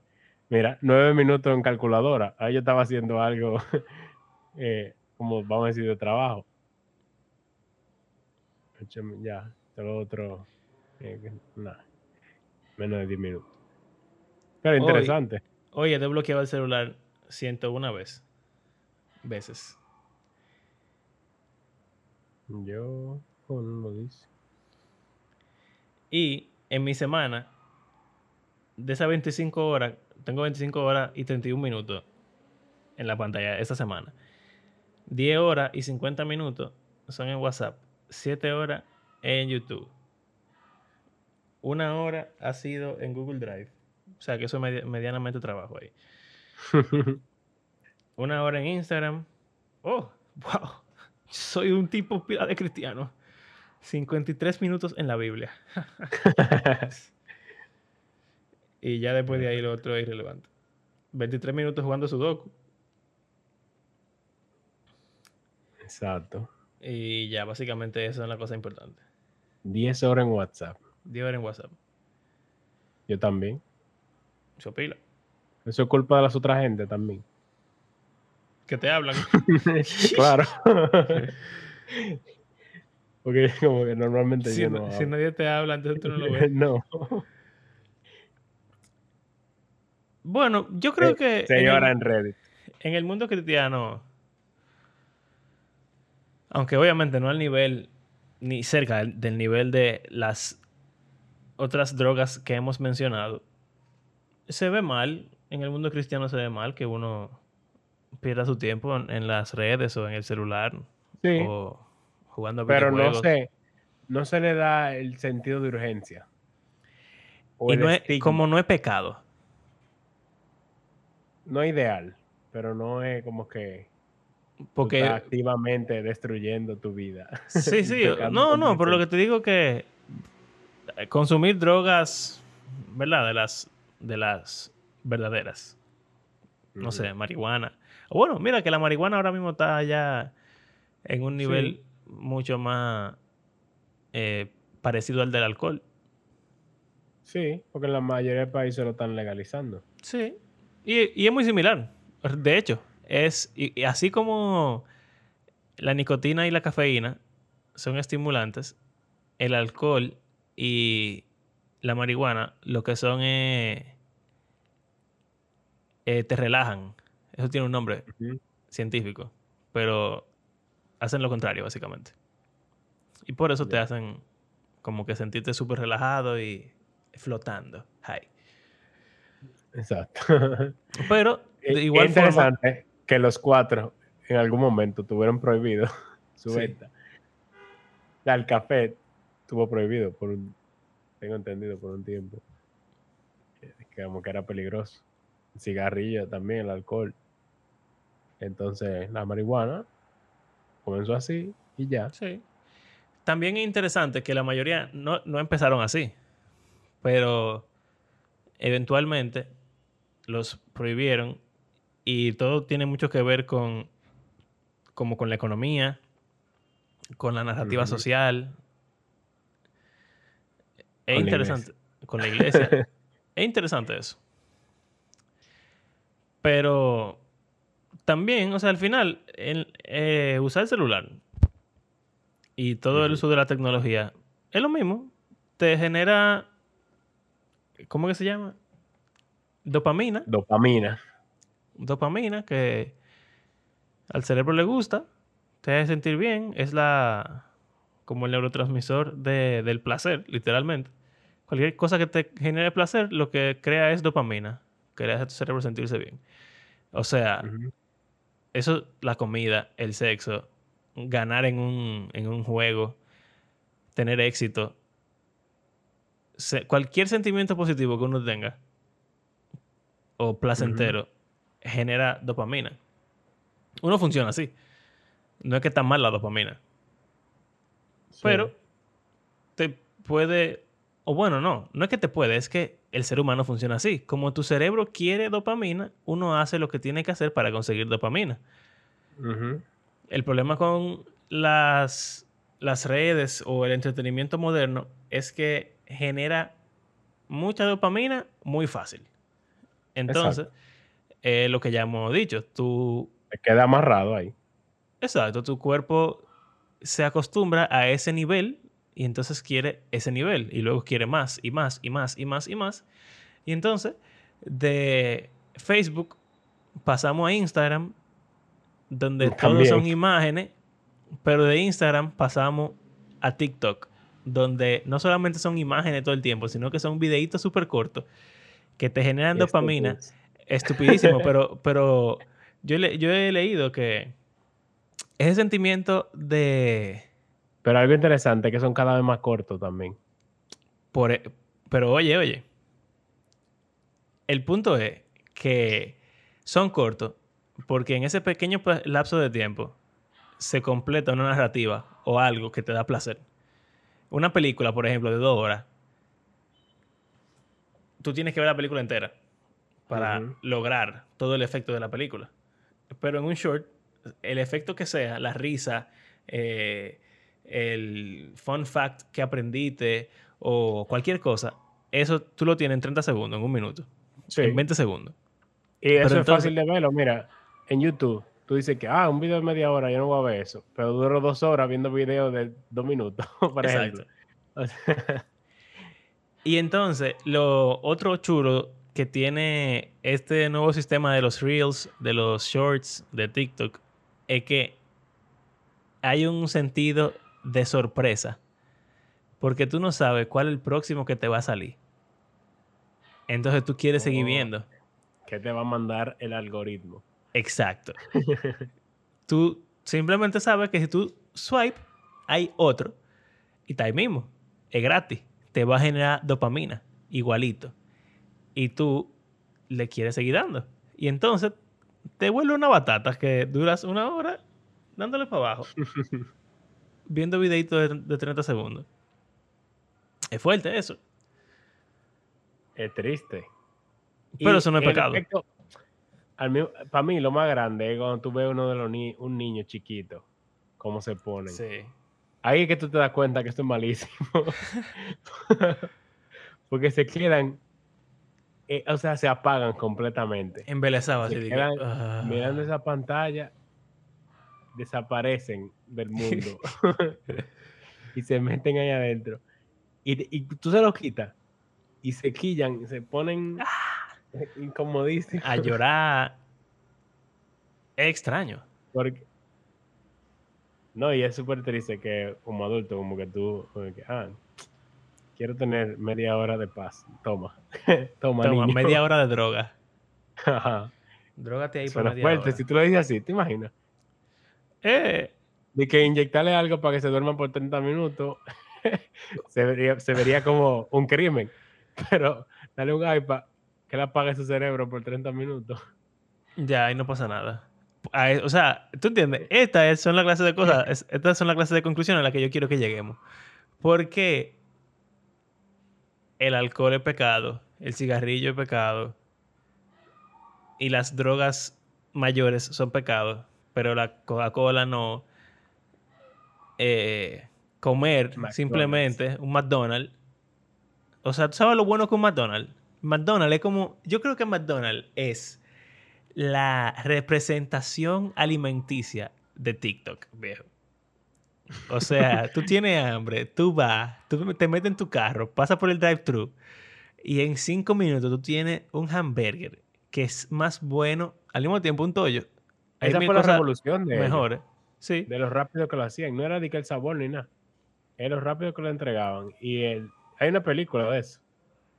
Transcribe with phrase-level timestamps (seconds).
[0.49, 2.35] Mira, 9 minutos en calculadora.
[2.37, 3.57] Ahí yo estaba haciendo algo,
[4.57, 6.45] eh, como vamos a decir, de trabajo
[9.21, 10.45] ya, todo otro,
[10.99, 11.83] eh, nada,
[12.77, 13.49] menos de 10 minutos.
[14.61, 15.41] Pero interesante.
[15.71, 16.95] oye, te he bloqueado el celular
[17.29, 18.23] 101 vez,
[19.23, 19.77] veces.
[22.47, 23.19] Yo
[23.49, 24.27] no lo dice.
[26.11, 27.47] Y en mi semana,
[28.77, 32.03] de esas 25 horas, tengo 25 horas y 31 minutos
[32.97, 34.13] en la pantalla esa semana.
[35.07, 36.73] 10 horas y 50 minutos
[37.09, 37.77] son en WhatsApp
[38.09, 38.83] 7 horas
[39.21, 39.87] en YouTube.
[41.61, 43.69] Una hora ha sido en Google Drive.
[44.17, 45.91] O sea que eso es medianamente trabajo ahí.
[48.15, 49.25] Una hora en Instagram.
[49.81, 50.69] Oh, wow.
[51.27, 53.11] Soy un tipo de cristiano.
[53.86, 55.51] 53 minutos en la Biblia.
[58.81, 60.49] y ya después de ahí lo otro es irrelevante.
[61.11, 62.51] 23 minutos jugando Sudoku.
[65.83, 66.49] Exacto.
[66.81, 69.03] Y ya, básicamente eso es la cosa importante.
[69.63, 70.77] 10 horas en WhatsApp.
[71.03, 71.71] 10 horas en WhatsApp.
[73.07, 73.61] Yo también.
[74.57, 74.97] Eso pila.
[75.63, 77.23] Eso es culpa de las otras gente también.
[78.65, 79.15] Que te hablan.
[80.15, 80.43] claro.
[83.26, 86.32] Porque como que normalmente si, yo no Si nadie te habla, entonces tú no lo
[86.32, 86.49] ves.
[86.51, 86.86] no.
[90.23, 91.45] Bueno, yo creo que...
[91.45, 92.36] Señora en, en Reddit.
[92.80, 94.01] En el mundo cristiano
[96.55, 97.89] aunque obviamente no al nivel
[98.39, 100.61] ni cerca del nivel de las
[101.57, 103.43] otras drogas que hemos mencionado,
[104.47, 107.41] se ve mal, en el mundo cristiano se ve mal que uno
[108.21, 110.78] pierda su tiempo en, las redes o en el celular
[111.21, 111.86] sí, o
[112.36, 113.49] jugando Pero no sé,
[114.09, 116.27] no se le da el sentido de urgencia.
[117.61, 119.21] y no es, como no es pecado.
[121.45, 122.15] No es ideal,
[122.51, 123.88] pero no es como que
[124.73, 127.41] porque activamente destruyendo tu vida.
[127.47, 128.03] Sí, sí.
[128.31, 129.86] no, no, pero lo que te digo que
[130.97, 132.43] eh, consumir drogas,
[132.95, 133.27] ¿verdad?
[133.27, 133.69] De las
[134.01, 134.73] de las
[135.03, 135.77] verdaderas.
[136.73, 137.71] No sé, marihuana.
[138.09, 140.33] Bueno, mira que la marihuana ahora mismo está ya
[141.05, 143.15] en un nivel mucho más
[144.13, 144.51] eh,
[144.81, 145.81] parecido al del alcohol.
[147.23, 149.83] Sí, porque en la mayoría de países lo están legalizando.
[150.01, 150.37] Sí.
[150.83, 151.91] Y, y es muy similar.
[152.37, 154.83] De hecho, es, y, así como
[155.77, 157.19] la nicotina y la cafeína
[157.75, 158.77] son estimulantes,
[159.37, 160.17] el alcohol
[160.55, 161.25] y
[161.81, 163.85] la marihuana lo que son es...
[166.05, 166.93] Eh, te relajan.
[167.33, 168.05] Eso tiene un nombre
[168.69, 169.31] científico,
[169.71, 170.27] pero
[170.99, 172.11] hacen lo contrario, básicamente.
[173.25, 174.19] Y por eso te hacen
[174.81, 176.71] como que sentirte súper relajado y
[177.13, 177.85] flotando.
[178.03, 178.27] High.
[179.73, 180.21] Exacto.
[181.09, 183.93] Pero de igual es forma, interesante que los cuatro
[184.27, 185.87] en algún momento tuvieron prohibido
[186.35, 186.57] su Sí.
[186.59, 186.89] venta.
[188.25, 188.95] El café
[189.41, 190.53] estuvo prohibido por un,
[191.19, 192.37] tengo entendido, por un tiempo.
[193.91, 195.01] Que como que era peligroso.
[195.53, 197.13] El cigarrillo también, el alcohol.
[198.39, 199.85] Entonces, la marihuana
[200.86, 202.13] comenzó así y ya.
[202.13, 202.41] Sí.
[203.25, 206.11] También es interesante que la mayoría no, no empezaron así,
[207.01, 207.67] pero
[208.59, 209.47] eventualmente
[210.27, 211.39] los prohibieron
[212.05, 213.89] y todo tiene mucho que ver con
[214.93, 215.99] como con la economía,
[217.17, 218.55] con la narrativa social.
[221.05, 221.71] Es Con la interesante.
[222.05, 222.88] Con la iglesia.
[223.36, 224.17] es interesante eso.
[226.41, 227.19] Pero
[228.05, 231.09] también, o sea, al final, el, eh, usar el celular
[232.55, 234.13] y todo el uso de la tecnología
[234.51, 235.11] es lo mismo.
[235.57, 236.47] Te genera,
[237.87, 238.55] ¿cómo que se llama?
[239.63, 240.23] Dopamina.
[240.27, 240.99] Dopamina.
[241.75, 242.95] Dopamina que
[244.09, 245.05] al cerebro le gusta,
[245.61, 247.45] te hace sentir bien, es la
[248.05, 250.91] como el neurotransmisor de- del placer, literalmente.
[251.45, 254.61] Cualquier cosa que te genere placer, lo que crea es dopamina,
[254.95, 256.19] que le hace a tu cerebro sentirse bien.
[256.91, 257.43] O sea.
[258.55, 260.47] Eso, la comida, el sexo,
[260.95, 262.95] ganar en un, en un juego,
[263.93, 264.75] tener éxito,
[266.37, 268.57] se- cualquier sentimiento positivo que uno tenga
[270.17, 271.09] o placentero
[271.61, 272.77] genera dopamina.
[273.81, 274.53] Uno funciona así.
[275.41, 276.59] No es que está mal la dopamina,
[278.11, 278.19] Sí.
[278.23, 278.51] pero
[279.55, 279.69] te
[280.05, 280.63] puede,
[281.03, 283.99] o bueno, no, no es que te puede, es que el ser humano funciona así.
[283.99, 288.39] Como tu cerebro quiere dopamina, uno hace lo que tiene que hacer para conseguir dopamina.
[290.07, 292.25] El problema con las,
[292.59, 296.55] las redes o el entretenimiento moderno es que genera
[297.27, 299.05] mucha dopamina muy fácil.
[299.93, 300.47] Entonces,
[301.21, 304.33] eh, lo que ya hemos dicho, tú, Te queda amarrado ahí.
[305.01, 306.23] exacto, tu cuerpo
[306.81, 308.59] se acostumbra a ese nivel
[308.95, 312.47] y entonces quiere ese nivel y luego quiere más y más y más y más
[312.47, 312.85] y más.
[313.45, 313.95] Y entonces,
[314.41, 316.15] de Facebook
[316.83, 317.93] pasamos a Instagram,
[318.89, 319.67] donde todo También.
[319.69, 320.49] son imágenes,
[321.23, 322.71] pero de Instagram pasamos
[323.21, 323.87] a TikTok,
[324.25, 328.05] donde no solamente son imágenes todo el tiempo, sino que son videitos súper cortos
[328.77, 329.91] que te generan dopamina.
[329.99, 330.13] es-
[330.47, 332.19] Estupidísimo, pero, pero
[332.63, 334.13] yo, le- yo he leído que
[335.17, 337.03] ese sentimiento de...
[337.66, 339.97] Pero algo interesante que son cada vez más cortos también.
[340.91, 341.24] Por, e-
[341.68, 342.43] pero oye, oye.
[344.28, 345.01] El punto es
[345.34, 345.97] que
[346.43, 347.13] son cortos
[347.66, 349.76] porque en ese pequeño lapso de tiempo
[350.38, 353.20] se completa una narrativa o algo que te da placer.
[354.11, 355.66] Una película, por ejemplo, de dos horas,
[358.03, 359.11] tú tienes que ver la película entera
[359.88, 362.30] para lograr todo el efecto de la película.
[362.99, 363.66] Pero en un short,
[364.22, 365.89] el efecto que sea, la risa,
[366.28, 366.99] eh,
[367.49, 371.53] el fun fact que aprendiste o cualquier cosa,
[371.91, 373.83] eso tú lo tienes en 30 segundos, en un minuto,
[374.27, 374.41] Sí.
[374.41, 375.13] en 20 segundos.
[375.81, 376.91] Y eso es entonces- fácil de verlo.
[376.91, 377.29] Mira,
[377.69, 380.31] en YouTube, tú dices que, ah, un video de media hora, yo no voy a
[380.33, 380.63] ver eso.
[380.75, 384.01] Pero duro dos horas viendo videos de dos minutos, por Exacto.
[384.01, 384.05] ejemplo.
[384.55, 385.25] O sea,
[386.43, 392.45] Y entonces, lo otro chulo que tiene este nuevo sistema de los Reels, de los
[392.45, 393.79] Shorts, de TikTok,
[394.27, 394.75] es que
[396.01, 397.13] hay un sentido
[397.45, 398.39] de sorpresa.
[399.39, 401.75] Porque tú no sabes cuál es el próximo que te va a salir.
[403.27, 404.27] Entonces tú quieres seguir Oh.
[404.27, 404.65] viendo.
[405.27, 407.03] ¿Qué te va a mandar el algoritmo?
[407.33, 407.93] Exacto.
[409.25, 411.79] tú simplemente sabes que si tú swipe,
[412.27, 412.95] hay otro.
[413.65, 414.27] Y está ahí mismo.
[414.69, 415.21] Es gratis.
[415.51, 416.83] Te va a generar dopamina.
[417.09, 417.73] Igualito.
[418.53, 419.11] Y tú
[419.69, 420.67] le quieres seguir dando.
[420.95, 421.53] Y entonces
[422.17, 424.39] te vuelve una batata que duras una hora
[424.95, 425.65] dándole para abajo.
[427.07, 428.85] viendo videitos de, de 30 segundos.
[430.31, 430.97] Es fuerte eso.
[432.75, 433.45] Es triste.
[434.37, 435.13] Pero eso no es pecado.
[435.15, 435.45] efecto-
[436.91, 439.63] para mí, lo más grande es cuando tú ves uno de los ni- un niño
[439.63, 440.25] chiquito,
[440.77, 441.53] cómo se ponen.
[441.53, 441.85] Sí.
[442.41, 444.11] Ahí es que tú te das cuenta que esto es malísimo.
[446.69, 447.57] Porque se quedan,
[448.67, 450.63] eh, o sea, se apagan completamente.
[450.67, 451.43] Embelezaba Se así.
[451.43, 452.23] de que, quedan ah.
[452.27, 453.51] Mirando esa pantalla,
[454.78, 456.57] desaparecen del mundo
[458.15, 459.39] y se meten ahí adentro.
[460.03, 461.34] Y, y tú se los quitas
[462.01, 463.57] y se quillan, se ponen
[464.57, 465.43] incomodísimos.
[465.45, 466.38] a llorar.
[467.95, 468.63] Es extraño.
[468.93, 469.23] Porque...
[470.93, 474.30] No, y es súper triste que como adulto, como que tú, como que, ah,
[475.36, 477.05] Quiero tener media hora de paz.
[477.23, 477.57] Toma.
[478.19, 478.73] Toma, Toma, niño.
[478.73, 479.73] media hora de droga.
[481.36, 482.43] Drogate ahí por Suena media fuerte.
[482.43, 482.51] hora.
[482.53, 483.71] Si tú lo dices así, ¿te imaginas?
[484.88, 485.33] Eh,
[485.73, 488.38] De que inyectarle algo para que se duerman por 30 minutos
[489.49, 491.49] se, vería, se vería como un crimen.
[492.09, 493.43] Pero dale un iPad
[493.88, 495.81] que le apague su cerebro por 30 minutos.
[496.55, 497.67] ya, ahí no pasa nada.
[498.13, 499.47] Eh, O sea, ¿tú entiendes?
[499.49, 502.31] Estas son las clases de cosas, es- estas son las clases de conclusiones a las
[502.31, 503.17] que yo quiero que lleguemos.
[503.81, 504.55] Porque
[506.39, 509.15] el alcohol es pecado, el cigarrillo es pecado
[510.79, 511.77] y las drogas
[512.13, 513.45] mayores son pecados,
[513.76, 515.26] pero la Coca-Cola no.
[516.78, 517.47] Eh,
[517.82, 518.55] comer McDonald's.
[518.55, 520.13] simplemente un McDonald's.
[521.23, 522.73] O sea, ¿tú sabes lo bueno que un McDonald's?
[523.01, 523.97] McDonald's es como.
[524.05, 525.61] Yo creo que McDonald's es
[526.34, 530.63] la representación alimenticia de TikTok, viejo.
[531.89, 535.89] O sea, tú tienes hambre, tú vas, tú te metes en tu carro, pasas por
[535.89, 536.53] el drive-thru
[537.21, 542.05] y en cinco minutos tú tienes un hamburger que es más bueno, al mismo tiempo
[542.05, 542.47] un tollo.
[543.07, 544.59] Esa fue la revolución de, mejores.
[544.99, 545.23] Sí.
[545.23, 546.35] de lo rápido que lo hacían.
[546.35, 547.47] No era de que el sabor ni nada.
[548.17, 549.51] Era lo rápido que lo entregaban.
[549.59, 551.39] Y el, hay una película de eso.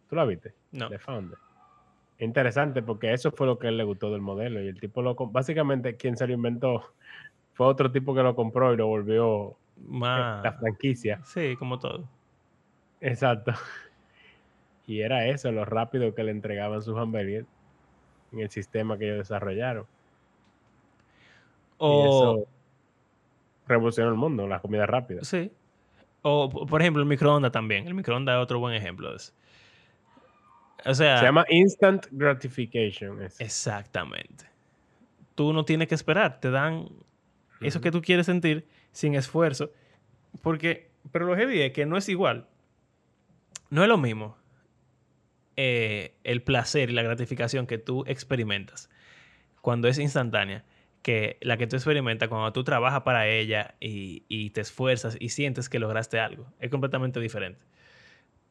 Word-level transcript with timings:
¿Tú 0.09 0.17
la 0.17 0.25
viste? 0.25 0.55
No. 0.73 0.89
de 0.89 0.99
Founder. 0.99 1.39
Interesante 2.19 2.83
porque 2.83 3.13
eso 3.13 3.31
fue 3.31 3.47
lo 3.47 3.59
que 3.59 3.67
a 3.67 3.71
él 3.71 3.77
le 3.77 3.85
gustó 3.85 4.11
del 4.11 4.23
modelo 4.23 4.63
y 4.63 4.69
el 4.69 4.81
tipo 4.81 5.03
lo 5.03 5.15
básicamente 5.15 5.97
quien 5.97 6.17
se 6.17 6.27
lo 6.27 6.33
inventó 6.33 6.95
fue 7.53 7.67
otro 7.67 7.91
tipo 7.91 8.15
que 8.15 8.23
lo 8.23 8.35
compró 8.35 8.73
y 8.73 8.77
lo 8.77 8.87
volvió 8.87 9.51
eh, 9.51 9.55
Más. 9.89 10.43
la 10.43 10.53
franquicia. 10.53 11.21
Sí, 11.25 11.57
como 11.59 11.79
todo. 11.79 12.09
Exacto. 13.01 13.53
Y 14.89 15.01
era 15.01 15.27
eso, 15.27 15.51
lo 15.51 15.65
rápido 15.65 16.15
que 16.15 16.23
le 16.23 16.31
entregaban 16.31 16.81
sus 16.81 16.97
hamburguesas 16.97 17.49
en 18.31 18.39
el 18.39 18.51
sistema 18.51 18.97
que 18.97 19.07
ellos 19.07 19.19
desarrollaron. 19.19 19.85
Y 21.79 21.85
O, 21.85 22.05
eso 22.41 22.49
revolucionó 23.69 24.11
el 24.11 24.17
mundo, 24.17 24.47
la 24.47 24.61
comida 24.61 24.87
rápida. 24.87 25.23
sí. 25.25 25.51
O, 26.29 26.51
por 26.51 26.81
ejemplo, 26.81 27.01
el 27.03 27.09
microondas 27.09 27.53
también. 27.53 27.87
El 27.87 27.95
microondas 27.95 28.37
es 28.37 28.43
otro 28.43 28.59
buen 28.59 28.75
ejemplo 28.75 29.11
de 29.11 29.17
eso. 29.17 29.33
O 30.85 30.93
sea, 30.93 31.19
Se 31.19 31.25
llama 31.25 31.45
instant 31.49 32.07
gratification. 32.11 33.23
exactamente. 33.39 34.45
Tú 35.37 35.53
no 35.53 35.65
tienes 35.65 35.87
que 35.87 35.95
esperar. 35.95 36.41
Te 36.41 36.51
dan 36.51 36.89
eso 37.61 37.81
que 37.81 37.93
tú 37.93 38.03
quieres 38.03 38.27
sentir 38.27 38.67
sin 38.91 39.15
esfuerzo. 39.15 39.71
Porque, 40.43 40.91
pero 41.13 41.27
lo 41.27 41.37
heavy 41.37 41.61
es 41.63 41.73
que 41.73 41.87
no 41.87 41.97
es 41.97 42.09
igual. 42.09 42.49
No 43.71 43.83
es 43.83 43.89
lo 43.89 43.97
mismo 43.99 44.37
eh, 45.57 46.17
el 46.25 46.43
placer 46.43 46.91
y 46.91 46.93
la 46.93 47.03
gratificación 47.03 47.69
que 47.69 47.79
tú 47.79 48.03
experimentas 48.07 48.91
cuando 49.61 49.87
es 49.87 49.99
instantánea 49.99 50.65
que 51.07 51.39
la 51.41 51.57
que 51.57 51.69
tú 51.69 51.77
experimentas 51.77 52.29
cuando 52.29 52.53
tú 52.53 52.65
trabajas 52.65 53.03
para 53.03 53.29
ella 53.29 53.77
y, 53.79 54.25
y 54.27 54.51
te 54.51 54.61
esfuerzas 54.63 55.17
y 55.21 55.29
sientes 55.29 55.69
que 55.69 55.79
lograste 55.79 56.19
algo. 56.19 56.53
Es 56.59 56.69
completamente 56.69 57.21
diferente. 57.21 57.61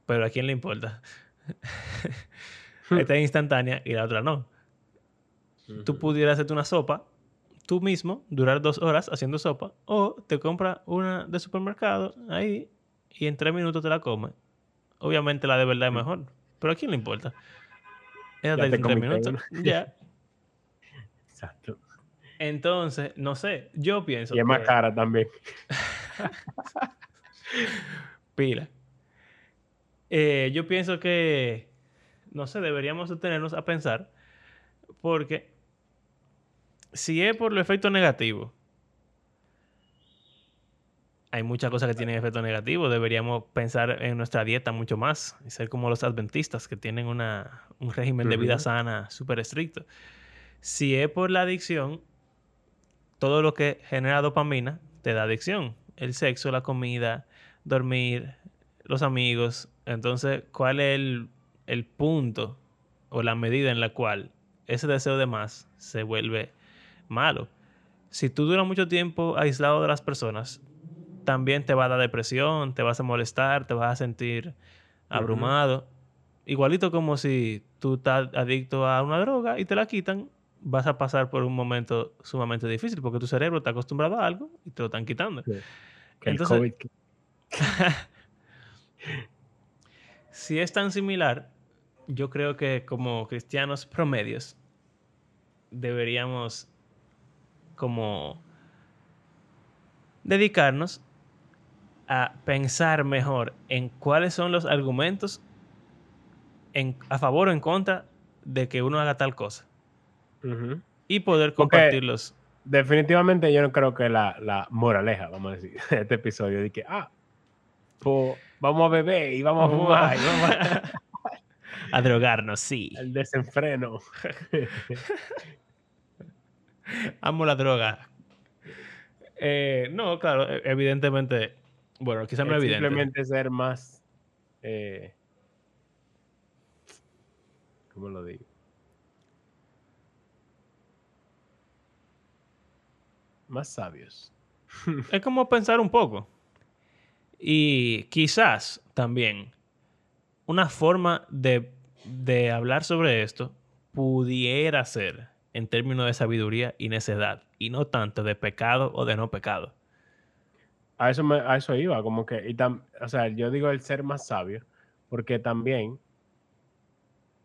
Pero 0.06 0.24
a 0.24 0.30
quién 0.30 0.48
le 0.48 0.54
importa. 0.54 1.02
Esta 2.92 3.16
es 3.16 3.22
instantánea 3.22 3.82
y 3.84 3.92
la 3.92 4.06
otra 4.06 4.22
no. 4.22 4.48
Tú 5.84 6.00
pudieras 6.00 6.36
hacerte 6.36 6.54
una 6.54 6.64
sopa 6.64 7.04
tú 7.66 7.82
mismo, 7.82 8.24
durar 8.30 8.62
dos 8.62 8.78
horas 8.78 9.10
haciendo 9.12 9.38
sopa, 9.38 9.74
o 9.84 10.24
te 10.26 10.40
compras 10.40 10.80
una 10.86 11.26
de 11.26 11.40
supermercado 11.42 12.16
ahí 12.30 12.70
y 13.10 13.26
en 13.28 13.36
tres 13.36 13.54
minutos 13.54 13.82
te 13.82 13.90
la 13.90 14.00
comes. 14.00 14.32
Obviamente 15.00 15.46
la 15.46 15.58
de 15.58 15.66
verdad 15.66 15.90
es 15.90 15.92
Sí. 15.92 15.98
mejor, 15.98 16.26
pero 16.60 16.72
¿a 16.72 16.76
quién 16.78 16.92
le 16.92 16.96
importa? 16.98 17.34
Esa 18.42 18.44
Ya 18.44 18.54
está 18.54 18.70
te 18.70 18.76
en 18.78 18.82
tres 18.82 19.00
minutos. 19.02 19.44
Ya. 19.62 19.94
Exacto. 21.30 21.78
Entonces, 22.40 23.14
no 23.16 23.36
sé, 23.36 23.70
yo 23.74 24.06
pienso 24.06 24.36
Y 24.36 24.40
es 24.40 24.46
más 24.46 24.60
que- 24.60 24.66
cara 24.66 24.94
también. 24.94 25.28
Pila. 28.36 28.68
Eh, 30.10 30.52
yo 30.54 30.68
pienso 30.68 31.00
que, 31.00 31.70
no 32.32 32.48
sé, 32.48 32.62
deberíamos 32.62 33.10
detenernos 33.10 33.54
a 33.54 33.66
pensar, 33.66 34.12
porque 35.02 35.50
si 36.94 37.22
es 37.22 37.36
por 37.36 37.52
el 37.54 37.58
efecto 37.58 37.90
negativo, 37.90 38.54
hay 41.32 41.44
muchas 41.44 41.70
cosas 41.70 41.90
que 41.90 41.96
tienen 41.96 42.16
efecto 42.18 42.42
negativo. 42.42 42.88
Deberíamos 42.88 43.44
pensar 43.54 44.02
en 44.04 44.18
nuestra 44.18 44.46
dieta 44.46 44.72
mucho 44.72 44.96
más 44.96 45.36
y 45.46 45.50
ser 45.50 45.68
como 45.68 45.90
los 45.90 46.04
adventistas 46.04 46.68
que 46.70 46.78
tienen 46.78 47.08
una, 47.08 47.64
un 47.80 47.92
régimen 47.92 48.30
de 48.30 48.38
vida 48.38 48.58
sana 48.60 49.10
súper 49.10 49.40
estricto. 49.40 49.86
Si 50.62 50.96
es 50.96 51.10
por 51.10 51.32
la 51.32 51.42
adicción, 51.42 52.00
todo 53.20 53.42
lo 53.42 53.54
que 53.54 53.80
genera 53.86 54.22
dopamina 54.22 54.80
te 55.02 55.14
da 55.14 55.24
adicción. 55.24 55.76
El 55.98 56.14
sexo, 56.14 56.52
la 56.52 56.62
comida, 56.62 57.26
dormir, 57.64 58.36
los 58.84 59.02
amigos. 59.02 59.70
Entonces, 59.86 60.44
¿cuál 60.52 60.80
es 60.80 60.96
el, 60.96 61.30
el 61.68 61.86
punto 61.86 62.58
o 63.10 63.24
la 63.24 63.36
medida 63.36 63.72
en 63.72 63.80
la 63.80 63.90
cual 63.90 64.32
ese 64.68 64.88
deseo 64.88 65.18
de 65.18 65.26
más 65.26 65.70
se 65.78 66.04
vuelve 66.04 66.52
malo? 67.08 67.48
Si 68.10 68.30
tú 68.30 68.46
duras 68.46 68.66
mucho 68.66 68.88
tiempo 68.88 69.36
aislado 69.38 69.82
de 69.82 69.88
las 69.88 70.02
personas, 70.02 70.62
también 71.26 71.66
te 71.66 71.74
va 71.74 71.86
a 71.86 71.90
dar 71.90 72.00
depresión, 72.00 72.74
te 72.74 72.84
vas 72.84 73.00
a 73.00 73.04
molestar, 73.04 73.68
te 73.68 73.74
vas 73.74 73.92
a 73.92 73.96
sentir 73.96 74.54
abrumado. 75.10 75.88
Igualito 76.46 76.92
como 76.92 77.18
si 77.18 77.64
tú 77.80 77.96
estás 77.96 78.30
adicto 78.34 78.88
a 78.88 79.02
una 79.02 79.20
droga 79.20 79.60
y 79.60 79.66
te 79.66 79.76
la 79.76 79.86
quitan, 79.88 80.30
vas 80.68 80.88
a 80.88 80.98
pasar 80.98 81.30
por 81.30 81.44
un 81.44 81.54
momento 81.54 82.14
sumamente 82.24 82.68
difícil 82.68 83.00
porque 83.02 83.20
tu 83.20 83.28
cerebro 83.28 83.60
está 83.60 83.70
acostumbrado 83.70 84.20
a 84.20 84.26
algo 84.26 84.50
y 84.66 84.72
te 84.72 84.82
lo 84.82 84.88
están 84.88 85.06
quitando. 85.06 85.44
El 85.46 85.62
Entonces- 86.22 86.58
COVID 86.58 86.74
Si 90.32 90.60
es 90.60 90.74
tan 90.74 90.92
similar, 90.92 91.50
yo 92.08 92.30
creo 92.30 92.58
que 92.58 92.84
como 92.86 93.28
cristianos 93.28 93.86
promedios 93.86 94.58
deberíamos 95.72 96.68
como 97.76 98.42
dedicarnos 100.24 101.02
a 102.08 102.34
pensar 102.44 103.04
mejor 103.04 103.54
en 103.70 103.90
cuáles 103.90 104.34
son 104.34 104.52
los 104.52 104.66
argumentos 104.66 105.42
en- 106.74 106.98
a 107.10 107.18
favor 107.20 107.48
o 107.50 107.52
en 107.52 107.60
contra 107.60 108.06
de 108.44 108.68
que 108.68 108.82
uno 108.82 109.00
haga 109.00 109.18
tal 109.18 109.36
cosa 109.36 109.66
Y 111.08 111.20
poder 111.22 111.54
Porque- 111.54 111.78
compartirlos. 111.78 112.34
Definitivamente 112.64 113.54
yo 113.54 113.62
no 113.62 113.72
creo 113.72 113.94
que 113.94 114.10
la, 114.10 114.38
la 114.40 114.68
moraleja, 114.72 115.30
vamos 115.30 115.52
a 115.54 115.56
decir, 115.56 115.78
de 115.92 116.02
este 116.02 116.16
episodio, 116.16 116.62
de 116.62 116.72
que, 116.72 116.84
ah, 116.88 117.10
pues 118.00 118.38
vamos 118.60 118.86
a 118.88 118.90
beber 118.90 119.34
y 119.34 119.42
vamos 119.44 119.66
a 119.72 119.76
fumar, 119.78 120.18
y 120.18 120.26
vamos 120.26 120.50
a- 120.52 120.82
a 121.92 122.02
drogarnos, 122.02 122.60
sí. 122.60 122.92
el 122.98 123.14
desenfreno. 123.14 124.00
Amo 127.22 127.46
la 127.46 127.56
droga. 127.56 128.10
Eh, 129.38 129.90
no, 129.92 130.18
claro, 130.20 130.50
e- 130.50 130.62
evidentemente. 130.66 131.54
Bueno, 132.00 132.26
quizás 132.28 132.46
no 132.46 132.54
Es 132.56 132.64
evidente. 132.64 132.86
simplemente 132.88 133.26
ser 133.26 133.50
más, 133.50 134.02
eh, 134.64 135.14
¿cómo 137.94 138.10
lo 138.10 138.24
digo? 138.24 138.44
Más 143.48 143.70
sabios. 143.70 144.32
Es 145.12 145.22
como 145.22 145.48
pensar 145.50 145.80
un 145.80 145.90
poco. 145.90 146.28
Y 147.40 148.04
quizás 148.06 148.82
también 148.94 149.52
una 150.46 150.70
forma 150.70 151.26
de, 151.30 151.72
de 152.06 152.52
hablar 152.52 152.84
sobre 152.84 153.24
esto 153.24 153.54
pudiera 153.94 154.86
ser 154.86 155.30
en 155.54 155.68
términos 155.68 156.06
de 156.08 156.14
sabiduría 156.14 156.76
y 156.78 156.90
necedad, 156.90 157.44
y 157.60 157.70
no 157.70 157.88
tanto 157.88 158.24
de 158.24 158.36
pecado 158.36 158.92
o 158.96 159.06
de 159.06 159.16
no 159.18 159.32
pecado. 159.32 159.74
A 160.98 161.10
eso, 161.10 161.24
me- 161.24 161.40
a 161.40 161.56
eso 161.58 161.76
iba, 161.76 162.02
como 162.04 162.26
que, 162.26 162.50
y 162.50 162.54
tam- 162.56 162.82
o 163.02 163.08
sea, 163.08 163.28
yo 163.30 163.50
digo 163.52 163.70
el 163.70 163.82
ser 163.82 164.04
más 164.04 164.28
sabio, 164.28 164.64
Porque 165.10 165.40
también 165.40 166.00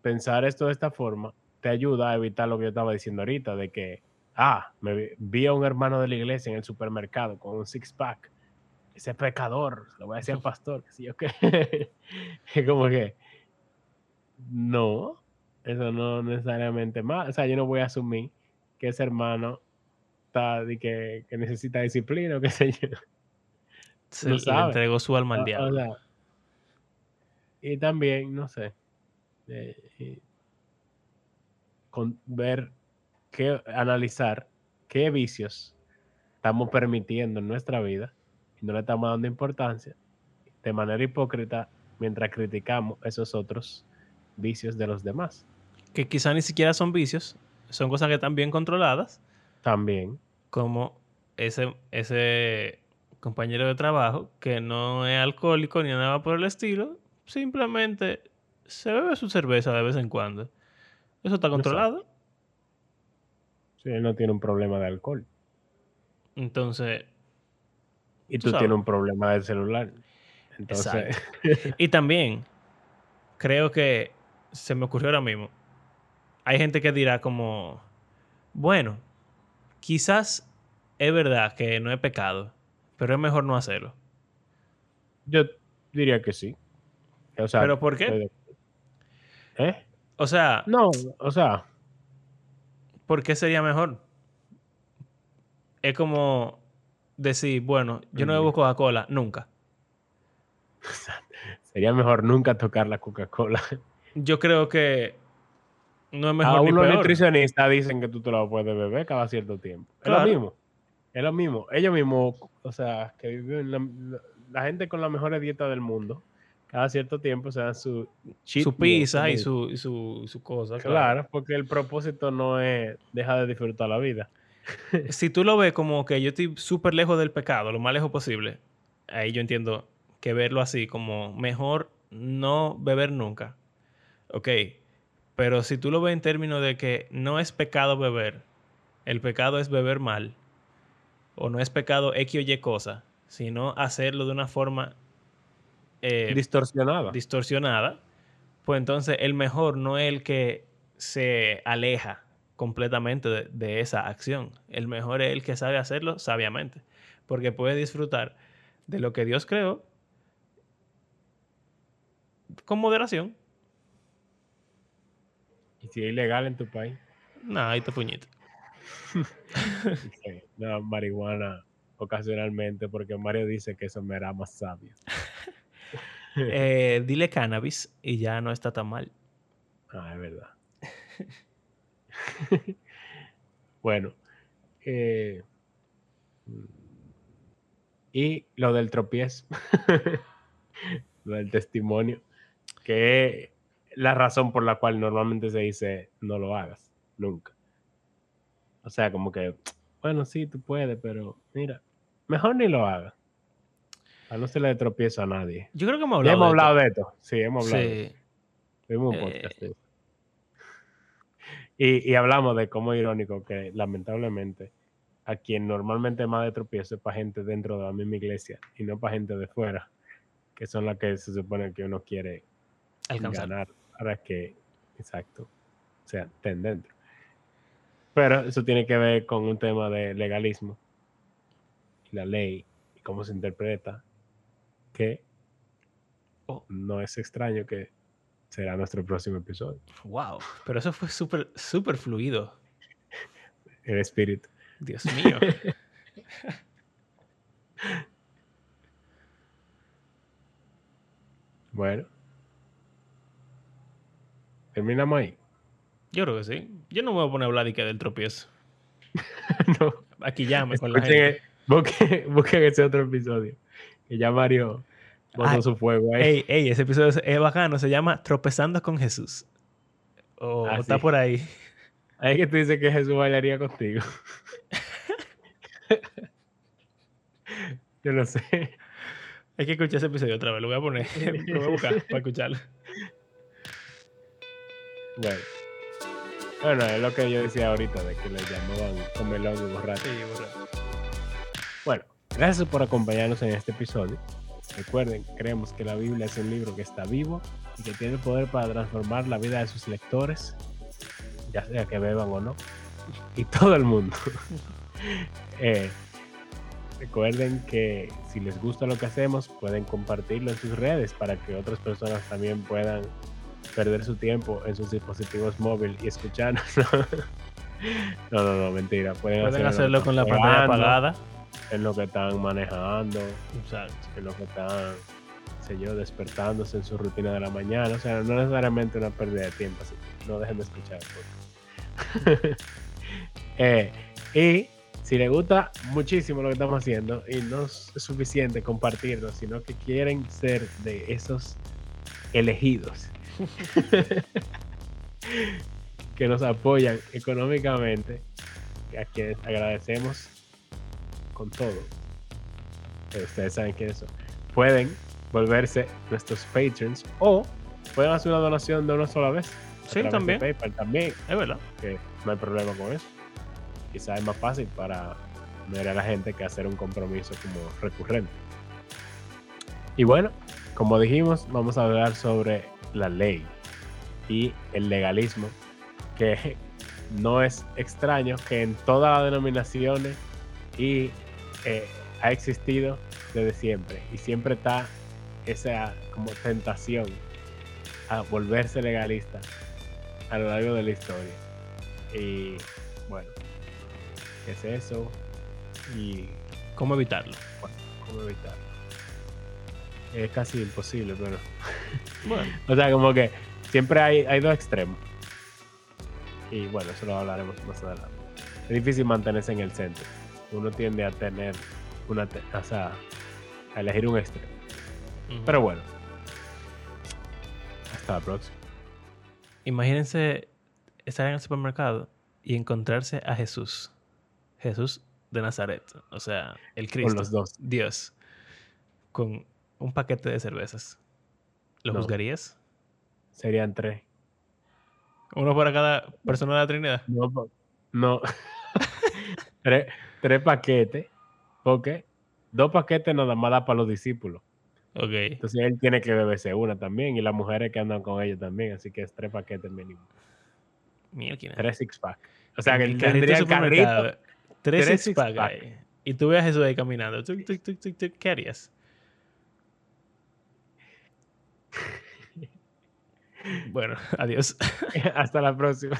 pensar 0.02 0.44
esto 0.44 0.66
de 0.66 0.72
esta 0.72 0.90
forma 0.90 1.34
te 1.60 1.68
ayuda 1.68 2.10
a 2.10 2.14
evitar 2.14 2.48
lo 2.48 2.58
que 2.58 2.64
yo 2.64 2.68
estaba 2.70 2.92
diciendo 2.92 3.22
ahorita, 3.22 3.56
de 3.56 3.70
que, 3.70 4.02
ah, 4.42 4.72
me 4.80 5.14
vi- 5.18 5.46
a 5.46 5.52
un 5.52 5.64
hermano 5.64 6.00
de 6.00 6.08
la 6.08 6.14
iglesia 6.14 6.50
en 6.50 6.56
el 6.56 6.64
supermercado 6.64 7.38
con 7.38 7.56
un 7.56 7.66
six-pack. 7.66 8.32
Ese 8.94 9.14
pecador, 9.14 9.88
le 9.98 10.06
voy 10.06 10.16
a 10.16 10.20
decir 10.20 10.34
al 10.34 10.40
pastor, 10.42 10.82
que 10.82 10.90
si 10.92 11.04
yo 11.04 11.14
qué. 11.14 11.90
Es 12.54 12.66
como 12.66 12.88
que, 12.88 13.14
no, 14.50 15.22
eso 15.62 15.92
no 15.92 16.22
necesariamente 16.22 17.02
más. 17.02 17.28
O 17.28 17.32
sea, 17.32 17.46
yo 17.46 17.54
no 17.56 17.66
voy 17.66 17.80
a 17.80 17.84
asumir 17.86 18.30
que 18.78 18.88
ese 18.88 19.02
hermano 19.02 19.60
está, 20.26 20.64
de 20.64 20.78
que, 20.78 21.26
que 21.28 21.36
necesita 21.36 21.82
disciplina 21.82 22.38
o 22.38 22.40
qué 22.40 22.48
sé 22.50 22.72
yo. 22.72 22.88
Se 24.08 24.30
Lo 24.30 24.36
le 24.36 24.60
entregó 24.60 24.98
su 24.98 25.16
alma 25.16 25.34
al 25.36 25.42
o 25.42 25.44
diablo. 25.44 25.76
sea, 25.76 25.96
y 27.60 27.76
también, 27.76 28.34
no 28.34 28.48
sé, 28.48 28.72
eh, 29.48 30.18
con 31.90 32.18
ver, 32.24 32.72
qué, 33.30 33.60
analizar 33.66 34.48
qué 34.88 35.10
vicios 35.10 35.74
estamos 36.36 36.70
permitiendo 36.70 37.40
en 37.40 37.48
nuestra 37.48 37.80
vida 37.80 38.12
y 38.60 38.66
no 38.66 38.72
le 38.72 38.80
estamos 38.80 39.10
dando 39.10 39.26
importancia 39.26 39.94
de 40.62 40.72
manera 40.72 41.02
hipócrita 41.02 41.68
mientras 41.98 42.30
criticamos 42.30 42.98
esos 43.04 43.34
otros 43.34 43.84
vicios 44.36 44.76
de 44.76 44.86
los 44.86 45.02
demás. 45.02 45.46
que 45.92 46.08
quizá 46.08 46.32
ni 46.32 46.42
siquiera 46.42 46.72
son 46.72 46.92
vicios, 46.92 47.36
son 47.68 47.88
cosas 47.88 48.08
que 48.08 48.14
están 48.14 48.34
bien 48.34 48.50
controladas, 48.50 49.20
También, 49.62 50.18
como 50.48 50.98
ese, 51.36 51.74
ese 51.90 52.78
compañero 53.20 53.66
de 53.66 53.74
trabajo 53.74 54.30
que 54.40 54.60
no 54.60 55.06
es 55.06 55.18
alcohólico 55.18 55.82
ni 55.82 55.90
nada 55.90 56.22
por 56.22 56.36
el 56.36 56.44
estilo, 56.44 56.98
simplemente 57.26 58.22
se 58.66 58.92
bebe 58.92 59.16
su 59.16 59.28
cerveza 59.28 59.72
de 59.72 59.82
vez 59.82 59.96
en 59.96 60.08
cuando. 60.08 60.48
Eso 61.22 61.34
está 61.34 61.50
controlado. 61.50 62.06
Si 63.82 63.90
él 63.90 64.02
no 64.02 64.14
tiene 64.14 64.32
un 64.32 64.40
problema 64.40 64.78
de 64.78 64.86
alcohol 64.86 65.24
Entonces, 66.36 67.04
y 68.28 68.38
Tú 68.38 68.52
tienes 68.52 68.70
un 68.70 68.84
problema 68.84 69.32
del 69.32 69.42
celular. 69.42 69.90
Entonces, 70.56 71.16
y 71.78 71.88
también 71.88 72.44
creo 73.38 73.72
que 73.72 74.12
se 74.52 74.74
me 74.76 74.84
ocurrió 74.84 75.08
ahora 75.08 75.20
mismo. 75.20 75.50
Hay 76.44 76.58
gente 76.58 76.80
que 76.80 76.92
dirá 76.92 77.20
como, 77.20 77.82
bueno, 78.54 78.98
quizás 79.80 80.48
es 80.98 81.12
verdad 81.12 81.54
que 81.54 81.80
no 81.80 81.90
es 81.92 81.98
pecado, 81.98 82.52
pero 82.96 83.14
es 83.14 83.20
mejor 83.20 83.42
no 83.42 83.56
hacerlo. 83.56 83.94
yo 85.26 85.44
diría 85.92 86.22
que 86.22 86.32
sí. 86.32 86.54
O 87.38 87.48
sea, 87.48 87.62
¿Pero 87.62 87.80
por 87.80 87.96
qué? 87.96 88.10
de- 88.10 88.30
¿Eh? 89.58 89.86
O 90.16 90.26
sea, 90.26 90.62
No, 90.66 90.90
o 91.18 91.30
sea, 91.30 91.64
¿por 93.10 93.24
qué 93.24 93.34
sería 93.34 93.60
mejor? 93.60 93.98
Es 95.82 95.96
como 95.96 96.60
decir, 97.16 97.60
bueno, 97.60 98.02
yo 98.12 98.24
no 98.24 98.34
bebo 98.34 98.52
Coca-Cola 98.52 99.06
nunca. 99.08 99.48
sería 101.72 101.92
mejor 101.92 102.22
nunca 102.22 102.56
tocar 102.56 102.86
la 102.86 102.98
Coca-Cola. 102.98 103.60
Yo 104.14 104.38
creo 104.38 104.68
que 104.68 105.16
no 106.12 106.28
es 106.28 106.30
A 106.30 106.34
mejor 106.34 106.62
ni 106.62 106.70
unos 106.70 106.94
nutricionistas 106.94 107.68
dicen 107.68 108.00
que 108.00 108.06
tú 108.06 108.20
te 108.20 108.30
lo 108.30 108.48
puedes 108.48 108.76
beber 108.76 109.04
cada 109.06 109.26
cierto 109.26 109.58
tiempo. 109.58 109.92
Es 110.04 110.08
lo 110.12 110.22
mismo. 110.22 110.54
Es 111.12 111.24
lo 111.24 111.32
mismo. 111.32 111.66
Ellos 111.72 111.92
mismos, 111.92 112.36
o 112.62 112.70
sea, 112.70 113.12
que 113.18 113.26
viven 113.26 113.72
la, 113.72 113.78
la- 113.80 114.22
la 114.52 114.62
gente 114.62 114.88
con 114.88 115.00
la 115.00 115.08
mejor 115.08 115.36
dieta 115.40 115.68
del 115.68 115.80
mundo, 115.80 116.22
cada 116.70 116.88
cierto 116.88 117.20
tiempo 117.20 117.50
se 117.50 117.60
dan 117.60 117.74
su 117.74 118.08
Su 118.44 118.76
pizza 118.76 119.22
como 119.22 119.28
y 119.28 119.38
su, 119.38 119.70
y 119.70 119.76
su, 119.76 120.24
su 120.26 120.40
cosa. 120.40 120.78
Claro, 120.78 121.26
porque 121.28 121.54
el 121.54 121.66
propósito 121.66 122.30
no 122.30 122.60
es 122.60 122.96
dejar 123.12 123.40
de 123.40 123.46
disfrutar 123.48 123.88
la 123.88 123.98
vida. 123.98 124.30
si 125.08 125.30
tú 125.30 125.42
lo 125.42 125.56
ves 125.56 125.72
como 125.72 126.04
que 126.04 126.22
yo 126.22 126.28
estoy 126.28 126.54
súper 126.56 126.94
lejos 126.94 127.18
del 127.18 127.32
pecado, 127.32 127.72
lo 127.72 127.80
más 127.80 127.92
lejos 127.92 128.12
posible, 128.12 128.58
ahí 129.08 129.32
yo 129.32 129.40
entiendo 129.40 129.88
que 130.20 130.32
verlo 130.32 130.60
así 130.60 130.86
como 130.86 131.34
mejor 131.34 131.90
no 132.10 132.76
beber 132.78 133.10
nunca. 133.10 133.56
Ok, 134.28 134.48
pero 135.34 135.64
si 135.64 135.76
tú 135.76 135.90
lo 135.90 136.00
ves 136.00 136.12
en 136.12 136.20
términos 136.20 136.62
de 136.62 136.76
que 136.76 137.08
no 137.10 137.40
es 137.40 137.50
pecado 137.50 137.98
beber, 137.98 138.42
el 139.06 139.20
pecado 139.20 139.58
es 139.58 139.70
beber 139.70 139.98
mal, 139.98 140.34
o 141.34 141.50
no 141.50 141.58
es 141.58 141.68
pecado 141.68 142.14
X 142.14 142.36
o 142.36 142.48
Y 142.48 142.58
cosa, 142.58 143.02
sino 143.26 143.74
hacerlo 143.76 144.26
de 144.26 144.32
una 144.32 144.46
forma 144.46 144.94
eh, 146.02 146.32
Distorsionada. 146.34 147.12
distorsionada, 147.12 148.00
pues 148.64 148.78
entonces 148.78 149.16
el 149.20 149.34
mejor 149.34 149.76
no 149.76 149.98
es 149.98 150.08
el 150.08 150.22
que 150.22 150.66
se 150.96 151.62
aleja 151.64 152.24
completamente 152.56 153.28
de, 153.28 153.48
de 153.52 153.80
esa 153.80 154.06
acción. 154.06 154.52
El 154.68 154.88
mejor 154.88 155.22
es 155.22 155.32
el 155.32 155.42
que 155.42 155.56
sabe 155.56 155.78
hacerlo 155.78 156.18
sabiamente, 156.18 156.82
porque 157.26 157.52
puede 157.52 157.74
disfrutar 157.76 158.36
de 158.86 159.00
lo 159.00 159.12
que 159.12 159.24
Dios 159.24 159.46
creó 159.46 159.84
con 162.64 162.78
moderación. 162.78 163.36
y 165.82 165.88
si 165.88 166.02
es 166.04 166.10
ilegal 166.10 166.46
en 166.46 166.56
tu 166.56 166.66
país, 166.66 166.98
Nah, 167.42 167.70
ahí 167.70 167.80
te 167.80 167.90
puñito. 167.90 168.26
no, 170.58 170.82
marihuana 170.82 171.64
ocasionalmente, 171.96 172.88
porque 172.88 173.16
Mario 173.16 173.46
dice 173.46 173.76
que 173.76 173.86
eso 173.86 174.02
me 174.02 174.16
hará 174.16 174.32
más 174.34 174.52
sabio. 174.58 174.92
Eh, 176.36 177.02
dile 177.06 177.28
cannabis 177.28 177.94
y 178.02 178.18
ya 178.18 178.40
no 178.40 178.52
está 178.52 178.72
tan 178.72 178.86
mal. 178.86 179.10
Ah, 179.90 180.12
es 180.14 180.20
verdad. 180.20 180.50
bueno. 183.82 184.14
eh, 184.84 185.42
y 188.12 188.46
lo 188.56 188.72
del 188.72 188.90
tropiezo. 188.90 189.46
lo 191.24 191.36
del 191.36 191.50
testimonio. 191.50 192.20
Que 192.84 193.44
es 193.44 193.50
la 193.96 194.14
razón 194.14 194.52
por 194.52 194.62
la 194.62 194.76
cual 194.76 195.00
normalmente 195.00 195.50
se 195.50 195.60
dice 195.60 196.10
no 196.20 196.38
lo 196.38 196.56
hagas. 196.56 196.92
Nunca. 197.18 197.52
O 198.82 198.90
sea, 198.90 199.12
como 199.12 199.30
que, 199.30 199.54
bueno, 200.00 200.24
sí, 200.24 200.46
tú 200.46 200.60
puedes, 200.60 200.98
pero 201.00 201.38
mira, 201.52 201.82
mejor 202.26 202.56
ni 202.56 202.66
lo 202.66 202.86
hagas. 202.86 203.14
A 204.30 204.36
no 204.36 204.46
se 204.48 204.60
le 204.60 204.68
dé 204.68 204.74
tropiezo 204.76 205.22
a 205.22 205.26
nadie. 205.26 205.68
Yo 205.74 205.86
creo 205.86 205.98
que 205.98 206.04
hemos 206.04 206.16
hablado, 206.18 206.36
hemos 206.36 206.48
hablado 206.50 206.74
de 206.76 206.82
de 206.82 206.88
esto. 206.88 207.12
Sí, 207.20 207.40
hemos 207.40 207.64
esto. 207.66 207.76
hablado. 207.76 207.90
de 207.94 208.02
esto. 208.06 208.16
Sí. 208.16 208.86
Tuvimos 208.86 209.16
un 209.16 209.20
Eh, 209.22 209.32
podcast 209.42 209.60
de. 209.60 209.74
Y, 211.78 212.10
y 212.10 212.14
hablamos 212.14 212.56
de 212.56 212.68
cómo 212.68 212.92
es 212.92 213.00
irónico 213.00 213.42
que 213.44 213.70
lamentablemente 213.74 214.72
a 215.24 215.36
quien 215.36 215.66
normalmente 215.66 216.26
más 216.26 216.44
de 216.44 216.52
tropiezo 216.52 216.96
es 216.96 217.00
para 217.00 217.16
gente 217.16 217.42
dentro 217.42 217.78
de 217.78 217.84
la 217.84 217.92
misma 217.92 218.16
iglesia 218.16 218.58
y 218.76 218.84
no 218.84 218.98
para 218.98 219.14
gente 219.14 219.36
de 219.36 219.46
fuera, 219.46 219.88
que 220.54 220.66
son 220.66 220.84
las 220.86 220.98
que 220.98 221.16
se 221.16 221.32
supone 221.32 221.72
que 221.72 221.84
uno 221.84 222.00
quiere 222.02 222.44
Alcanzar. 223.08 223.48
ganar 223.48 223.68
para 223.98 224.16
que, 224.16 224.56
exacto, 224.98 225.44
o 226.04 226.08
sea, 226.08 226.24
estén 226.24 226.62
dentro. 226.62 226.92
Pero 228.12 228.40
eso 228.40 228.64
tiene 228.64 228.86
que 228.86 228.96
ver 228.96 229.24
con 229.24 229.44
un 229.44 229.58
tema 229.58 229.88
de 229.88 230.14
legalismo 230.14 230.76
la 232.12 232.24
ley 232.26 232.64
y 232.96 233.00
cómo 233.00 233.22
se 233.24 233.32
interpreta, 233.32 234.02
que 235.00 235.22
Oh. 236.50 236.64
no 236.68 237.00
es 237.00 237.16
extraño 237.16 237.64
que 237.64 237.92
será 238.48 238.76
nuestro 238.76 239.04
próximo 239.04 239.36
episodio. 239.38 239.80
Wow. 240.02 240.40
Pero 240.66 240.80
eso 240.80 240.92
fue 240.92 241.08
súper, 241.08 241.48
súper 241.54 241.96
fluido. 241.96 242.58
El 243.84 243.98
espíritu. 243.98 244.48
Dios 244.80 245.04
mío. 245.14 245.38
Bueno. 251.72 252.04
Terminamos 254.74 255.18
ahí. 255.18 255.38
Yo 256.12 256.24
creo 256.24 256.36
que 256.36 256.44
sí. 256.44 256.70
Yo 256.90 257.02
no 257.02 257.12
me 257.12 257.20
voy 257.20 257.28
a 257.28 257.30
poner 257.30 257.44
a 257.44 257.46
hablar 257.46 257.64
de 257.64 257.72
que 257.72 257.84
del 257.84 257.96
tropiezo. 257.96 258.48
no. 259.80 259.94
Aquí 260.20 260.46
llame 260.46 260.76
con 260.78 260.92
la 260.92 261.00
gente. 261.00 261.40
busquen, 261.68 262.34
busquen 262.34 262.64
ese 262.64 262.82
otro 262.82 263.04
episodio. 263.04 263.54
Que 264.08 264.18
ya 264.18 264.30
Mario 264.32 264.84
Ay, 265.38 265.62
su 265.62 265.76
fuego 265.76 266.14
ahí. 266.14 266.22
Ey, 266.22 266.44
ey, 266.48 266.68
ese 266.70 266.82
episodio 266.82 267.08
es, 267.08 267.20
es 267.24 267.38
bacano. 267.38 267.78
Se 267.78 267.88
llama 267.88 268.22
Tropezando 268.22 268.82
con 268.82 268.98
Jesús. 268.98 269.46
O 270.36 270.66
Ah, 270.66 270.78
está 270.80 270.96
sí. 270.96 271.00
por 271.00 271.14
ahí. 271.14 271.46
Ahí 272.18 272.36
que 272.36 272.46
tú 272.46 272.56
dices 272.56 272.78
que 272.80 272.90
Jesús 272.92 273.14
bailaría 273.16 273.58
contigo. 273.58 274.02
Yo 278.02 278.12
no 278.12 278.24
sé. 278.24 278.40
Hay 279.58 279.66
que 279.66 279.72
escuchar 279.72 279.96
ese 279.96 280.06
episodio 280.06 280.36
otra 280.36 280.52
vez. 280.52 280.62
Lo 280.62 280.68
voy 280.68 280.76
a 280.76 280.80
poner. 280.80 281.06
Lo 281.48 281.58
voy 281.60 281.68
a 281.68 281.70
buscar 281.70 281.94
para 282.06 282.18
escucharlo. 282.18 282.58
Bueno. 285.18 285.38
Bueno, 286.62 286.84
es 286.84 287.00
lo 287.00 287.14
que 287.14 287.30
yo 287.30 287.40
decía 287.42 287.68
ahorita, 287.70 288.02
de 288.04 288.14
que 288.16 288.28
le 288.28 288.38
llamaban 288.38 289.02
comelón 289.16 289.54
y 289.56 289.72
borracho. 289.72 290.02
Sí, 290.02 290.10
borra. 290.30 290.46
Bueno, 291.86 292.04
gracias 292.36 292.68
por 292.68 292.82
acompañarnos 292.82 293.40
en 293.40 293.54
este 293.54 293.72
episodio. 293.72 294.18
Recuerden, 294.76 295.24
creemos 295.36 295.72
que 295.72 295.84
la 295.84 295.94
Biblia 295.94 296.26
es 296.26 296.36
un 296.38 296.50
libro 296.50 296.74
que 296.74 296.82
está 296.82 297.04
vivo 297.04 297.40
y 297.78 297.82
que 297.82 297.92
tiene 297.92 298.14
el 298.14 298.20
poder 298.20 298.46
para 298.46 298.68
transformar 298.68 299.26
la 299.28 299.38
vida 299.38 299.60
de 299.60 299.66
sus 299.66 299.88
lectores, 299.88 300.54
ya 301.52 301.64
sea 301.64 301.86
que 301.86 301.98
beban 301.98 302.30
o 302.30 302.40
no, 302.40 302.54
y 303.36 303.44
todo 303.44 303.74
el 303.74 303.84
mundo. 303.84 304.16
Eh, 305.62 305.90
recuerden 306.98 307.64
que 307.66 308.12
si 308.30 308.38
les 308.38 308.60
gusta 308.60 308.84
lo 308.84 308.98
que 308.98 309.06
hacemos, 309.06 309.48
pueden 309.48 309.84
compartirlo 309.84 310.50
en 310.50 310.58
sus 310.58 310.78
redes 310.78 311.14
para 311.14 311.36
que 311.36 311.54
otras 311.54 311.78
personas 311.78 312.20
también 312.28 312.60
puedan 312.60 313.02
perder 313.74 314.04
su 314.04 314.16
tiempo 314.16 314.60
en 314.66 314.76
sus 314.76 314.90
dispositivos 314.90 315.58
móviles 315.58 316.02
y 316.02 316.08
escucharnos. 316.08 316.64
no, 318.30 318.42
no, 318.42 318.54
no, 318.54 318.70
mentira. 318.72 319.14
Pueden, 319.14 319.48
Pueden 319.48 319.66
hacerlo 319.66 320.02
con 320.02 320.16
la 320.16 320.26
pantalla 320.26 320.64
apagada. 320.64 321.14
En 321.70 321.82
lo 321.82 321.94
que 321.94 322.04
están 322.04 322.40
manejando, 322.40 323.20
en 324.16 324.24
lo 324.24 324.36
que 324.36 324.44
están, 324.44 324.94
sé 325.66 325.78
yo, 325.78 325.94
despertándose 325.94 326.78
en 326.78 326.84
su 326.84 326.98
rutina 326.98 327.32
de 327.32 327.40
la 327.40 327.50
mañana. 327.50 327.94
O 327.94 327.98
sea, 327.98 328.22
no 328.22 328.34
necesariamente 328.34 328.98
una 328.98 329.10
pérdida 329.10 329.42
de 329.42 329.50
tiempo, 329.52 329.82
así 329.82 329.94
que 329.94 330.26
no 330.26 330.38
dejen 330.38 330.58
de 330.58 330.62
escuchar. 330.64 330.98
eh, 333.58 333.92
y 334.34 334.66
si 335.02 335.18
les 335.18 335.30
gusta 335.30 335.72
muchísimo 335.90 336.42
lo 336.42 336.48
que 336.48 336.54
estamos 336.54 336.82
haciendo 336.82 337.22
y 337.28 337.36
no 337.42 337.64
es 337.64 337.92
suficiente 337.96 338.62
compartirlo, 338.62 339.30
sino 339.32 339.60
que 339.62 339.74
quieren 339.74 340.28
ser 340.30 340.68
de 340.84 341.12
esos 341.12 341.56
elegidos 342.32 343.08
que 346.16 346.28
nos 346.28 346.42
apoyan 346.42 346.98
económicamente, 347.12 348.22
a 349.00 349.04
quienes 349.04 349.38
agradecemos 349.38 350.28
con 351.40 351.48
todo. 351.48 351.72
ustedes 353.14 353.54
saben 353.54 353.72
quiénes 353.72 353.96
son. 353.96 354.08
Pueden 354.52 354.94
volverse 355.32 355.86
nuestros 356.10 356.44
patrons 356.52 357.02
o 357.18 357.46
pueden 357.94 358.12
hacer 358.12 358.30
una 358.30 358.42
donación 358.42 358.86
de 358.86 358.92
una 358.92 359.06
sola 359.06 359.30
vez. 359.30 359.50
Sí, 359.88 360.02
también. 360.10 360.38
PayPal 360.38 360.72
también. 360.74 361.14
Es 361.30 361.38
verdad. 361.38 361.56
Que 361.80 361.96
no 362.26 362.32
hay 362.32 362.36
problema 362.36 362.74
con 362.74 362.92
eso. 362.92 363.06
Quizás 363.90 364.18
es 364.18 364.26
más 364.26 364.36
fácil 364.36 364.66
para 364.76 365.16
ver 365.68 365.88
a 365.88 365.94
la 365.94 366.02
gente 366.02 366.34
que 366.34 366.44
hacer 366.44 366.66
un 366.66 366.76
compromiso 366.76 367.32
como 367.40 367.70
recurrente. 367.80 368.30
Y 369.96 370.04
bueno, 370.04 370.32
como 370.74 370.98
dijimos, 370.98 371.46
vamos 371.50 371.78
a 371.78 371.84
hablar 371.84 372.14
sobre 372.14 372.66
la 372.92 373.08
ley 373.08 373.42
y 374.28 374.52
el 374.74 374.90
legalismo, 374.90 375.48
que 376.18 376.58
no 377.18 377.42
es 377.42 377.64
extraño 377.76 378.36
que 378.46 378.60
en 378.60 378.74
todas 378.84 379.22
las 379.22 379.30
denominaciones 379.30 380.18
y 380.76 381.10
eh, 381.64 381.86
ha 382.22 382.32
existido 382.32 382.98
desde 383.34 383.54
siempre 383.54 384.02
y 384.12 384.18
siempre 384.18 384.54
está 384.54 384.86
esa 385.46 385.94
como 386.12 386.30
tentación 386.42 387.06
a 388.08 388.22
volverse 388.22 388.82
legalista 388.82 389.40
a 390.30 390.38
lo 390.38 390.48
largo 390.48 390.74
de 390.74 390.82
la 390.82 390.90
historia. 390.90 391.32
Y 392.14 392.56
bueno, 393.08 393.28
¿qué 394.44 394.52
es 394.52 394.64
eso? 394.64 395.10
Y 395.96 396.26
cómo 396.74 396.94
evitarlo. 396.94 397.34
Bueno, 397.60 397.76
cómo 398.06 398.22
evitarlo 398.22 398.70
es 400.14 400.30
casi 400.30 400.62
imposible, 400.62 401.14
pero. 401.18 401.36
Bueno. 402.26 402.52
o 402.68 402.76
sea, 402.76 402.90
como 402.90 403.14
que 403.14 403.30
siempre 403.70 403.98
hay, 403.98 404.26
hay 404.26 404.40
dos 404.40 404.52
extremos. 404.52 404.98
Y 406.50 406.66
bueno, 406.66 406.90
eso 406.90 407.06
lo 407.06 407.16
hablaremos 407.16 407.56
más 407.64 407.82
adelante. 407.82 408.10
Es 408.68 408.74
difícil 408.74 409.06
mantenerse 409.06 409.52
en 409.52 409.60
el 409.60 409.72
centro. 409.72 410.04
Uno 410.52 410.70
tiende 410.70 411.04
a 411.04 411.10
tener 411.10 411.54
una. 412.08 412.28
O 412.54 412.62
sea, 412.62 412.92
a 413.74 413.80
elegir 413.80 414.06
un 414.06 414.18
extremo. 414.18 414.48
Pero 415.46 415.60
bueno. 415.60 415.80
Hasta 417.94 418.14
la 418.14 418.20
próxima. 418.20 418.56
Imagínense 419.64 420.48
estar 421.04 421.26
en 421.26 421.34
el 421.34 421.40
supermercado 421.40 422.08
y 422.42 422.56
encontrarse 422.56 423.22
a 423.24 423.36
Jesús. 423.36 423.92
Jesús 424.58 425.04
de 425.30 425.42
Nazaret. 425.42 425.82
O 426.10 426.20
sea, 426.20 426.56
el 426.74 426.90
Cristo. 426.90 427.10
Con 427.10 427.18
los 427.18 427.30
dos. 427.30 427.54
Dios. 427.58 428.14
Con 429.12 429.46
un 429.78 429.92
paquete 429.92 430.30
de 430.30 430.40
cervezas. 430.40 430.98
¿Lo 431.82 431.94
juzgarías? 431.94 432.58
Serían 433.32 433.74
tres. 433.74 434.02
¿Uno 435.34 435.54
para 435.54 435.72
cada 435.72 436.06
persona 436.24 436.54
de 436.54 436.58
la 436.58 436.66
Trinidad? 436.66 437.02
No. 437.06 437.48
no. 437.92 438.20
tres, 439.62 439.86
tres 440.20 440.42
paquetes. 440.42 441.06
Porque 441.62 442.04
dos 442.52 442.70
paquetes 442.70 443.14
nada 443.14 443.34
más 443.34 443.50
da 443.50 443.64
para 443.64 443.78
los 443.78 443.88
discípulos. 443.88 444.42
Ok. 444.94 445.10
Entonces 445.12 445.60
él 445.62 445.78
tiene 445.78 446.00
que 446.00 446.12
beberse 446.12 446.54
una 446.54 446.76
también. 446.76 447.16
Y 447.16 447.20
las 447.20 447.34
mujeres 447.34 447.70
que 447.72 447.78
andan 447.78 448.02
con 448.02 448.22
ellos 448.22 448.38
también. 448.38 448.72
Así 448.72 448.90
que 448.90 449.02
es 449.02 449.12
tres 449.12 449.30
paquetes 449.30 449.70
mínimo. 449.70 450.00
Tres 451.56 451.78
six 451.78 451.98
pack. 451.98 452.18
O 452.56 452.62
sea 452.62 452.78
que 452.78 452.84
él 452.84 452.98
tendría 452.98 453.38
el 453.38 453.46
carrito. 453.46 454.18
Tres, 454.62 455.02
six, 455.02 455.14
pack. 455.14 455.34
Y 456.04 456.14
tú 456.14 456.28
veas 456.28 456.46
eso 456.46 456.62
ahí 456.62 456.74
caminando. 456.74 457.22
¿Qué 458.18 458.30
harías? 458.30 458.72
Bueno, 463.70 463.96
adiós. 464.18 464.56
Hasta 465.14 465.40
la 465.40 465.56
próxima. 465.56 465.98